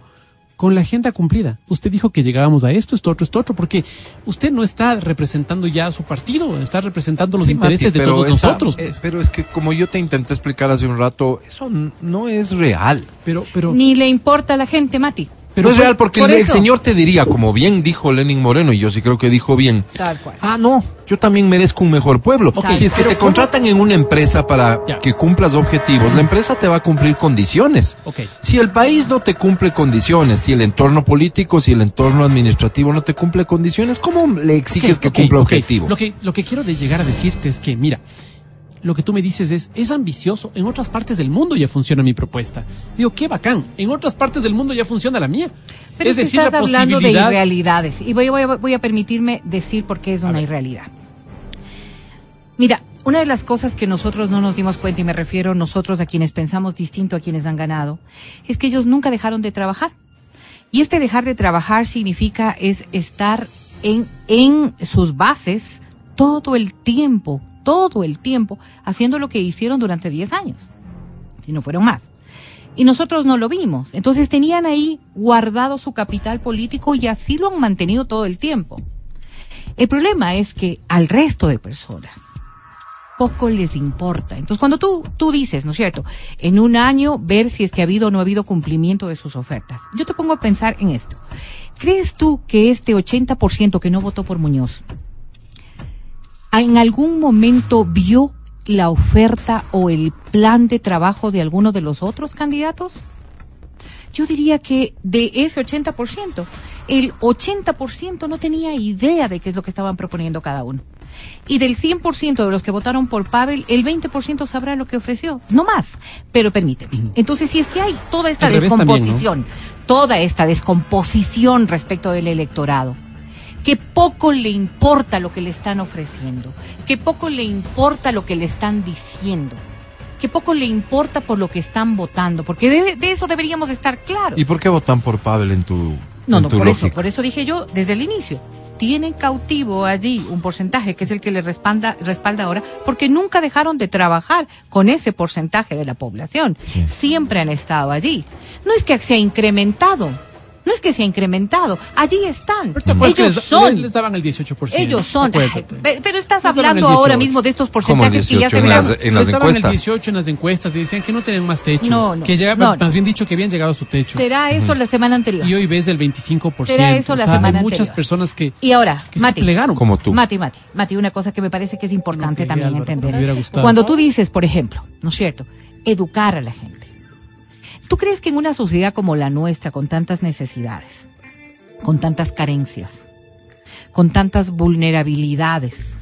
[0.57, 1.59] con la agenda cumplida.
[1.69, 3.85] Usted dijo que llegábamos a esto, esto, otro, esto, otro, porque
[4.27, 8.05] usted no está representando ya a su partido, está representando los Sí, intereses Mati, de
[8.05, 8.77] todos esa- nosotros.
[8.79, 11.69] eh, pero es que como yo te intenté explicar hace un rato, eso
[12.01, 13.05] no es real.
[13.25, 15.29] pero, pero, Ni le importa a la gente, Mati.
[15.55, 18.73] Pero no es real porque por el, señor te diría, como bien dijo Lenin Moreno,
[18.73, 20.37] y yo sí creo que dijo bien, Tal cual.
[20.41, 22.53] ah, no, yo también merezco un mejor pueblo.
[22.55, 23.27] Ok, si es que te ¿cómo?
[23.27, 27.97] contratan en una empresa para que cumplas objetivos, la empresa te va a cumplir condiciones.
[28.05, 28.21] Ok.
[28.41, 32.93] Si el país no te cumple condiciones, si el entorno político, si el entorno administrativo
[32.93, 35.43] no te cumple condiciones, ¿cómo le exiges que cumpla ok.
[35.43, 35.89] objetivo?
[35.89, 38.01] Lo que, lo que quiero de llegar a decirte es que, mira,
[38.83, 40.51] lo que tú me dices es, es ambicioso.
[40.55, 42.65] En otras partes del mundo ya funciona mi propuesta.
[42.97, 43.65] Digo, qué bacán.
[43.77, 45.51] En otras partes del mundo ya funciona la mía.
[45.97, 48.01] Pero es, es que decir, estás la hablando de irrealidades.
[48.01, 50.87] Y voy, voy a- voy a permitirme decir por qué es una irrealidad.
[52.59, 56.01] Mira, una de las cosas que nosotros no nos dimos cuenta, y me refiero nosotros
[56.01, 57.99] a quienes pensamos distinto a quienes han ganado,
[58.47, 59.93] es que ellos nunca dejaron de trabajar.
[60.71, 63.49] Y este dejar de trabajar significa es estar
[63.83, 65.81] en, en sus bases
[66.15, 70.71] todo el tiempo, todo el tiempo, haciendo lo que hicieron durante 10 años,
[71.45, 72.11] si no fueron más.
[72.75, 73.91] Y nosotros no lo vimos.
[73.93, 78.77] Entonces tenían ahí guardado su capital político y así lo han mantenido todo el tiempo.
[79.77, 82.19] El problema es que al resto de personas
[83.19, 84.37] poco les importa.
[84.37, 86.05] Entonces, cuando tú, tú dices, ¿no es cierto?
[86.39, 89.17] En un año ver si es que ha habido o no ha habido cumplimiento de
[89.17, 89.81] sus ofertas.
[89.95, 91.17] Yo te pongo a pensar en esto.
[91.79, 94.83] ¿Crees tú que este 80% que no votó por Muñoz
[96.61, 98.35] en algún momento vio
[98.67, 102.95] la oferta o el plan de trabajo de alguno de los otros candidatos?
[104.13, 106.45] Yo diría que de ese 80%,
[106.89, 110.83] el 80% no tenía idea de qué es lo que estaban proponiendo cada uno.
[111.49, 115.41] Y del 100% de los que votaron por Pavel, el 20% sabrá lo que ofreció.
[115.49, 115.89] No más.
[116.31, 117.11] Pero permíteme.
[117.15, 119.47] Entonces, si es que hay toda esta también, descomposición,
[119.87, 122.95] toda esta descomposición respecto del electorado,
[123.65, 126.53] que poco le importa lo que le están ofreciendo,
[126.87, 129.55] que poco le importa lo que le están diciendo,
[130.21, 133.99] que poco le importa por lo que están votando, porque de, de eso deberíamos estar
[133.99, 134.39] claros.
[134.39, 137.07] ¿Y por qué votan por Pavel en tu No, en no, tu por eso, por
[137.07, 138.41] eso dije yo desde el inicio.
[138.79, 143.41] Tienen cautivo allí un porcentaje que es el que le respalda, respalda ahora, porque nunca
[143.41, 146.59] dejaron de trabajar con ese porcentaje de la población.
[146.87, 148.25] Siempre han estado allí.
[148.67, 150.11] No es que se ha incrementado,
[150.65, 152.73] no es que se ha incrementado, allí están.
[152.73, 153.81] Pero ¿te acuerdas que Ellos son.
[153.83, 154.71] les daban el 18%.
[154.75, 155.33] Ellos son.
[155.35, 155.65] Ay,
[156.03, 157.19] pero estás Les hablando ahora 18.
[157.19, 159.57] mismo de estos porcentajes que ya 18 se en las, en las Les daban el
[159.57, 159.71] encuestas.
[159.73, 161.91] 18 en las encuestas y decían que no tenían más techo.
[161.91, 164.19] No, no, que llegaban, no, más bien dicho, que habían llegado a su techo.
[164.19, 165.47] Será eso la semana anterior.
[165.47, 166.67] Y hoy ves del 25%.
[166.67, 167.97] Será eso la O sea, semana Hay muchas anterior.
[167.97, 169.41] personas que, Y ahora, que Mati.
[169.41, 169.75] se plegaron.
[169.77, 170.13] Como tú.
[170.13, 173.11] Mati, Mati, Mati, una cosa que me parece que es importante también Álvaro, entender.
[173.13, 173.63] me hubiera gustado.
[173.63, 175.45] Cuando tú dices, por ejemplo, ¿no es cierto?
[175.85, 176.87] Educar a la gente.
[177.89, 181.09] ¿Tú crees que en una sociedad como la nuestra, con tantas necesidades,
[181.83, 183.09] con tantas carencias,
[183.93, 185.97] con tantas vulnerabilidades,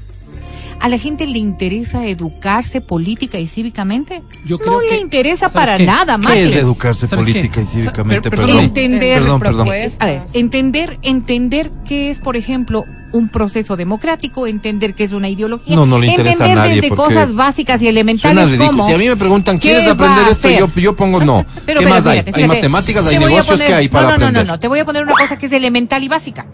[0.80, 4.22] a la gente le interesa educarse política y cívicamente?
[4.46, 5.84] Yo no creo le que- interesa ¿sabes para qué?
[5.86, 6.36] nada, ¿Qué Mati.
[6.36, 8.30] ¿Qué es educarse política y cívicamente?
[8.30, 8.46] per- perdón.
[8.46, 8.64] Perdón.
[8.64, 9.68] entender Perdón, perdón.
[9.68, 15.28] a ver, entender entender qué es por ejemplo un proceso democrático entender qué es una
[15.28, 18.92] ideología No, no le interesa a entender nadie desde cosas básicas y elementales como Si
[18.92, 20.48] a mí me preguntan, ¿qué ¿quieres aprender a esto?
[20.50, 21.44] Yo, yo pongo no.
[21.66, 22.12] Pero ¿Qué espérate, más hay?
[22.18, 22.48] fíjate, hay fíjate.
[22.56, 24.42] matemáticas, hay Te voy a negocios, poner- ¿qué hay para no, no, aprender?
[24.42, 26.46] No, no, no, te voy a poner una cosa que es elemental y básica.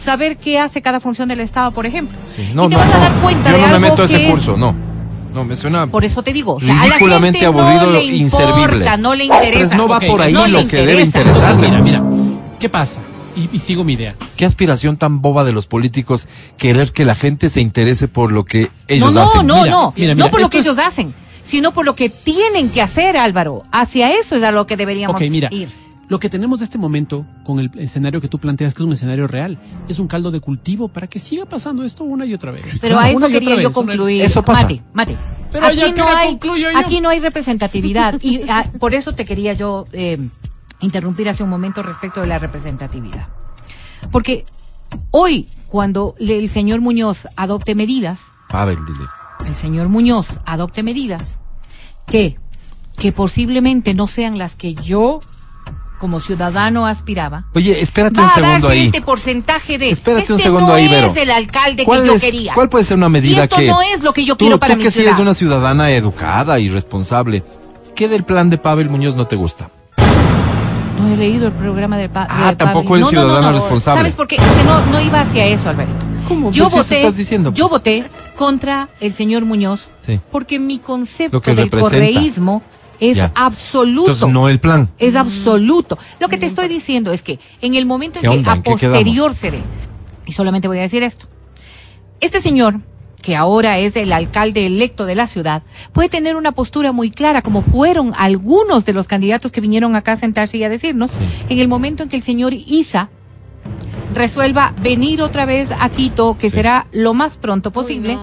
[0.00, 2.18] Saber qué hace cada función del Estado, por ejemplo.
[2.34, 2.50] Sí.
[2.54, 2.94] No, y te no, vas no.
[2.94, 4.74] a dar cuenta yo de no me algo meto a ese que es- curso, no.
[5.32, 7.92] No, me suena Por eso te digo, o sea, a la ridículamente gente aburrido, no
[7.92, 8.62] le inservible.
[8.64, 9.58] importa, no le interesa.
[9.68, 11.52] Pues no va Ok, por ahí no lo que debe interesa.
[11.52, 11.68] interesarle.
[11.80, 12.02] Mira, mira.
[12.60, 13.00] ¿Qué pasa?
[13.36, 14.14] Y, y sigo mi idea.
[14.36, 16.28] Qué aspiración tan boba de los políticos
[16.58, 19.46] querer que la gente se interese por lo que ellos no, no, hacen.
[19.46, 22.08] no, Mira, no, mira, no por lo que es- ellos hacen, sino por lo que
[22.10, 23.62] tienen que hacer, Álvaro.
[23.72, 25.48] Hacia eso es a lo que deberíamos mira.
[25.50, 25.68] ir.
[26.08, 28.92] Lo que tenemos en este momento con el escenario que tú planteas, que es un
[28.92, 32.50] escenario real, es un caldo de cultivo para que siga pasando esto una y otra
[32.52, 32.64] vez.
[32.82, 34.20] Pero a eso quería vez, yo una- concluir.
[34.20, 34.62] Eso pasa.
[34.62, 35.16] Mati, Mati.
[35.50, 36.38] Pero aquí ya no hay,
[36.76, 40.18] aquí no hay representatividad y ah, por eso te quería yo eh,
[40.82, 43.26] interrumpir hace un momento respecto de la representatividad,
[44.10, 44.44] porque
[45.10, 49.06] hoy cuando el señor Muñoz adopte medidas, Pavel, dile.
[49.48, 51.38] el señor Muñoz adopte medidas
[52.06, 52.38] que,
[52.98, 55.20] que posiblemente no sean las que yo
[55.98, 57.44] como ciudadano aspiraba.
[57.54, 58.86] Oye, espérate Va un a segundo darse ahí.
[58.86, 61.14] este porcentaje de Espérate este un segundo no ahí, es Vero.
[61.16, 62.54] el alcalde que ¿Cuál yo es- quería.
[62.54, 64.58] ¿Cuál puede ser una medida y esto que no es lo que yo tú, quiero
[64.58, 65.10] para tú mi que ciudad.
[65.10, 67.44] eres una ciudadana educada y responsable,
[67.94, 69.70] ¿qué del plan de Pavel Muñoz no te gusta?
[71.02, 72.96] No he leído el programa del Ah, de tampoco Pablo.
[72.96, 73.60] eres No, no, ciudadano no, no.
[73.60, 73.98] responsable.
[74.00, 74.36] ¿Sabes por qué?
[74.36, 75.98] Es que no, no iba hacia eso, Alvarito.
[76.28, 76.52] ¿Cómo?
[76.52, 78.04] Yo Pues voté, estás diciendo, yo voté
[78.36, 80.20] contra el señor Muñoz Sí.
[80.30, 81.80] porque mi concepto del representa.
[81.80, 82.62] correísmo
[83.00, 83.32] es Ya.
[83.34, 84.12] absoluto.
[84.12, 84.88] Entonces, no el plan.
[84.98, 85.98] Es absoluto.
[86.20, 88.52] Lo que te estoy diciendo es que en el momento en ¿Qué que onda?
[88.52, 89.60] a ¿En qué posterior se
[90.24, 91.26] y solamente voy a decir esto,
[92.20, 92.80] este señor,
[93.22, 95.62] que ahora es el alcalde electo de la ciudad,
[95.92, 100.12] puede tener una postura muy clara, como fueron algunos de los candidatos que vinieron acá
[100.12, 101.12] a sentarse y a decirnos,
[101.48, 103.08] en el momento en que el señor Isa
[104.14, 106.56] resuelva venir otra vez a Quito, que Sí.
[106.56, 108.18] será lo más pronto posible,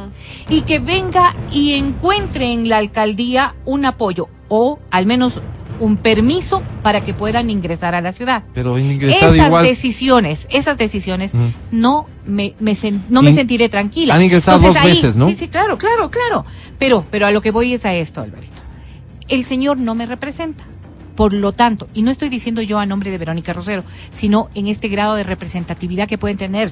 [0.49, 5.41] y que venga y encuentre en la alcaldía un apoyo o al menos
[5.79, 8.43] un permiso para que puedan ingresar a la ciudad.
[8.53, 9.63] Pero en ingresado Esas igual.
[9.65, 11.43] decisiones, esas decisiones, Ujú.
[11.71, 14.15] no me, me sen- no me In- sentiré tranquila.
[14.15, 15.27] han ingresado Entonces, dos ahí- veces, ¿no?
[15.29, 16.45] Sí, sí, claro, claro, claro.
[16.77, 18.53] Pero, pero a lo que voy es a esto, Alvarito.
[19.27, 20.63] El señor no me representa.
[21.15, 24.67] Por lo tanto, y no estoy diciendo yo a nombre de Verónica Rosero, sino en
[24.67, 26.71] este grado de representatividad que pueden tener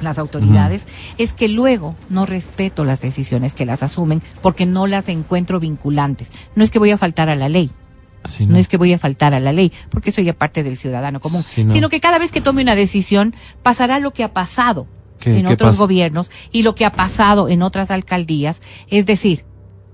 [0.00, 0.86] las autoridades,
[1.18, 6.30] es que luego no respeto las decisiones que las asumen porque no las encuentro vinculantes.
[6.56, 7.70] No es que voy a faltar a la ley,
[8.24, 11.20] Sí, no es que voy a faltar a la ley, porque soy aparte del ciudadano
[11.20, 11.72] común, Sí, no.
[11.72, 14.86] sino que cada vez que tome una decisión pasará lo que ha pasado
[15.18, 15.78] ¿Qué- en qué otros pasa?
[15.80, 19.44] gobiernos y lo que ha pasado en otras alcaldías, es decir,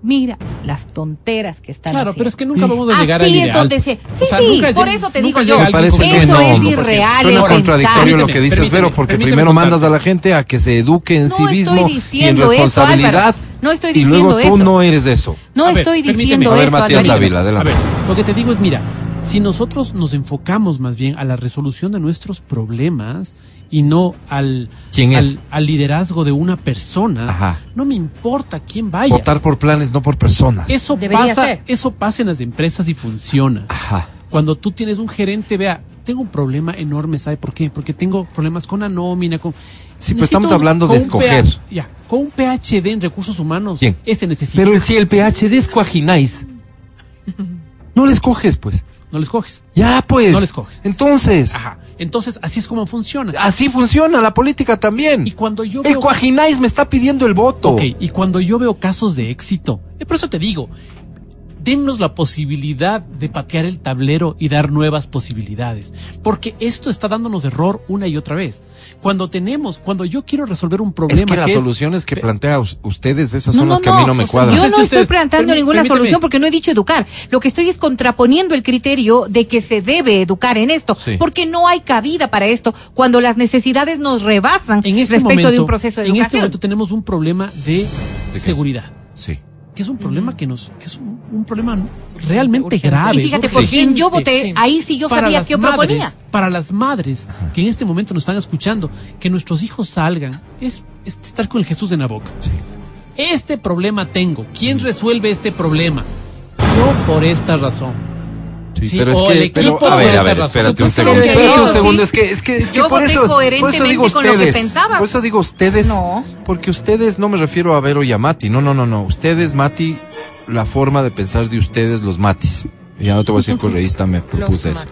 [0.00, 2.18] Mira las tonteras que están Claro, haciendo.
[2.18, 3.48] pero es que nunca vamos a llegar al Así ideal.
[3.48, 3.94] es donde se...
[3.96, 5.54] Sí, O sea, sí, por eso te digo yo.
[5.56, 6.40] llega Me parece alguien que eso no.
[6.40, 7.22] es irreal.
[7.22, 10.60] Suena el contradictorio lo que dices, Vero, porque primero mandas a la gente a que
[10.60, 13.08] se eduque en No sí estoy mismo y en diciendo eso, responsabilidad.
[13.34, 13.38] Álvaro.
[13.62, 14.64] No estoy y luego diciendo tú eso.
[14.64, 15.36] no eres eso.
[15.54, 16.22] No A ver, estoy permíteme.
[16.22, 17.04] diciendo A ver, eso, Matías.
[17.06, 17.70] Dávila, adelante.
[17.72, 18.80] A ver, lo que te digo es, mira,
[19.24, 23.34] si nosotros nos enfocamos más bien a la resolución de nuestros problemas
[23.70, 25.18] y no al, ¿Quién es?
[25.18, 27.58] al, al liderazgo de una persona, Ajá.
[27.74, 29.14] no me importa quién vaya.
[29.14, 30.70] Votar por planes, no por personas.
[30.70, 31.62] Eso Debería pasa, ser.
[31.66, 33.66] eso pasa en las empresas y funciona.
[33.68, 34.08] Ajá.
[34.30, 37.68] Cuando tú tienes un gerente, vea, tengo un problema enorme, ¿sabe por qué?
[37.68, 39.52] Porque tengo problemas con la nómina, con...
[39.52, 41.44] Sí, pero Necesito estamos hablando de escoger.
[41.44, 43.78] PH ya, con un PhD en recursos humanos.
[43.78, 43.94] ¿Quién?
[44.06, 44.56] Este necesita.
[44.56, 46.46] Pero el, si el PhD es cuajináis,
[47.94, 48.86] no les coges, pues.
[49.12, 49.64] No les coges.
[49.74, 50.32] Ya, pues.
[50.32, 50.80] No les coges.
[50.82, 51.78] Entonces, Ajá.
[51.98, 53.32] Entonces, así es como funciona.
[53.40, 55.26] así funciona la política también.
[55.26, 56.00] Y cuando yo El veo...
[56.00, 57.70] cuajináis me está pidiendo el voto.
[57.70, 60.70] Ok, y cuando yo veo casos de éxito, eh, por eso te digo,
[61.68, 65.92] dennos la posibilidad de patear el tablero y dar nuevas posibilidades,
[66.22, 68.62] porque esto está dándonos error una y otra vez.
[69.02, 72.58] Cuando tenemos, cuando yo quiero resolver un problema Es que las es- soluciones que plantea
[72.58, 74.54] us- ustedes, esas No, son no, las que a mí no me cuadran.
[74.56, 75.98] Yo no estoy ustedes- planteando permí- ninguna permíteme.
[75.98, 77.06] solución porque no he dicho educar.
[77.30, 81.16] Lo que estoy es contraponiendo el criterio de que se debe educar en esto, Sí.
[81.18, 85.50] porque no hay cabida para esto cuando las necesidades nos rebasan en este respecto momento,
[85.50, 86.40] de un proceso de en este educación.
[86.40, 87.86] momento tenemos un problema de,
[88.38, 89.38] seguridad, Sí.
[89.74, 91.78] que es un problema que nos, que es un, un problema
[92.28, 92.88] realmente Urgente.
[92.88, 93.16] grave.
[93.16, 96.12] Y fíjate, por quien yo voté, ahí sí yo sabía las qué madres, proponía.
[96.30, 98.90] Para las madres que en este momento nos están escuchando,
[99.20, 102.28] que nuestros hijos salgan, es, es estar con el Jesús en la boca.
[102.40, 102.50] Sí.
[103.16, 104.46] Este problema tengo.
[104.56, 106.04] ¿Quién resuelve este problema?
[106.58, 107.92] Yo por esta razón.
[108.78, 111.60] Sí, Sí, pero es que, pero, a ver, a ver, espérate un segundo, Pero espérate
[111.62, 113.82] un sí- segundo, es que, es que, es que yo por voté eso, por eso
[113.82, 114.98] digo coherentemente con lo que ustedes, pensaba.
[114.98, 116.24] por eso digo ustedes, No.
[116.44, 119.54] porque ustedes, no me refiero a Vero y a Mati, no, no, no, no, ustedes,
[119.54, 119.98] Mati,
[120.48, 122.66] la forma de pensar de ustedes, los Matis,
[122.98, 124.84] ya no te voy a decir correísta, me propuse eso,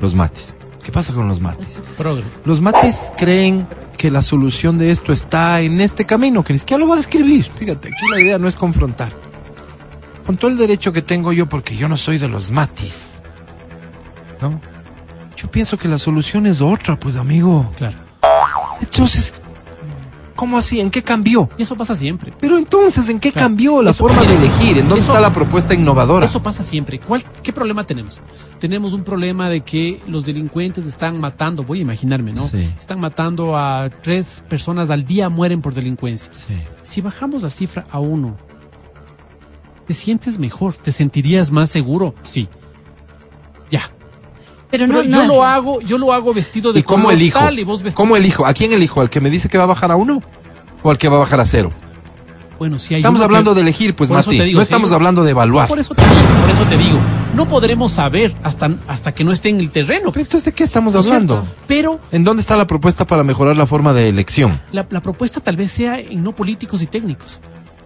[0.00, 1.82] los Matis, ¿qué pasa con los Matis?
[1.96, 2.42] Progres.
[2.44, 3.66] Los Matis creen
[3.96, 6.98] que la solución de esto está en este camino, que ni siquiera lo va a
[6.98, 9.12] describir, fíjate, aquí la idea no es confrontar,
[10.24, 13.22] con todo el derecho que tengo yo, porque yo no soy de los Matis,
[14.40, 14.60] ¿no?
[15.36, 17.70] Yo pienso que la solución es otra, pues amigo.
[17.76, 17.98] Claro.
[18.80, 19.42] Entonces,
[20.34, 20.80] ¿cómo así?
[20.80, 21.48] ¿En qué cambió?
[21.58, 22.32] Y eso pasa siempre.
[22.40, 23.46] Pero entonces, ¿en qué Claro.
[23.48, 24.78] cambió la Eso- forma de elegir?
[24.78, 26.26] ¿En dónde eso- está la propuesta innovadora?
[26.26, 26.98] Eso pasa siempre.
[27.00, 28.20] ¿Cuál, ¿Qué problema tenemos?
[28.58, 32.42] Tenemos un problema de que los delincuentes están matando, voy a imaginarme, ¿no?
[32.46, 32.70] Sí.
[32.78, 36.32] Están matando a tres personas al día, mueren por delincuencia.
[36.32, 36.54] Sí.
[36.82, 38.36] Si bajamos la cifra a uno,
[39.86, 40.74] ¿te sientes mejor?
[40.74, 42.14] ¿Te sentirías más seguro?
[42.22, 42.48] Sí.
[43.70, 43.82] Ya.
[44.76, 45.26] Pero Pero no, yo no.
[45.34, 47.38] lo hago, yo lo hago vestido de ¿Y cómo color elijo?
[47.38, 48.44] tal y vos vestido- ¿Cómo elijo?
[48.46, 49.00] ¿A quién elijo?
[49.00, 50.20] ¿Al que me dice que va a bajar a uno?
[50.82, 51.70] ¿O al que va a bajar a cero?
[52.58, 54.38] Bueno, si hay Estamos uno hablando que- de elegir, pues, Por eso Mati.
[54.38, 55.68] te digo, no si hay estamos uno- hablando de evaluar.
[55.68, 56.98] Por eso te digo, por eso te digo,
[57.34, 60.10] no podremos saber hasta, hasta que no esté en el terreno.
[60.12, 61.34] Pero entonces, ¿de qué estamos ¿no es hablando?
[61.42, 61.56] cierto?
[61.66, 64.60] Pero ¿En dónde está la propuesta para mejorar la forma de elección?
[64.72, 67.40] la, la propuesta tal vez sea en no políticos y técnicos.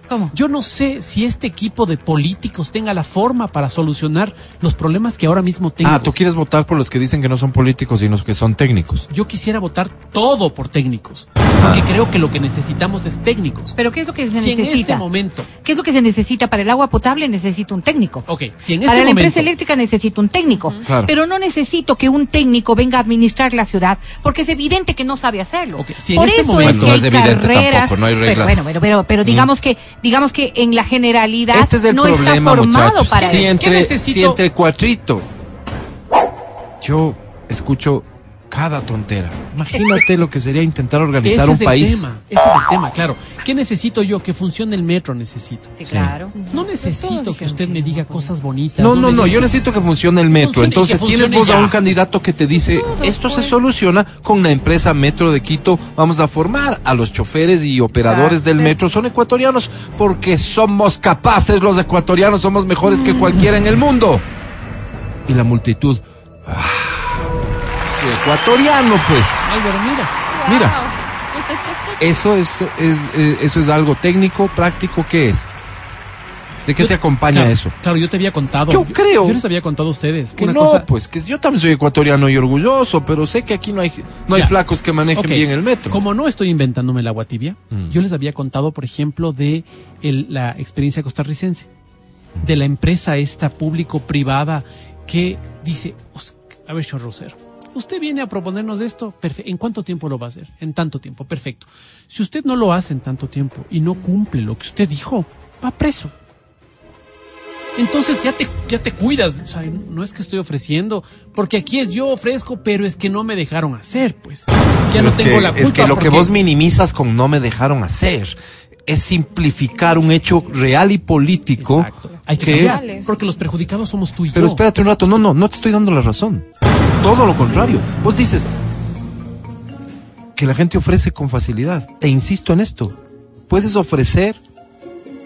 [0.09, 0.31] ¿Cómo?
[0.35, 5.19] Yo no sé si este equipo de políticos tenga la forma para solucionar los problemas
[5.19, 5.91] que ahora mismo tengo.
[5.91, 8.55] Ah, tú quieres votar por los que dicen que no son políticos, sino que son
[8.55, 9.09] técnicos.
[9.13, 11.29] Yo quisiera votar todo por técnicos,
[11.63, 13.75] porque creo que lo que necesitamos es técnicos.
[13.77, 14.93] Pero ¿qué es lo que se si en necesita?
[14.95, 17.29] este momento, ¿Qué es lo que se necesita para el agua potable?
[17.29, 18.25] Necesito un técnico.
[18.27, 21.07] ok, si en este Para la empresa eléctrica necesito un técnico, Claro.
[21.07, 25.05] pero no necesito que un técnico venga a administrar la ciudad, porque es evidente que
[25.05, 25.81] no sabe hacerlo.
[25.81, 27.73] Ok, si en Por este eso momento- es que No hay es carreras.
[27.73, 28.47] tampoco, no hay Pero reglas.
[28.47, 32.03] bueno, pero, pero, pero digamos que digamos que en la generalidad Este es el no
[32.05, 33.09] problema, está formado muchachos.
[33.09, 33.49] para si eso.
[33.49, 34.12] entre, ¿Qué necesito?
[34.15, 35.20] si entre cuatrito.
[36.83, 37.15] Yo
[37.49, 38.03] escucho
[38.49, 39.31] cada tontera.
[39.55, 41.91] Imagínate lo que sería intentar organizar ese un es el país.
[41.97, 43.16] tema, ese es el tema, claro.
[43.45, 44.23] ¿Qué necesito yo?
[44.23, 45.69] Que funcione el metro necesito.
[45.79, 46.33] Sí, claro.
[46.53, 48.85] No necesito que usted me diga cosas bonitas.
[48.85, 50.55] No, no, no, diga- yo necesito que funcione el metro.
[50.62, 54.51] Funcione Entonces tienes vos a un candidato que te dice, esto se soluciona con la
[54.51, 55.79] empresa Metro de Quito.
[55.97, 58.89] Vamos a formar a los choferes y operadores del metro.
[58.89, 64.20] Son ecuatorianos porque somos capaces, los ecuatorianos somos mejores que cualquiera en el mundo.
[65.29, 65.99] Y la multitud,
[66.47, 66.55] ah,
[68.23, 69.27] ecuatoriano pues.
[69.51, 70.09] Álvaro, mira.
[70.49, 70.83] Mira,
[72.01, 75.47] eso es, es, eh, eso es algo técnico, práctico, ¿qué es?
[76.66, 77.70] ¿De qué Yo- se acompaña claro, eso?
[77.83, 78.70] Claro, yo te había contado.
[78.70, 80.35] Yo creo Yo les había contado a ustedes.
[80.35, 83.55] Que una no, cosa, pues que yo también soy ecuatoriano y orgulloso, pero sé que
[83.55, 83.91] aquí no hay,
[84.29, 85.91] no hay flacos que manejen bien el metro.
[85.91, 87.89] Como no estoy inventándome el agua tibia, Mm.
[87.89, 89.65] yo les había contado, por ejemplo, de
[90.03, 91.66] el- la experiencia costarricense,
[92.45, 94.62] de la empresa esta público-privada
[95.07, 96.35] que dice, "Os-
[96.69, 97.35] a ver, chorrocero,
[97.79, 99.51] usted viene a proponernos esto, perfecto.
[99.51, 100.49] ¿En cuánto tiempo lo va a hacer?
[100.61, 101.67] En tanto tiempo, perfecto.
[102.07, 105.25] Si usted no lo hace en tanto tiempo y no cumple lo que usted dijo,
[105.65, 106.11] va preso.
[107.79, 109.41] Entonces ya te, ya te cuidas.
[109.41, 113.09] O sea, no es que estoy ofreciendo, porque aquí es yo ofrezco, pero es que
[113.09, 114.45] no me dejaron hacer, pues.
[114.47, 114.55] Ya
[114.93, 115.69] Pero no tengo que, la culpa.
[115.69, 118.37] Es que lo que vos minimizas con no me dejaron hacer
[118.89, 122.10] es simplificar un hecho real y político Exacto.
[122.24, 122.66] Hay que, que...
[122.66, 124.48] cambiar, porque los perjudicados somos tú y Pero yo.
[124.51, 126.44] espérate un rato, no, no, no te estoy dando la razón.
[127.02, 127.81] Todo lo contrario.
[128.02, 128.48] Vos dices
[130.35, 131.86] que la gente ofrece con facilidad.
[132.01, 132.98] Te insisto en esto.
[133.48, 134.36] Puedes ofrecer,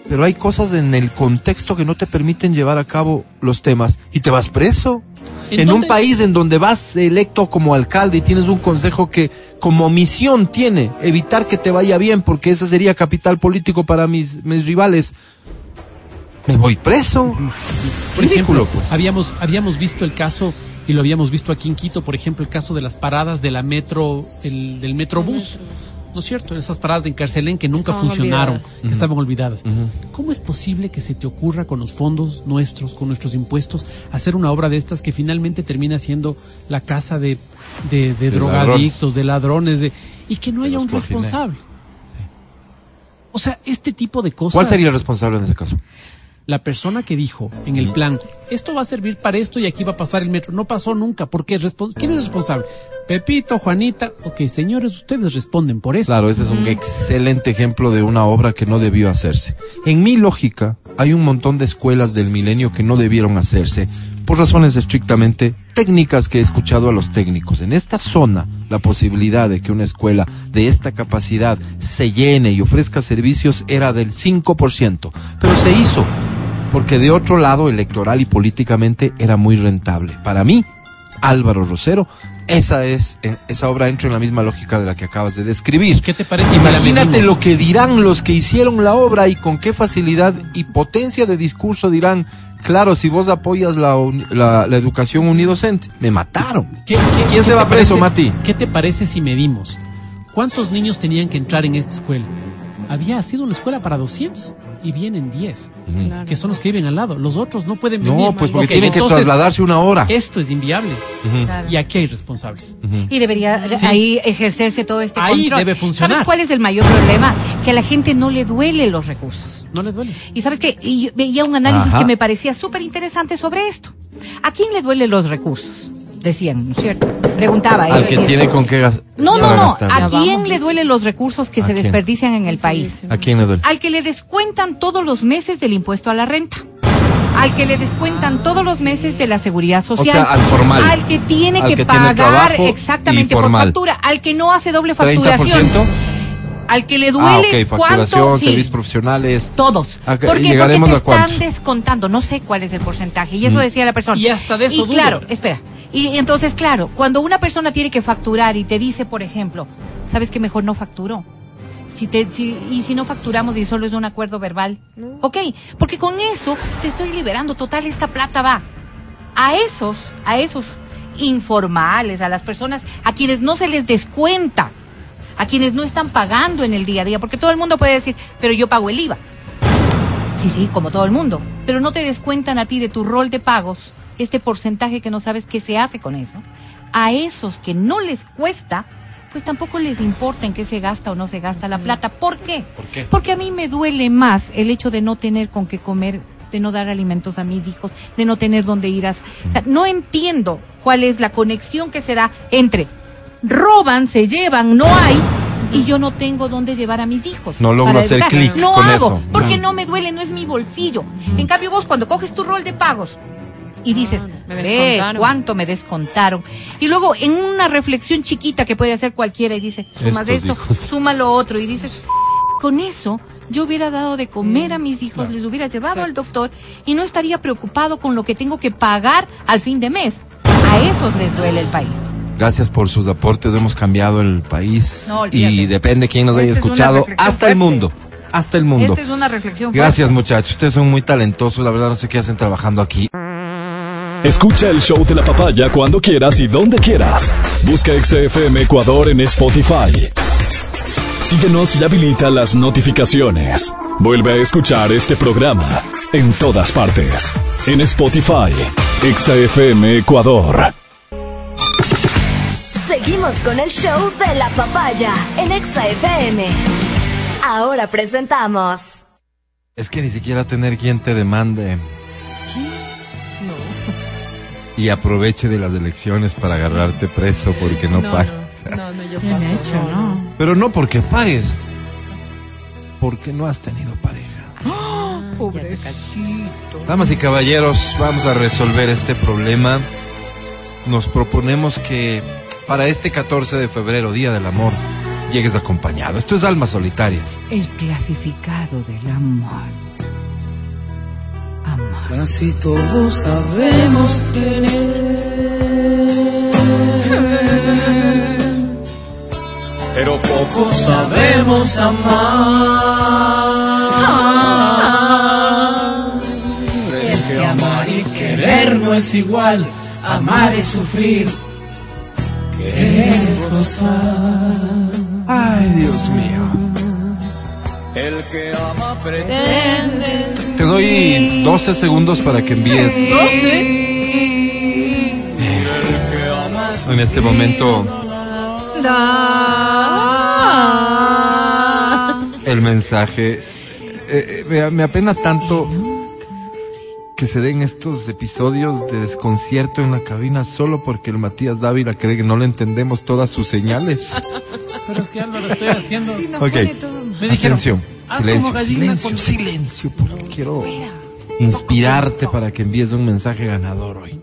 [0.09, 3.99] pero hay cosas en el contexto que no te permiten llevar a cabo los temas
[4.11, 5.03] y te vas preso.
[5.51, 9.29] En, un país en donde vas electo como alcalde y tienes un consejo que
[9.59, 14.43] como misión tiene evitar que te vaya bien porque ese sería capital político para mis,
[14.43, 15.13] mis rivales,
[16.47, 17.35] me voy preso.
[18.15, 18.91] Por Ridículo, ejemplo, pues.
[18.91, 20.53] habíamos, habíamos visto el caso,
[20.87, 23.51] y lo habíamos visto aquí en Quito, por ejemplo, el caso de las paradas de
[23.51, 25.59] la metro, el- del metrobús.
[26.13, 26.55] ¿No es cierto?
[26.55, 28.77] Esas paradas de Encarcelén que nunca Estaban funcionaron, olvidadas.
[28.81, 29.63] que estaban olvidadas.
[30.11, 34.35] ¿Cómo es posible que se te ocurra con los fondos nuestros, con nuestros impuestos, hacer
[34.35, 36.37] una obra de estas que finalmente termina siendo
[36.69, 37.37] la casa de,
[37.89, 39.91] de, de drogadictos, de ladrones, de,
[40.29, 41.57] y que no De haya un responsable?
[43.31, 44.53] O sea, este tipo de cosas.
[44.53, 45.79] ¿Cuál sería el responsable en ese caso?
[46.45, 48.19] La persona que dijo en el plan,
[48.51, 50.93] esto va a servir para esto y aquí va a pasar el metro, no pasó
[50.93, 51.59] nunca, ¿por qué?
[51.59, 52.65] Respons- ¿Quién es responsable?
[53.07, 56.11] Pepito, Juanita, ok, señores, ustedes responden por esto.
[56.11, 59.55] Claro, ese es un excelente ejemplo de una obra que no debió hacerse.
[59.85, 63.87] En mi lógica, hay un montón de escuelas del milenio que no debieron hacerse
[64.25, 67.59] por razones estrictamente técnicas que he escuchado a los técnicos.
[67.59, 72.61] En esta zona, la posibilidad de que una escuela de esta capacidad se llene y
[72.61, 75.11] ofrezca servicios era del 5%,
[75.41, 76.05] pero se hizo
[76.73, 80.17] porque de otro lado, electoral y políticamente, era muy rentable.
[80.23, 80.65] Para mí,
[81.21, 82.05] Álvaro Rosero,
[82.47, 85.45] esa es, eh, esa obra entra en la misma lógica de la que acabas de
[85.45, 86.01] describir.
[86.01, 89.71] ¿Qué te parece Imagínate lo que dirán los que hicieron la obra y con qué
[89.71, 92.25] facilidad y potencia de discurso dirán,
[92.61, 93.95] claro, si vos apoyas la,
[94.31, 96.65] la, la educación unidocente, me mataron.
[96.85, 98.43] ¿Qué- qué- ¿Quién se va preso, parece- Mati?
[98.43, 99.77] ¿Qué te parece si medimos?
[100.33, 102.25] ¿Cuántos niños tenían que entrar en esta escuela?
[102.89, 104.53] Había sido una escuela para 200
[104.83, 105.71] y vienen 10,
[106.27, 107.17] que son los que viven al lado.
[107.17, 108.17] Los otros no pueden vivir.
[108.17, 110.05] No, pues porque tienen que entonces, trasladarse una hora.
[110.09, 110.89] Esto es inviable.
[111.45, 111.67] Claro.
[111.69, 112.75] Y aquí hay responsables.
[113.09, 113.85] Y debería Sí.
[113.85, 115.59] ahí ejercerse todo este Ahí control.
[115.59, 116.11] debe funcionar.
[116.11, 117.33] ¿Sabes cuál es el mayor problema?
[117.63, 119.65] Que a la gente no le duele los recursos.
[119.73, 120.11] No les duele.
[120.33, 120.77] Y sabes que
[121.15, 121.99] veía un análisis Ajá.
[121.99, 123.89] que me parecía súper interesante sobre esto.
[124.43, 125.87] ¿A quién le duelen los recursos?
[126.23, 127.05] Decían, ¿no es cierto?
[127.35, 127.83] Preguntaba.
[127.83, 129.67] Al eh, que tiene con qué gas- No, no, no.
[129.67, 129.91] gastar.
[129.91, 131.83] ¿A quién le duelen los recursos que ¿A se quién?
[131.83, 133.01] desperdician en el país?
[133.09, 133.61] ¿A quién le duele?
[133.65, 136.57] Al que le descuentan todos los meses del impuesto a la renta.
[137.37, 140.15] Al que le descuentan todos los meses de la seguridad social.
[140.15, 140.83] sea, al formal.
[140.89, 143.95] Al que tiene Al que, que tiene pagar trabajo exactamente por factura.
[144.01, 145.69] Al que no hace doble facturación.
[145.71, 145.85] ¿30%?
[146.69, 148.45] Al que le Ah, duele ok, facturación, cuánto sí.
[148.45, 149.51] servicios profesionales.
[149.55, 149.99] Todos.
[150.05, 150.43] ¿A qué- ¿Por qué?
[150.43, 152.07] llegaremos Porque te a están descontando.
[152.07, 153.35] No sé cuál es el porcentaje.
[153.35, 154.17] Y eso decía la persona.
[154.17, 154.93] Y hasta de eso Y dudo.
[154.93, 155.59] claro, espera.
[155.93, 159.67] Y entonces, claro, cuando una persona tiene que facturar y te dice, por ejemplo,
[160.03, 161.23] ¿sabes que mejor no facturó?
[161.95, 164.79] Si te, si, y si no facturamos y solo es un acuerdo verbal.
[165.21, 165.37] Ok,
[165.77, 167.53] porque con eso te estoy liberando.
[167.53, 168.63] Total, esta plata va
[169.35, 170.79] a esos, a esos
[171.19, 174.71] informales, a las personas a quienes no se les descuenta,
[175.37, 177.93] a quienes no están pagando en el día a día, porque todo el mundo puede
[177.93, 179.17] decir, pero yo pago el IVA.
[180.41, 183.29] Sí, sí, como todo el mundo, pero no te descuentan a ti de tu rol
[183.29, 186.37] de pagos este porcentaje que no sabes qué se hace con eso.
[186.91, 188.85] A esos que no les cuesta,
[189.31, 192.09] pues tampoco les importa en qué se gasta o no se gasta la plata.
[192.09, 192.63] ¿Por qué?
[193.09, 196.21] Porque a mí me duele más el hecho de no tener con qué comer,
[196.51, 199.11] de no dar alimentos a mis hijos, de no tener dónde ir a...
[199.11, 202.87] O sea, no entiendo cuál es la conexión que se da entre
[203.41, 205.19] roban, se llevan, no hay,
[205.73, 207.59] y yo no tengo dónde llevar a mis hijos.
[207.59, 209.21] No logro hacer clic No con hago, eso.
[209.31, 209.61] porque Mm.
[209.61, 211.03] no me duele, no es mi bolsillo.
[211.37, 213.17] En cambio vos cuando coges tu rol de pagos
[213.83, 215.19] y dices, me ve descontaron".
[215.19, 216.43] cuánto me descontaron.
[216.79, 220.53] Y luego en una reflexión chiquita que puede hacer cualquiera y dice, sumas Estos esto,
[220.53, 220.77] hijos.
[220.77, 222.01] suma lo otro y dices,
[222.61, 223.19] con eso
[223.49, 226.49] yo hubiera dado de comer a mis hijos, les hubiera llevado al doctor
[226.85, 230.15] y no estaría preocupado con lo que tengo que pagar al fin de mes.
[230.71, 231.89] A esos les duele el país.
[232.37, 237.05] Gracias por sus aportes, hemos cambiado el país No, y depende quién nos haya escuchado,
[237.17, 237.91] hasta el mundo,
[238.31, 238.87] hasta el mundo.
[238.93, 239.77] Esta es una reflexión fuerte.
[239.79, 243.07] Gracias muchachos, ustedes son muy talentosos, la verdad no sé qué hacen trabajando aquí.
[244.23, 247.33] Escucha el show de la papaya cuando quieras y donde quieras.
[247.63, 250.09] Busca XFM Ecuador en Spotify.
[251.19, 253.73] Síguenos y habilita las notificaciones.
[253.99, 255.67] Vuelve a escuchar este programa
[256.13, 257.33] en todas partes.
[257.67, 258.53] En Spotify,
[259.13, 260.73] XFM Ecuador.
[262.87, 266.47] Seguimos con el show de la papaya en Exa FM.
[267.43, 269.03] Ahora presentamos
[269.75, 271.77] Es que ni siquiera tener quien te demande
[274.83, 278.33] y aproveche de las elecciones para agarrarte preso porque no, pagas.
[278.69, 280.33] No, no, yo Bien paso, hecho, ¿no?
[280.37, 281.57] Pero no porque pagues,
[282.99, 284.43] porque no has tenido pareja.
[285.37, 286.83] Pobrecito.
[286.85, 289.79] Damas y caballeros, vamos a resolver este problema.
[290.85, 292.21] Nos proponemos que
[292.67, 294.73] para este 14 de febrero, Día del Amor,
[295.31, 296.17] llegues acompañado.
[296.17, 297.39] Esto es Almas Solitarias.
[297.49, 299.63] El clasificado del amor.
[302.09, 304.73] Casi todos sabemos querer,
[309.95, 312.03] pero pocos sabemos amar.
[317.01, 319.65] Es que amar y querer no es igual,
[320.03, 321.29] amar es sufrir,
[322.57, 324.61] querer es gozar.
[325.27, 326.43] Ay, Dios mío.
[327.95, 330.42] El que ama pretende.
[330.57, 332.95] Te doy 12 segundos para que envíes
[336.89, 337.85] en este momento
[342.45, 343.33] el mensaje.
[343.33, 343.43] Eh,
[344.09, 345.67] eh, me, me apena tanto
[347.15, 351.93] que se den estos episodios de desconcierto en la cabina solo porque el Matías Dávila
[351.93, 354.21] cree que no le entendemos todas sus señales.
[354.87, 356.11] Pero es que Álvaro, estoy haciendo.
[356.39, 357.92] Ok, Me dijeron, atención.
[358.09, 360.63] Haz como Silencio, gallina silencio, con- silencio, porque quiero
[361.39, 364.19] inspirarte para que envíes un mensaje ganador hoy.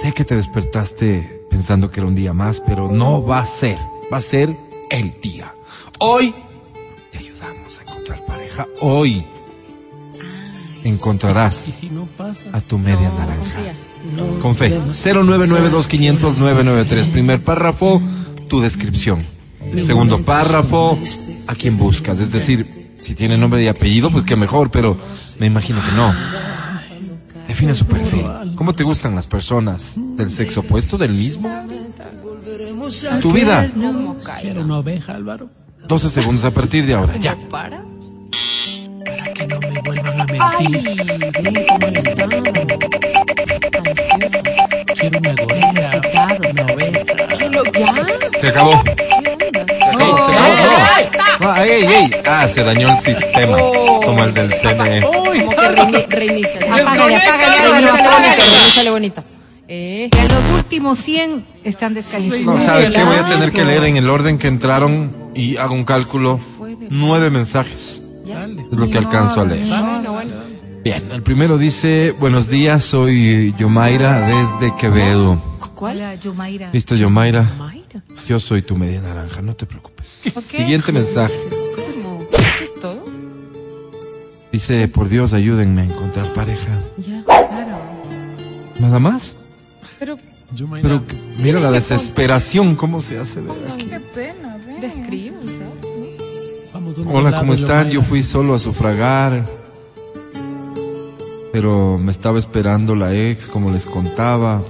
[0.00, 3.78] Sé que te despertaste pensando que era un día más, pero no va a ser.
[4.12, 4.56] Va a ser
[4.90, 5.52] el día.
[5.98, 6.34] Hoy
[7.10, 8.66] te ayudamos a encontrar pareja.
[8.80, 9.24] Hoy
[10.84, 12.46] ¿Y encontrarás si no pasa?
[12.52, 13.74] a tu media No, naranja.
[14.40, 14.80] Con fe.
[14.94, 18.02] 0992500 Primer párrafo,
[18.48, 19.20] tu descripción.
[19.84, 20.98] Segundo párrafo,
[21.46, 22.20] a quién buscas.
[22.20, 24.96] Es decir, si tiene nombre y apellido, pues qué mejor, pero
[25.38, 26.14] me imagino que no.
[27.48, 28.24] Define su perfil.
[28.54, 29.94] ¿Cómo te gustan las personas?
[29.96, 30.96] ¿Del sexo opuesto?
[30.96, 31.50] ¿Del mismo?
[33.20, 33.70] Tu vida.
[34.40, 35.50] Quiero una oveja, Álvaro.
[35.86, 37.16] 12 segundos a partir de ahora.
[37.16, 37.36] Ya.
[37.50, 37.84] Para.
[39.04, 40.82] Para que no me vuelvan a mentir.
[44.96, 46.02] Quiero una gorila.
[46.06, 47.30] Una oveja.
[47.42, 48.40] Ya.
[48.40, 48.82] Se acabó.
[48.82, 48.92] Se
[49.88, 50.62] acabó, se acabó.
[50.62, 51.11] No.
[51.42, 52.10] No, ey, ey.
[52.26, 53.56] Ah, se dañó el sistema.
[53.56, 55.00] Como el del CNE.
[55.06, 56.58] ¡Uy, Como que reini- reinicia.
[56.60, 59.24] Apágale, apágale, bonito, bonito.
[59.68, 62.60] Eh, Que los últimos 100 están descalificados.
[62.60, 63.02] No, ¿sabes qué?
[63.04, 66.40] Voy a tener que leer en el orden que entraron y hago un cálculo.
[66.90, 68.02] Nueve mensajes.
[68.26, 69.66] Es lo que alcanzo a leer.
[70.84, 75.40] Bien, el primero dice, buenos días, soy Yomaira desde Quevedo.
[75.76, 75.96] ¿Cuál?
[75.96, 76.70] Hola, Yumaira.
[76.72, 77.44] ¿Listo, Yomaira?
[78.26, 80.08] Yo soy tu media naranja, no te preocupes.
[80.08, 81.34] Siguiente mensaje.
[81.50, 83.04] Eso es, eso es todo.
[84.52, 86.78] Dice, por Dios, ayúdenme a encontrar pareja.
[86.98, 87.24] Ya.
[87.24, 87.78] Claro.
[88.78, 89.34] ¿Nada más?
[89.98, 90.18] Pero
[90.54, 93.86] Yo, Mayra, Pero que- mira la desesperación, cómo se hace ver aquí.
[93.86, 94.96] Qué pena, ¿sabes?
[96.72, 97.90] vamos Hola, ¿cómo están?
[97.90, 99.48] Yo fui solo a sufragar.
[101.52, 104.62] Pero me estaba esperando la ex, como les contaba.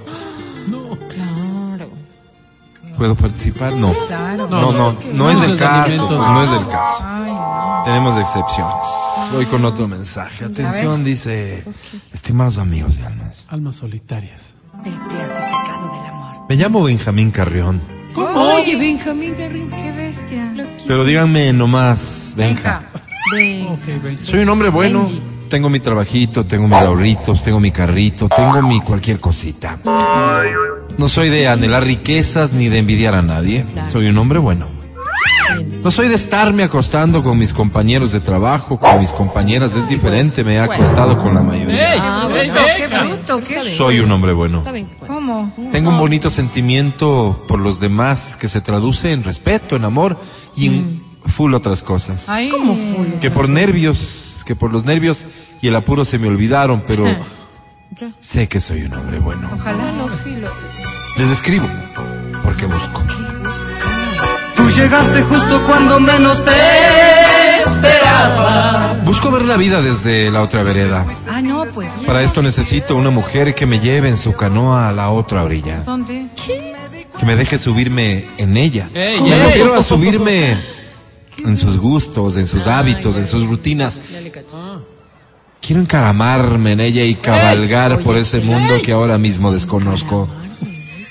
[2.92, 2.96] No.
[2.98, 3.74] ¿Puedo participar?
[3.74, 3.92] No.
[4.06, 4.48] Claro.
[4.48, 6.06] No, no, no es el caso.
[6.06, 7.04] pues, no es el caso.
[7.04, 7.82] Ay, no.
[7.84, 8.74] Tenemos excepciones.
[9.32, 10.44] Voy con otro mensaje.
[10.44, 11.64] Atención, dice,
[12.12, 13.46] estimados amigos de almas.
[13.48, 14.54] Almas solitarias.
[14.84, 16.36] El clasificado del amor.
[16.48, 17.80] Me llamo Benjamín Carrión,
[18.14, 19.70] Oye, Benjamín Garrin.
[19.70, 20.52] Qué bestia.
[20.86, 22.82] pero díganme nomás, Benja.
[23.32, 23.78] Ven.
[24.20, 24.98] Soy un hombre bueno.
[25.00, 25.22] Benji.
[25.48, 29.78] Tengo mi trabajito, tengo mis ahorritos, tengo mi carrito, tengo mi cualquier cosita.
[30.98, 33.66] No soy de anhelar riquezas ni de envidiar a nadie.
[33.90, 34.68] Soy un hombre bueno.
[35.82, 39.74] No soy de estarme acostando con mis compañeros de trabajo, con mis compañeras.
[39.74, 41.94] Es diferente, me he acostado con la mayoría.
[41.94, 41.98] ¡Ey!
[42.00, 42.54] Ah, ¡Ey, bueno.
[42.76, 43.76] Qué bruto, qué.
[43.76, 44.62] Soy un hombre bueno.
[44.62, 44.96] Cuente.
[45.06, 45.52] ¿Cómo?
[45.72, 50.18] Tengo un bonito sentimiento por los demás que se traduce en respeto, en amor
[50.56, 52.26] y en full otras cosas.
[52.50, 53.06] ¿Cómo full?
[53.20, 55.24] Que por nervios, que por los nervios
[55.60, 57.04] y el apuro se me olvidaron, pero
[58.20, 59.50] sé que soy un hombre bueno.
[59.52, 59.78] Ojalá.
[59.78, 60.50] Bueno, sí, lo.
[61.16, 61.68] Les escribo
[62.42, 63.02] porque busco.
[64.56, 66.50] Tú llegaste justo cuando menos te
[67.58, 69.00] esperaba.
[69.04, 71.06] Busco ver la vida desde la otra vereda.
[71.28, 71.90] Ah, no, pues.
[72.06, 75.80] Para esto necesito una mujer que me lleve en su canoa a la otra orilla.
[75.80, 76.28] ¿Dónde?
[76.36, 78.88] Que me deje subirme en ella.
[78.92, 80.56] Me refiero a subirme
[81.44, 84.00] en sus gustos, en sus hábitos, en sus rutinas.
[85.60, 90.28] Quiero encaramarme en ella y cabalgar por ese mundo que ahora mismo desconozco.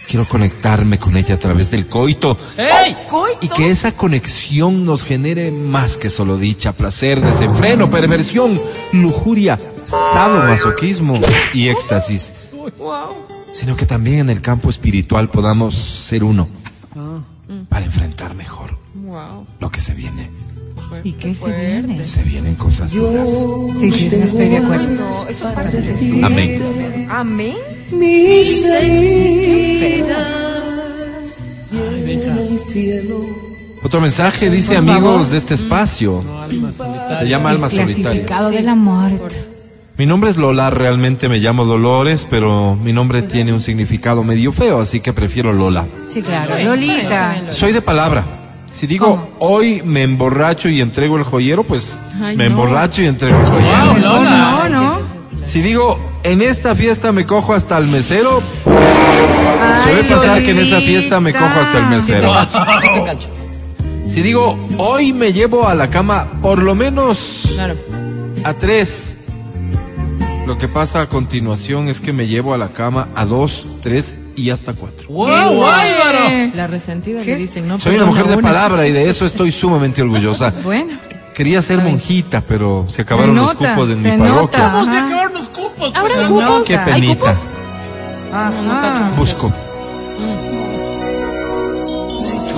[0.07, 2.37] Quiero conectarme con ella a través del coito.
[2.57, 2.95] ¡Ey!
[3.41, 8.61] y que esa conexión nos genere más que solo dicha, placer, desenfreno, perversión,
[8.93, 9.59] lujuria,
[10.13, 11.19] sadomasoquismo
[11.53, 12.33] y éxtasis,
[13.51, 16.47] sino que también en el campo espiritual podamos ser uno
[17.67, 18.77] para enfrentar mejor
[19.59, 20.29] lo que se viene.
[21.03, 22.03] ¿Y qué se viene?
[22.03, 23.29] Se vienen cosas duras.
[23.79, 24.87] Sí, sí, no estoy de acuerdo.
[24.87, 26.21] No, eso parte de ti.
[26.23, 27.07] Amén.
[27.09, 27.55] Amén.
[27.93, 30.41] Ay, deja.
[33.83, 35.27] Otro mensaje dice amigos favor.
[35.27, 36.23] de este espacio.
[36.25, 37.17] No, alma solitaria.
[37.17, 38.51] Se llama Almas Solitarias.
[38.51, 39.35] De la muerte.
[39.97, 44.51] Mi nombre es Lola, realmente me llamo Dolores, pero mi nombre tiene un significado medio
[44.51, 45.87] feo, así que prefiero Lola.
[46.07, 46.57] Sí, claro.
[46.57, 47.51] Lolita.
[47.51, 48.40] Soy de palabra.
[48.81, 51.95] Si digo hoy me emborracho y entrego el joyero, pues
[52.35, 53.85] me emborracho y entrego el joyero.
[53.85, 54.69] Wow, Lola.
[54.69, 54.97] No, no.
[55.45, 60.81] Si digo en esta fiesta me cojo hasta el mesero, suele pasar que en esa
[60.81, 62.33] fiesta me cojo hasta el mesero.
[64.07, 67.47] Si digo hoy me llevo a la cama por lo menos
[68.43, 69.17] a tres,
[70.47, 74.15] lo que pasa a continuación es que me llevo a la cama a dos, tres
[74.35, 75.07] y hasta cuatro.
[75.09, 75.27] ¡Wow,
[75.61, 76.51] bárbaro!
[76.53, 77.31] La resentida ¿Qué?
[77.31, 77.79] le dicen, no.
[77.79, 78.47] Soy una mujer de una.
[78.47, 80.53] palabra y de eso estoy sumamente orgullosa.
[80.63, 80.93] Bueno.
[81.33, 84.29] Quería ser monjita, pero se acabaron Se los nota, cupos en se mi nota.
[84.33, 84.67] parroquia.
[84.67, 85.07] Vamos a Ajá.
[85.07, 85.91] acabar los cupos.
[85.95, 86.43] ¿Habrá pues, cupos?
[86.43, 86.63] ¿no?
[86.63, 87.31] Qué ¿Hay penita.
[87.33, 87.45] cupos?
[88.33, 89.11] Ajá.
[89.17, 89.53] Busco.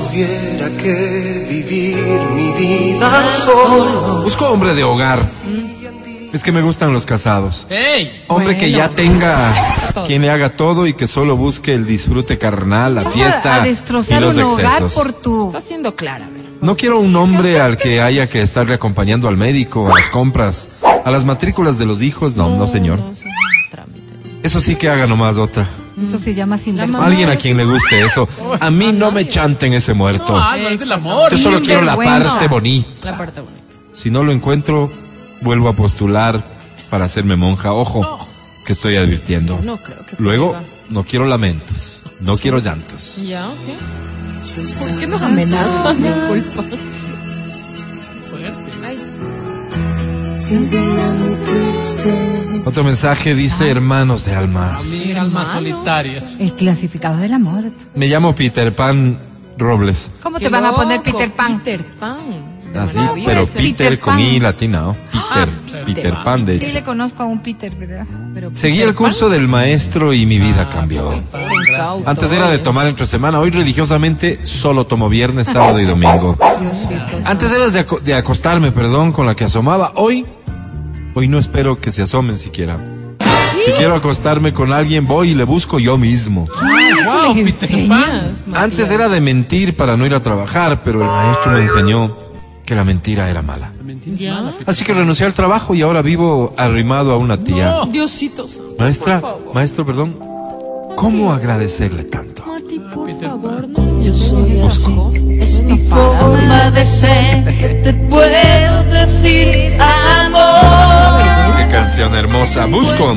[0.09, 1.95] tuviera que vivir
[2.35, 4.21] mi vida solo.
[4.23, 5.19] Busco hombre de hogar.
[6.33, 7.67] Es que me gustan los casados.
[7.69, 8.23] ¡Ey!
[8.27, 9.53] Hombre que ya tenga
[10.07, 14.19] quien le haga todo y que solo busque el disfrute carnal, la a- fiesta y
[14.19, 14.93] los un hogar excesos.
[14.95, 15.47] por tu.
[15.47, 16.49] Está siendo clara, ¿verdad?
[16.61, 20.69] No quiero un hombre al que haya que estarle acompañando al médico, a las compras,
[21.05, 22.35] a las matrículas de los hijos.
[22.35, 22.97] No, no, señor.
[22.99, 23.31] No, es un
[23.69, 24.13] trámite.
[24.41, 25.67] Eso sí que haga nomás otra.
[26.01, 27.05] Eso se llama sinvergüenza.
[27.05, 28.27] Alguien a quien le guste eso.
[28.59, 30.33] A mí no me chanten ese muerto.
[30.35, 31.29] No, es del amor.
[31.31, 33.11] Yo solo quiero la parte bonita.
[33.11, 33.61] La parte bonita.
[33.93, 34.91] Si no lo encuentro,
[35.43, 36.43] vuelvo a postular
[36.89, 37.73] para hacerme monja.
[37.73, 38.27] Ojo,
[38.65, 39.59] que estoy advirtiendo.
[39.63, 40.63] No creo que Luego, pueda.
[40.89, 43.17] no quiero lamentos, no quiero llantos.
[43.27, 43.47] ¿Ya?
[43.65, 44.73] ¿Qué?
[44.79, 46.01] ¿Por qué nos amenazan?
[46.01, 46.63] Disculpa.
[52.65, 54.85] Otro mensaje dice, hermanos de almas.
[55.05, 56.35] Mira, almas solitarias.
[56.39, 57.85] El clasificado de la muerte.
[57.95, 59.19] Me llamo Peter Pan
[59.57, 60.09] Robles.
[60.21, 61.59] ¿Cómo te van a poner Peter Pan?
[61.59, 62.52] Peter Pan.
[62.75, 64.19] Así, pero Peter, Peter con.
[64.19, 64.97] I latina, ¿no?
[65.11, 68.05] Peter, Peter Pan, de Sí, le conozco a un Peter, ¿verdad?
[68.33, 71.09] Pero Seguí Peter el curso del maestro y mi vida cambió.
[71.31, 75.85] Pan, incauto, Antes era de tomar entre semana, hoy religiosamente solo tomo viernes, sábado y
[75.85, 76.37] domingo.
[76.59, 79.93] Diosito, Antes era de, aco- de acostarme, perdón, con la que asomaba.
[79.95, 80.25] Hoy,
[81.13, 82.77] hoy no espero que se asomen siquiera.
[83.65, 86.47] Si quiero acostarme con alguien, voy y le busco yo mismo.
[86.99, 88.23] Eso Wow, enseñas.
[88.53, 92.13] Antes era de mentir para no ir a trabajar, pero el maestro me enseñó
[92.65, 93.71] que la mentira era mala.
[93.77, 94.33] La mentira es Ya.
[94.35, 94.53] mala.
[94.65, 97.71] Así que renuncié al trabajo y ahora vivo arrimado a una tía.
[97.71, 97.85] No.
[97.87, 98.45] Diosito
[98.79, 99.53] Maestra, por favor.
[99.55, 100.17] maestro, perdón.
[100.95, 102.43] ¿Cómo agradecerle tanto?
[102.45, 104.01] Mati, por Peter favor, no.
[104.03, 105.11] Yo soy Busco.
[105.41, 107.43] Es mi forma de ser,
[107.83, 111.57] te puedo decir amor.
[111.57, 112.65] Qué canción hermosa.
[112.67, 113.15] Busco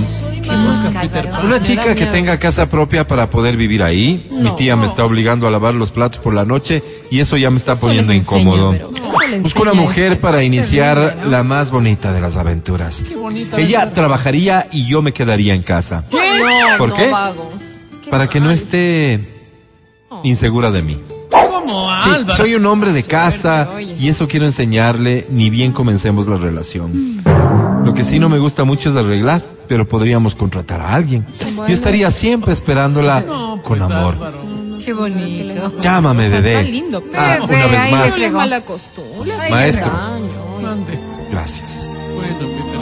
[0.57, 1.47] ¿Qué buscas, Peter Pan?
[1.47, 4.29] una chica que tenga casa propia para poder vivir ahí.
[4.31, 7.51] Mi tía me está obligando a lavar los platos por la noche y eso ya
[7.51, 8.75] me está poniendo enseña, incómodo.
[9.41, 13.03] Busco una mujer para iniciar la más bonita de las aventuras.
[13.17, 13.93] bonita Ella aventura.
[13.93, 16.05] trabajaría y yo me quedaría en casa.
[16.13, 17.11] No, ¿Por qué?
[17.11, 17.51] vago.
[18.11, 19.29] Para que no esté
[20.23, 21.01] insegura de mí.
[21.31, 26.37] ¿Cómo, Sí, soy un hombre de casa y eso quiero enseñarle ni bien comencemos la
[26.37, 27.21] relación.
[27.85, 31.27] Lo que sí no me gusta mucho es arreglar, pero podríamos contratar a alguien.
[31.57, 34.15] Yo estaría siempre esperándola No, con pues, amor.
[34.15, 34.39] Álvaro.
[34.85, 35.73] Qué bonito.
[35.81, 36.57] Llámame, O sea, bebé.
[36.61, 38.19] Está lindo, Ah, una vez ahí más.
[38.19, 39.33] le mala costumbre.
[39.45, 39.91] es Maestro.
[40.63, 40.99] Mande.
[41.33, 41.89] Gracias.
[42.15, 42.81] Bueno, Peter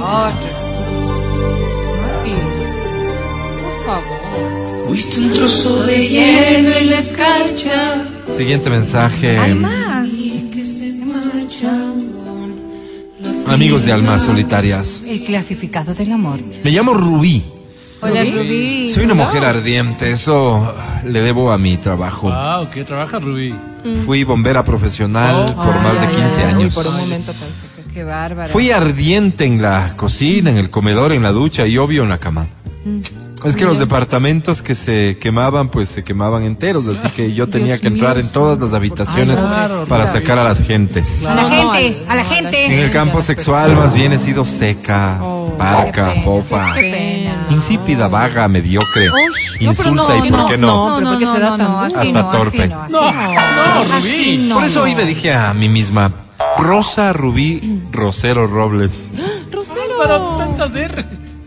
[3.62, 4.86] Por favor.
[4.86, 8.04] Fuiste un trozo de hielo en la escarcha
[8.36, 9.38] Siguiente mensaje.
[9.38, 10.06] Hay más.
[10.52, 12.23] que se marchan.
[13.46, 15.02] Amigos de almas solitarias.
[15.06, 16.60] El clasificado de la muerte.
[16.64, 17.44] Me llamo Rubí.
[18.00, 18.88] Hola, Rubí.
[18.88, 20.10] Soy una mujer ardiente.
[20.10, 22.30] Eso le debo a mi trabajo.
[22.30, 23.54] Wow, ¿qué trabaja Rubí?
[24.06, 25.54] Fui bombera profesional Oh.
[25.64, 26.54] por más de Ay, 15 ay, ay.
[26.54, 26.76] años.
[26.76, 27.94] Uy, por un momento pensé que...
[27.94, 28.48] Qué bárbara.
[28.48, 32.18] Fui ardiente en la cocina, en el comedor, en la ducha y obvio en la
[32.18, 32.48] cama.
[33.44, 37.74] Es que los departamentos que se quemaban, pues se quemaban enteros, así que yo tenía
[37.74, 40.18] Dios que entrar mío, en todas las habitaciones claro, para claro.
[40.18, 41.24] sacar a las gentes.
[41.24, 42.64] A la No, no, gente, a la gente.
[42.66, 47.46] En el campo sexual más bien he sido seca, Oh, parca, pena, fofa, qué pena.
[47.50, 49.12] insípida, vaga, mediocre, no,
[49.58, 50.66] pero insulsa no, y por qué no.
[50.90, 52.68] no, pero ¿por qué se da tan así Hasta no, así torpe.
[52.68, 53.84] no, así No, no.
[53.84, 54.36] no, Rubí.
[54.48, 54.84] no, Por eso no.
[54.86, 56.10] hoy me dije a mí misma,
[56.58, 59.08] Rosa Rubí Rosero Robles.
[60.00, 61.04] Álvaro, tantas R.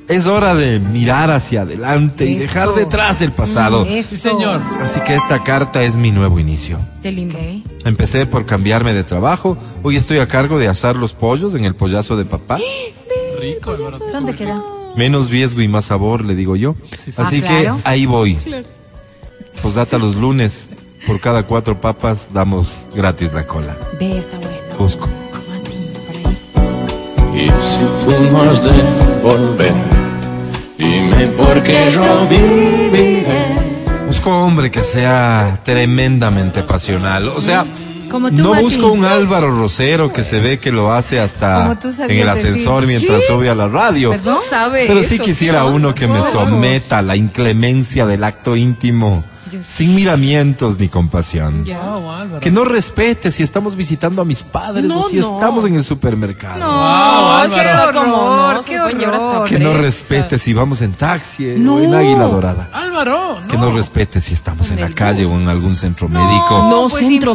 [0.07, 3.83] Es hora de mirar hacia adelante y dejar detrás el pasado.
[3.85, 4.09] Eso.
[4.09, 4.61] Sí, señor.
[4.81, 6.79] Así que esta carta es mi nuevo inicio.
[7.03, 7.37] Qué lindo.
[7.83, 9.57] Empecé por cambiarme de trabajo.
[9.83, 12.57] Hoy estoy a cargo de asar los pollos en el pollazo de papá.
[13.41, 13.99] Rico, Álvaro.
[14.13, 14.63] ¿Dónde queda?
[14.95, 16.75] Menos riesgo y más sabor, le digo yo.
[16.91, 17.77] Así Ah, que claro.
[17.83, 18.37] ahí voy.
[19.61, 20.69] Posdata los lunes.
[21.05, 23.77] Por cada cuatro papas damos gratis la cola.
[23.99, 24.57] Ve, está bueno.
[24.79, 25.07] Busco.
[25.49, 26.15] Mati, por
[27.35, 27.45] ahí.
[27.45, 28.71] Y si tú no has de
[29.21, 29.73] volver,
[30.77, 33.55] dime por qué yo viviré.
[34.07, 37.27] Busco hombre que sea tremendamente pasional.
[37.29, 37.65] O sea,
[38.09, 41.71] Como tú, no busco un Álvaro Rosero que se ve que lo hace hasta en
[41.71, 42.29] el decir.
[42.29, 43.27] ascensor mientras ¿Sí?
[43.27, 44.11] sube a la radio.
[44.11, 44.37] ¿Perdón?
[44.49, 45.23] ¿Sabe Pero sí eso?
[45.23, 49.23] quisiera Qué uno que me someta a la inclemencia del acto íntimo,
[49.61, 51.63] sin miramientos ni compasión.
[51.65, 52.39] Wow, Álvaro.
[52.39, 55.35] Que no respete si estamos visitando a mis padres No, o si no.
[55.35, 56.59] estamos en el supermercado.
[56.65, 59.57] Wow, No, qué horror, qué.
[59.57, 62.69] Que no respete si vamos en taxi eh, o en Águila Dorada.
[62.73, 63.47] Álvaro, no.
[63.47, 66.67] Que no respete si estamos en la calle o en algún centro médico.
[66.69, 67.33] No, pues centro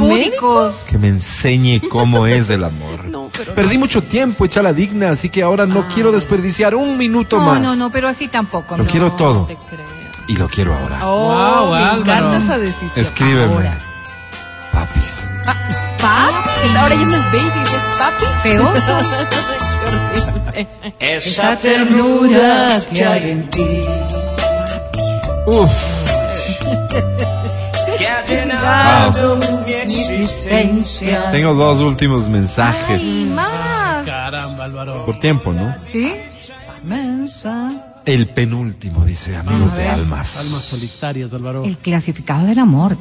[0.89, 3.05] Que me enseñe cómo es el amor.
[3.13, 6.97] No, pero Perdí mucho tiempo hecha la digna, así que ahora no quiero desperdiciar un
[6.97, 7.61] minuto No, más.
[7.61, 8.77] no, no, pero así tampoco.
[8.77, 8.91] Lo no.
[8.91, 9.85] quiero todo te creo.
[10.29, 11.01] y lo quiero ahora.
[11.07, 12.01] Oh, Wow, me Álvaro.
[12.01, 12.91] encanta esa decisión.
[12.97, 13.53] Escríbeme.
[13.55, 13.79] Ahora.
[14.73, 15.29] Papis.
[15.99, 16.77] Papis.
[16.77, 18.29] Ahora ya no es baby, es papis.
[18.43, 18.75] Peor.
[20.99, 23.83] Esa ternura que hay en ti,
[25.47, 25.73] Uf.
[28.27, 29.65] que ha llenado Wow.
[29.67, 31.31] mi existencia.
[31.31, 33.03] Tengo dos últimos mensajes.
[33.03, 34.05] Y más.
[34.07, 35.07] Caramba, Álvaro.
[35.07, 35.75] Por tiempo, ¿no?
[35.87, 36.13] ¿Sí?
[36.85, 37.71] Mensa.
[38.05, 40.41] El penúltimo, dice amigos de almas.
[40.41, 41.65] Almas solitarias, Álvaro.
[41.65, 42.97] El clasificado del amor.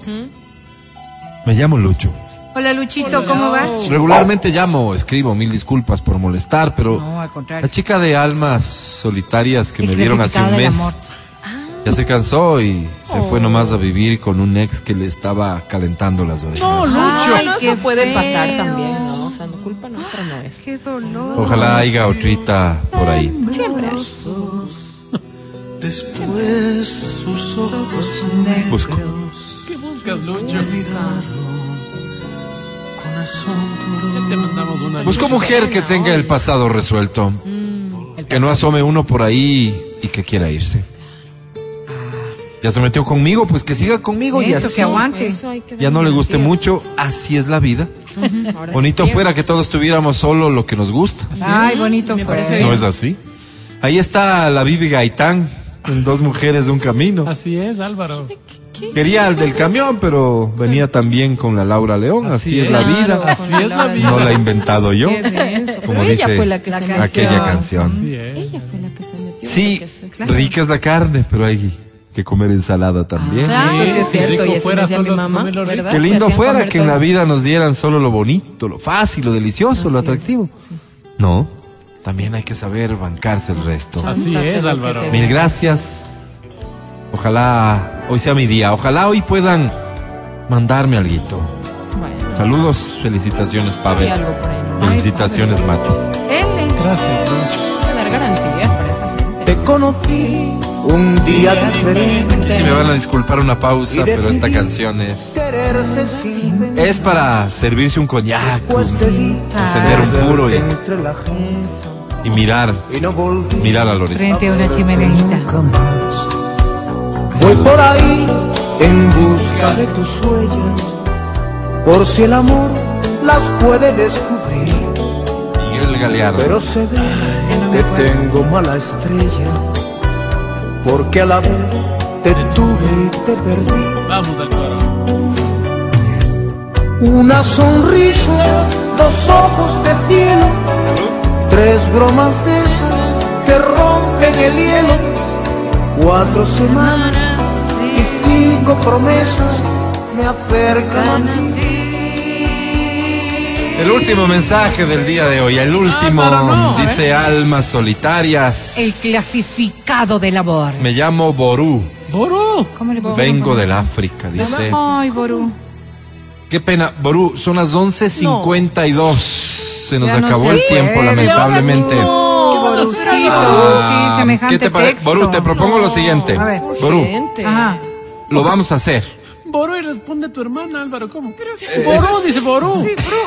[1.46, 2.12] Me llamo Lucho.
[2.54, 3.88] Hola, Luchito, ¿cómo vas?
[3.90, 7.66] Regularmente llamo escribo, mil disculpas por molestar, pero No, al contrario.
[7.66, 10.94] la chica de almas solitarias que El me dieron hace un mes amor.
[11.86, 15.62] Ya se cansó y se fue nomás a vivir con un ex que le estaba
[15.68, 16.62] calentando las orejas.
[16.62, 17.36] No, Lucho.
[17.36, 18.14] Ay, qué eso puede feo.
[18.16, 19.26] pasar también, ¿no?
[19.26, 20.60] O sea, no culpa nuestra no es.
[20.60, 21.40] Qué dolor.
[21.40, 23.34] Ojalá haya otrita por ahí.
[23.52, 23.90] Siempre.
[25.80, 26.88] Después
[27.24, 28.16] sus ojos
[28.70, 29.00] Busco.
[29.68, 30.58] ¿Qué buscas, Lucho?
[33.02, 34.22] con asombro.
[34.22, 35.02] Ya te mandamos una.
[35.02, 37.34] Busco mujer que tenga el pasado resuelto,
[38.30, 40.84] que no asome uno por ahí y que quiera irse.
[42.64, 44.76] Ya se metió conmigo, pues que siga conmigo y Eso, así.
[44.76, 45.28] que aguante.
[45.28, 47.88] Eso hay que Ya no le guste mucho, así es la vida.
[48.56, 49.12] Ahora Bonito sí.
[49.12, 51.28] fuera que todos tuviéramos solo lo que nos gusta.
[51.42, 52.36] Ay, bonito Me fue.
[52.36, 53.16] parece ¿No es así?
[53.82, 55.50] Ahí está la Bibi Gaitán,
[55.88, 57.26] en dos mujeres de un camino.
[57.28, 58.28] Así es, Álvaro.
[58.94, 62.72] Quería al del camión, pero venía también con la Laura León, así, Así es es.
[62.72, 63.22] la vida.
[63.26, 64.10] Así es la vida.
[64.12, 65.22] No la he inventado yo, como
[66.00, 67.02] Pero ella dice fue la que se metió.
[67.02, 67.88] aquella canción.
[67.92, 68.38] Así es.
[68.38, 69.50] Ella fue la que se metió.
[69.50, 69.82] Sí,
[70.28, 71.72] rica es la carne, pero hay
[72.14, 73.46] que comer ensalada también.
[73.46, 74.46] Claro, eso sí es Sí, cierto.
[74.46, 75.46] Y así fuera me decía mi mamá.
[75.92, 77.02] Qué lindo fuera que en la todo.
[77.02, 80.50] vida nos dieran solo lo bonito, lo fácil, lo delicioso, lo atractivo.
[81.18, 81.48] No,
[82.04, 84.06] también hay que saber bancarse el resto.
[84.08, 85.04] Así es, Álvaro.
[85.12, 86.40] Mil gracias.
[87.14, 88.74] Ojalá hoy sea mi día.
[88.74, 89.72] Ojalá hoy puedan
[90.50, 91.12] mandarme algo.
[92.00, 94.12] Bueno, Saludos, felicitaciones, Pavel.
[94.12, 94.88] algo por ahí, ¿no?
[94.88, 95.90] Felicitaciones, Mati.
[96.30, 96.46] Es-
[96.84, 99.46] Gracias, garantías para esa gente.
[99.46, 100.51] Te conocí
[100.84, 102.56] un día diferente.
[102.58, 105.34] Si me van a disculpar una pausa, pero esta canción es
[106.76, 110.56] es para servirse un coñac, encender un puro y,
[112.24, 112.74] y mirar,
[113.62, 114.18] mirar al horizonte.
[114.18, 115.40] Frente a una chimeneita.
[117.42, 118.28] Voy por ahí
[118.80, 120.84] en busca de tus huellas,
[121.86, 122.70] por si el amor
[123.24, 124.76] las puede descubrir.
[125.72, 126.38] Miguel Galeano.
[126.38, 127.00] Pero se ve
[127.72, 129.52] que tengo mala estrella,
[130.84, 131.52] porque a la vez
[132.24, 133.82] te tuve y te perdí.
[134.08, 134.78] Vamos al coro.
[137.02, 138.66] Una sonrisa,
[138.98, 140.46] dos ojos de cielo,
[141.50, 143.12] tres bromas de esas
[143.46, 144.94] que rompen el hielo,
[146.02, 147.16] cuatro semanas
[147.82, 149.60] y cinco promesas
[150.16, 151.51] me acercan a ti.
[153.82, 156.82] El último mensaje del día de hoy, el último, Álvaro, no, ¿eh?
[156.82, 158.78] dice almas solitarias.
[158.78, 160.74] El clasificado del amor.
[160.82, 161.82] Me llamo Ború,
[162.12, 162.68] ¡Ború!
[162.78, 164.72] ¿Cómo le vengo del África, dice.
[164.72, 165.52] Ay, Ború.
[166.48, 169.18] Qué pena, Ború, son las 11.52.
[169.18, 171.06] Se nos Ya no acabó el tiempo, puede.
[171.08, 171.96] lamentablemente.
[171.96, 172.22] No,
[173.30, 175.04] Ah, sí, semejante ¿Qué te parece?
[175.04, 176.38] Ború, te propongo lo siguiente.
[176.38, 176.62] A ver.
[176.82, 177.04] Ború.
[177.46, 177.78] Ajá.
[178.30, 179.04] lo vamos a hacer.
[179.52, 181.34] Ború y responde tu hermana, Álvaro, ¿cómo?
[181.86, 182.72] Ború, dice Ború.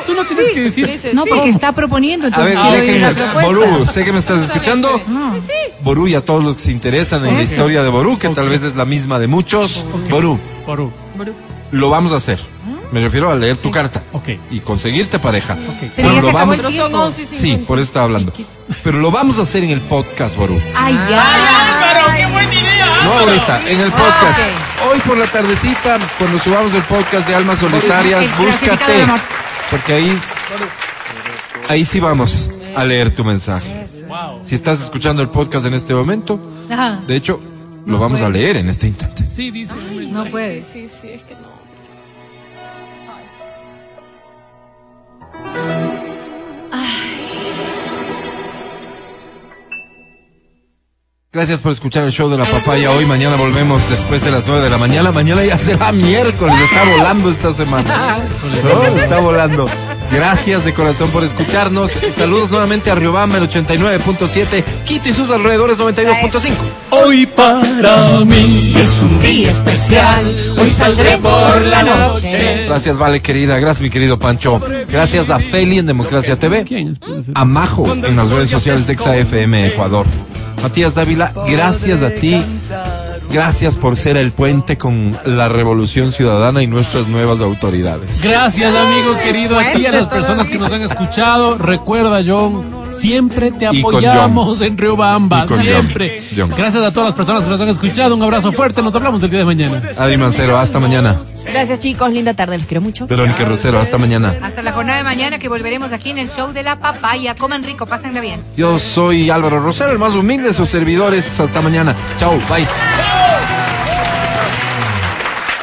[0.05, 0.87] Tú no tienes que decir.
[0.87, 1.29] Dice, No, sí.
[1.29, 3.31] porque está proponiendo, A entonces ver, quiero oír la déjenme.
[3.33, 3.71] propuesta.
[3.71, 5.01] Ború, sé que me estás escuchando.
[5.83, 8.49] Ború y a todos los que se interesan en la historia de Ború, que tal
[8.49, 9.85] vez es la misma de muchos.
[10.09, 10.91] Ború, Ború.
[11.71, 12.39] lo vamos a hacer.
[12.95, 14.01] Me refiero a leer tu carta.
[14.49, 15.57] Y conseguirte pareja.
[15.67, 15.91] Ok.
[15.97, 17.05] Pero ya lo vamos- el Pero son tiempo.
[17.05, 17.67] 11 y Sí, 50.
[17.67, 18.31] por eso estaba hablando.
[18.85, 20.57] Pero lo vamos a hacer en el podcast, Ború.
[20.73, 21.21] Ay, ya.
[21.21, 22.85] Álvaro, qué buena idea.
[22.85, 23.25] No Álvaro.
[23.31, 24.39] ahorita, en el podcast.
[24.89, 28.93] Hoy por la tardecita, cuando subamos el podcast de Almas Solitarias, El búscate.
[29.69, 30.19] Porque ahí,
[31.67, 33.67] ahí sí vamos a leer tu mensaje.
[34.07, 34.39] Wow.
[34.45, 36.39] Si estás escuchando el podcast en este momento,
[36.71, 37.01] Ajá.
[37.05, 37.41] de hecho,
[37.85, 39.25] lo vamos a leer en este instante.
[39.25, 39.73] Sí, dice.
[40.11, 40.61] No puede.
[40.61, 41.54] Sí, sí, es que no.
[51.35, 52.91] Gracias por escuchar el show de la papaya.
[52.91, 55.11] Hoy, mañana volvemos después de las 9 de la mañana.
[55.11, 56.55] Mañana ya será miércoles.
[56.61, 58.19] Está volando esta semana.
[58.63, 59.67] No, está volando.
[60.15, 61.91] Gracias de corazón por escucharnos.
[62.11, 64.63] Saludos nuevamente a Riobamba, el 89.7.
[64.85, 66.53] Quito y sus alrededores, 92.5.
[66.91, 70.55] Hoy para mí es un día especial.
[70.57, 72.65] Hoy saldré por la noche.
[72.65, 73.59] Gracias, Vale, querida.
[73.59, 74.61] Gracias, mi querido Pancho.
[74.89, 76.65] Gracias a Feli en Democracia TV.
[77.33, 80.05] A Majo en las redes sociales de XAFM Ecuador.
[80.63, 82.41] Matías Dávila, gracias a ti.
[83.35, 88.23] Gracias por ser el puente con la revolución ciudadana y nuestras nuevas autoridades.
[88.23, 91.57] Gracias, amigo querido, a ti y a las personas que nos han escuchado.
[91.57, 95.47] Recuerda, John, siempre te apoyamos en Riobamba.
[95.49, 95.61] John.
[95.61, 96.23] Siempre.
[96.33, 96.49] John.
[96.55, 98.15] Gracias a todas las personas que nos han escuchado.
[98.15, 98.81] Un abrazo fuerte.
[98.81, 99.81] Nos hablamos el día de mañana.
[99.97, 101.19] Adri Mancero, hasta mañana.
[101.43, 102.13] Gracias, chicos.
[102.13, 102.57] Linda tarde.
[102.57, 103.05] Los quiero mucho.
[103.05, 104.33] Verónica Rosero, hasta mañana.
[104.43, 107.35] Hasta la jornada de mañana que volveremos aquí en el show de la papaya.
[107.35, 108.39] Coman rico, pásenla bien.
[108.55, 111.37] Yo soy Álvaro Rosero, el más humilde de sus servidores.
[111.37, 111.93] Hasta mañana.
[112.17, 113.24] Chao, bye.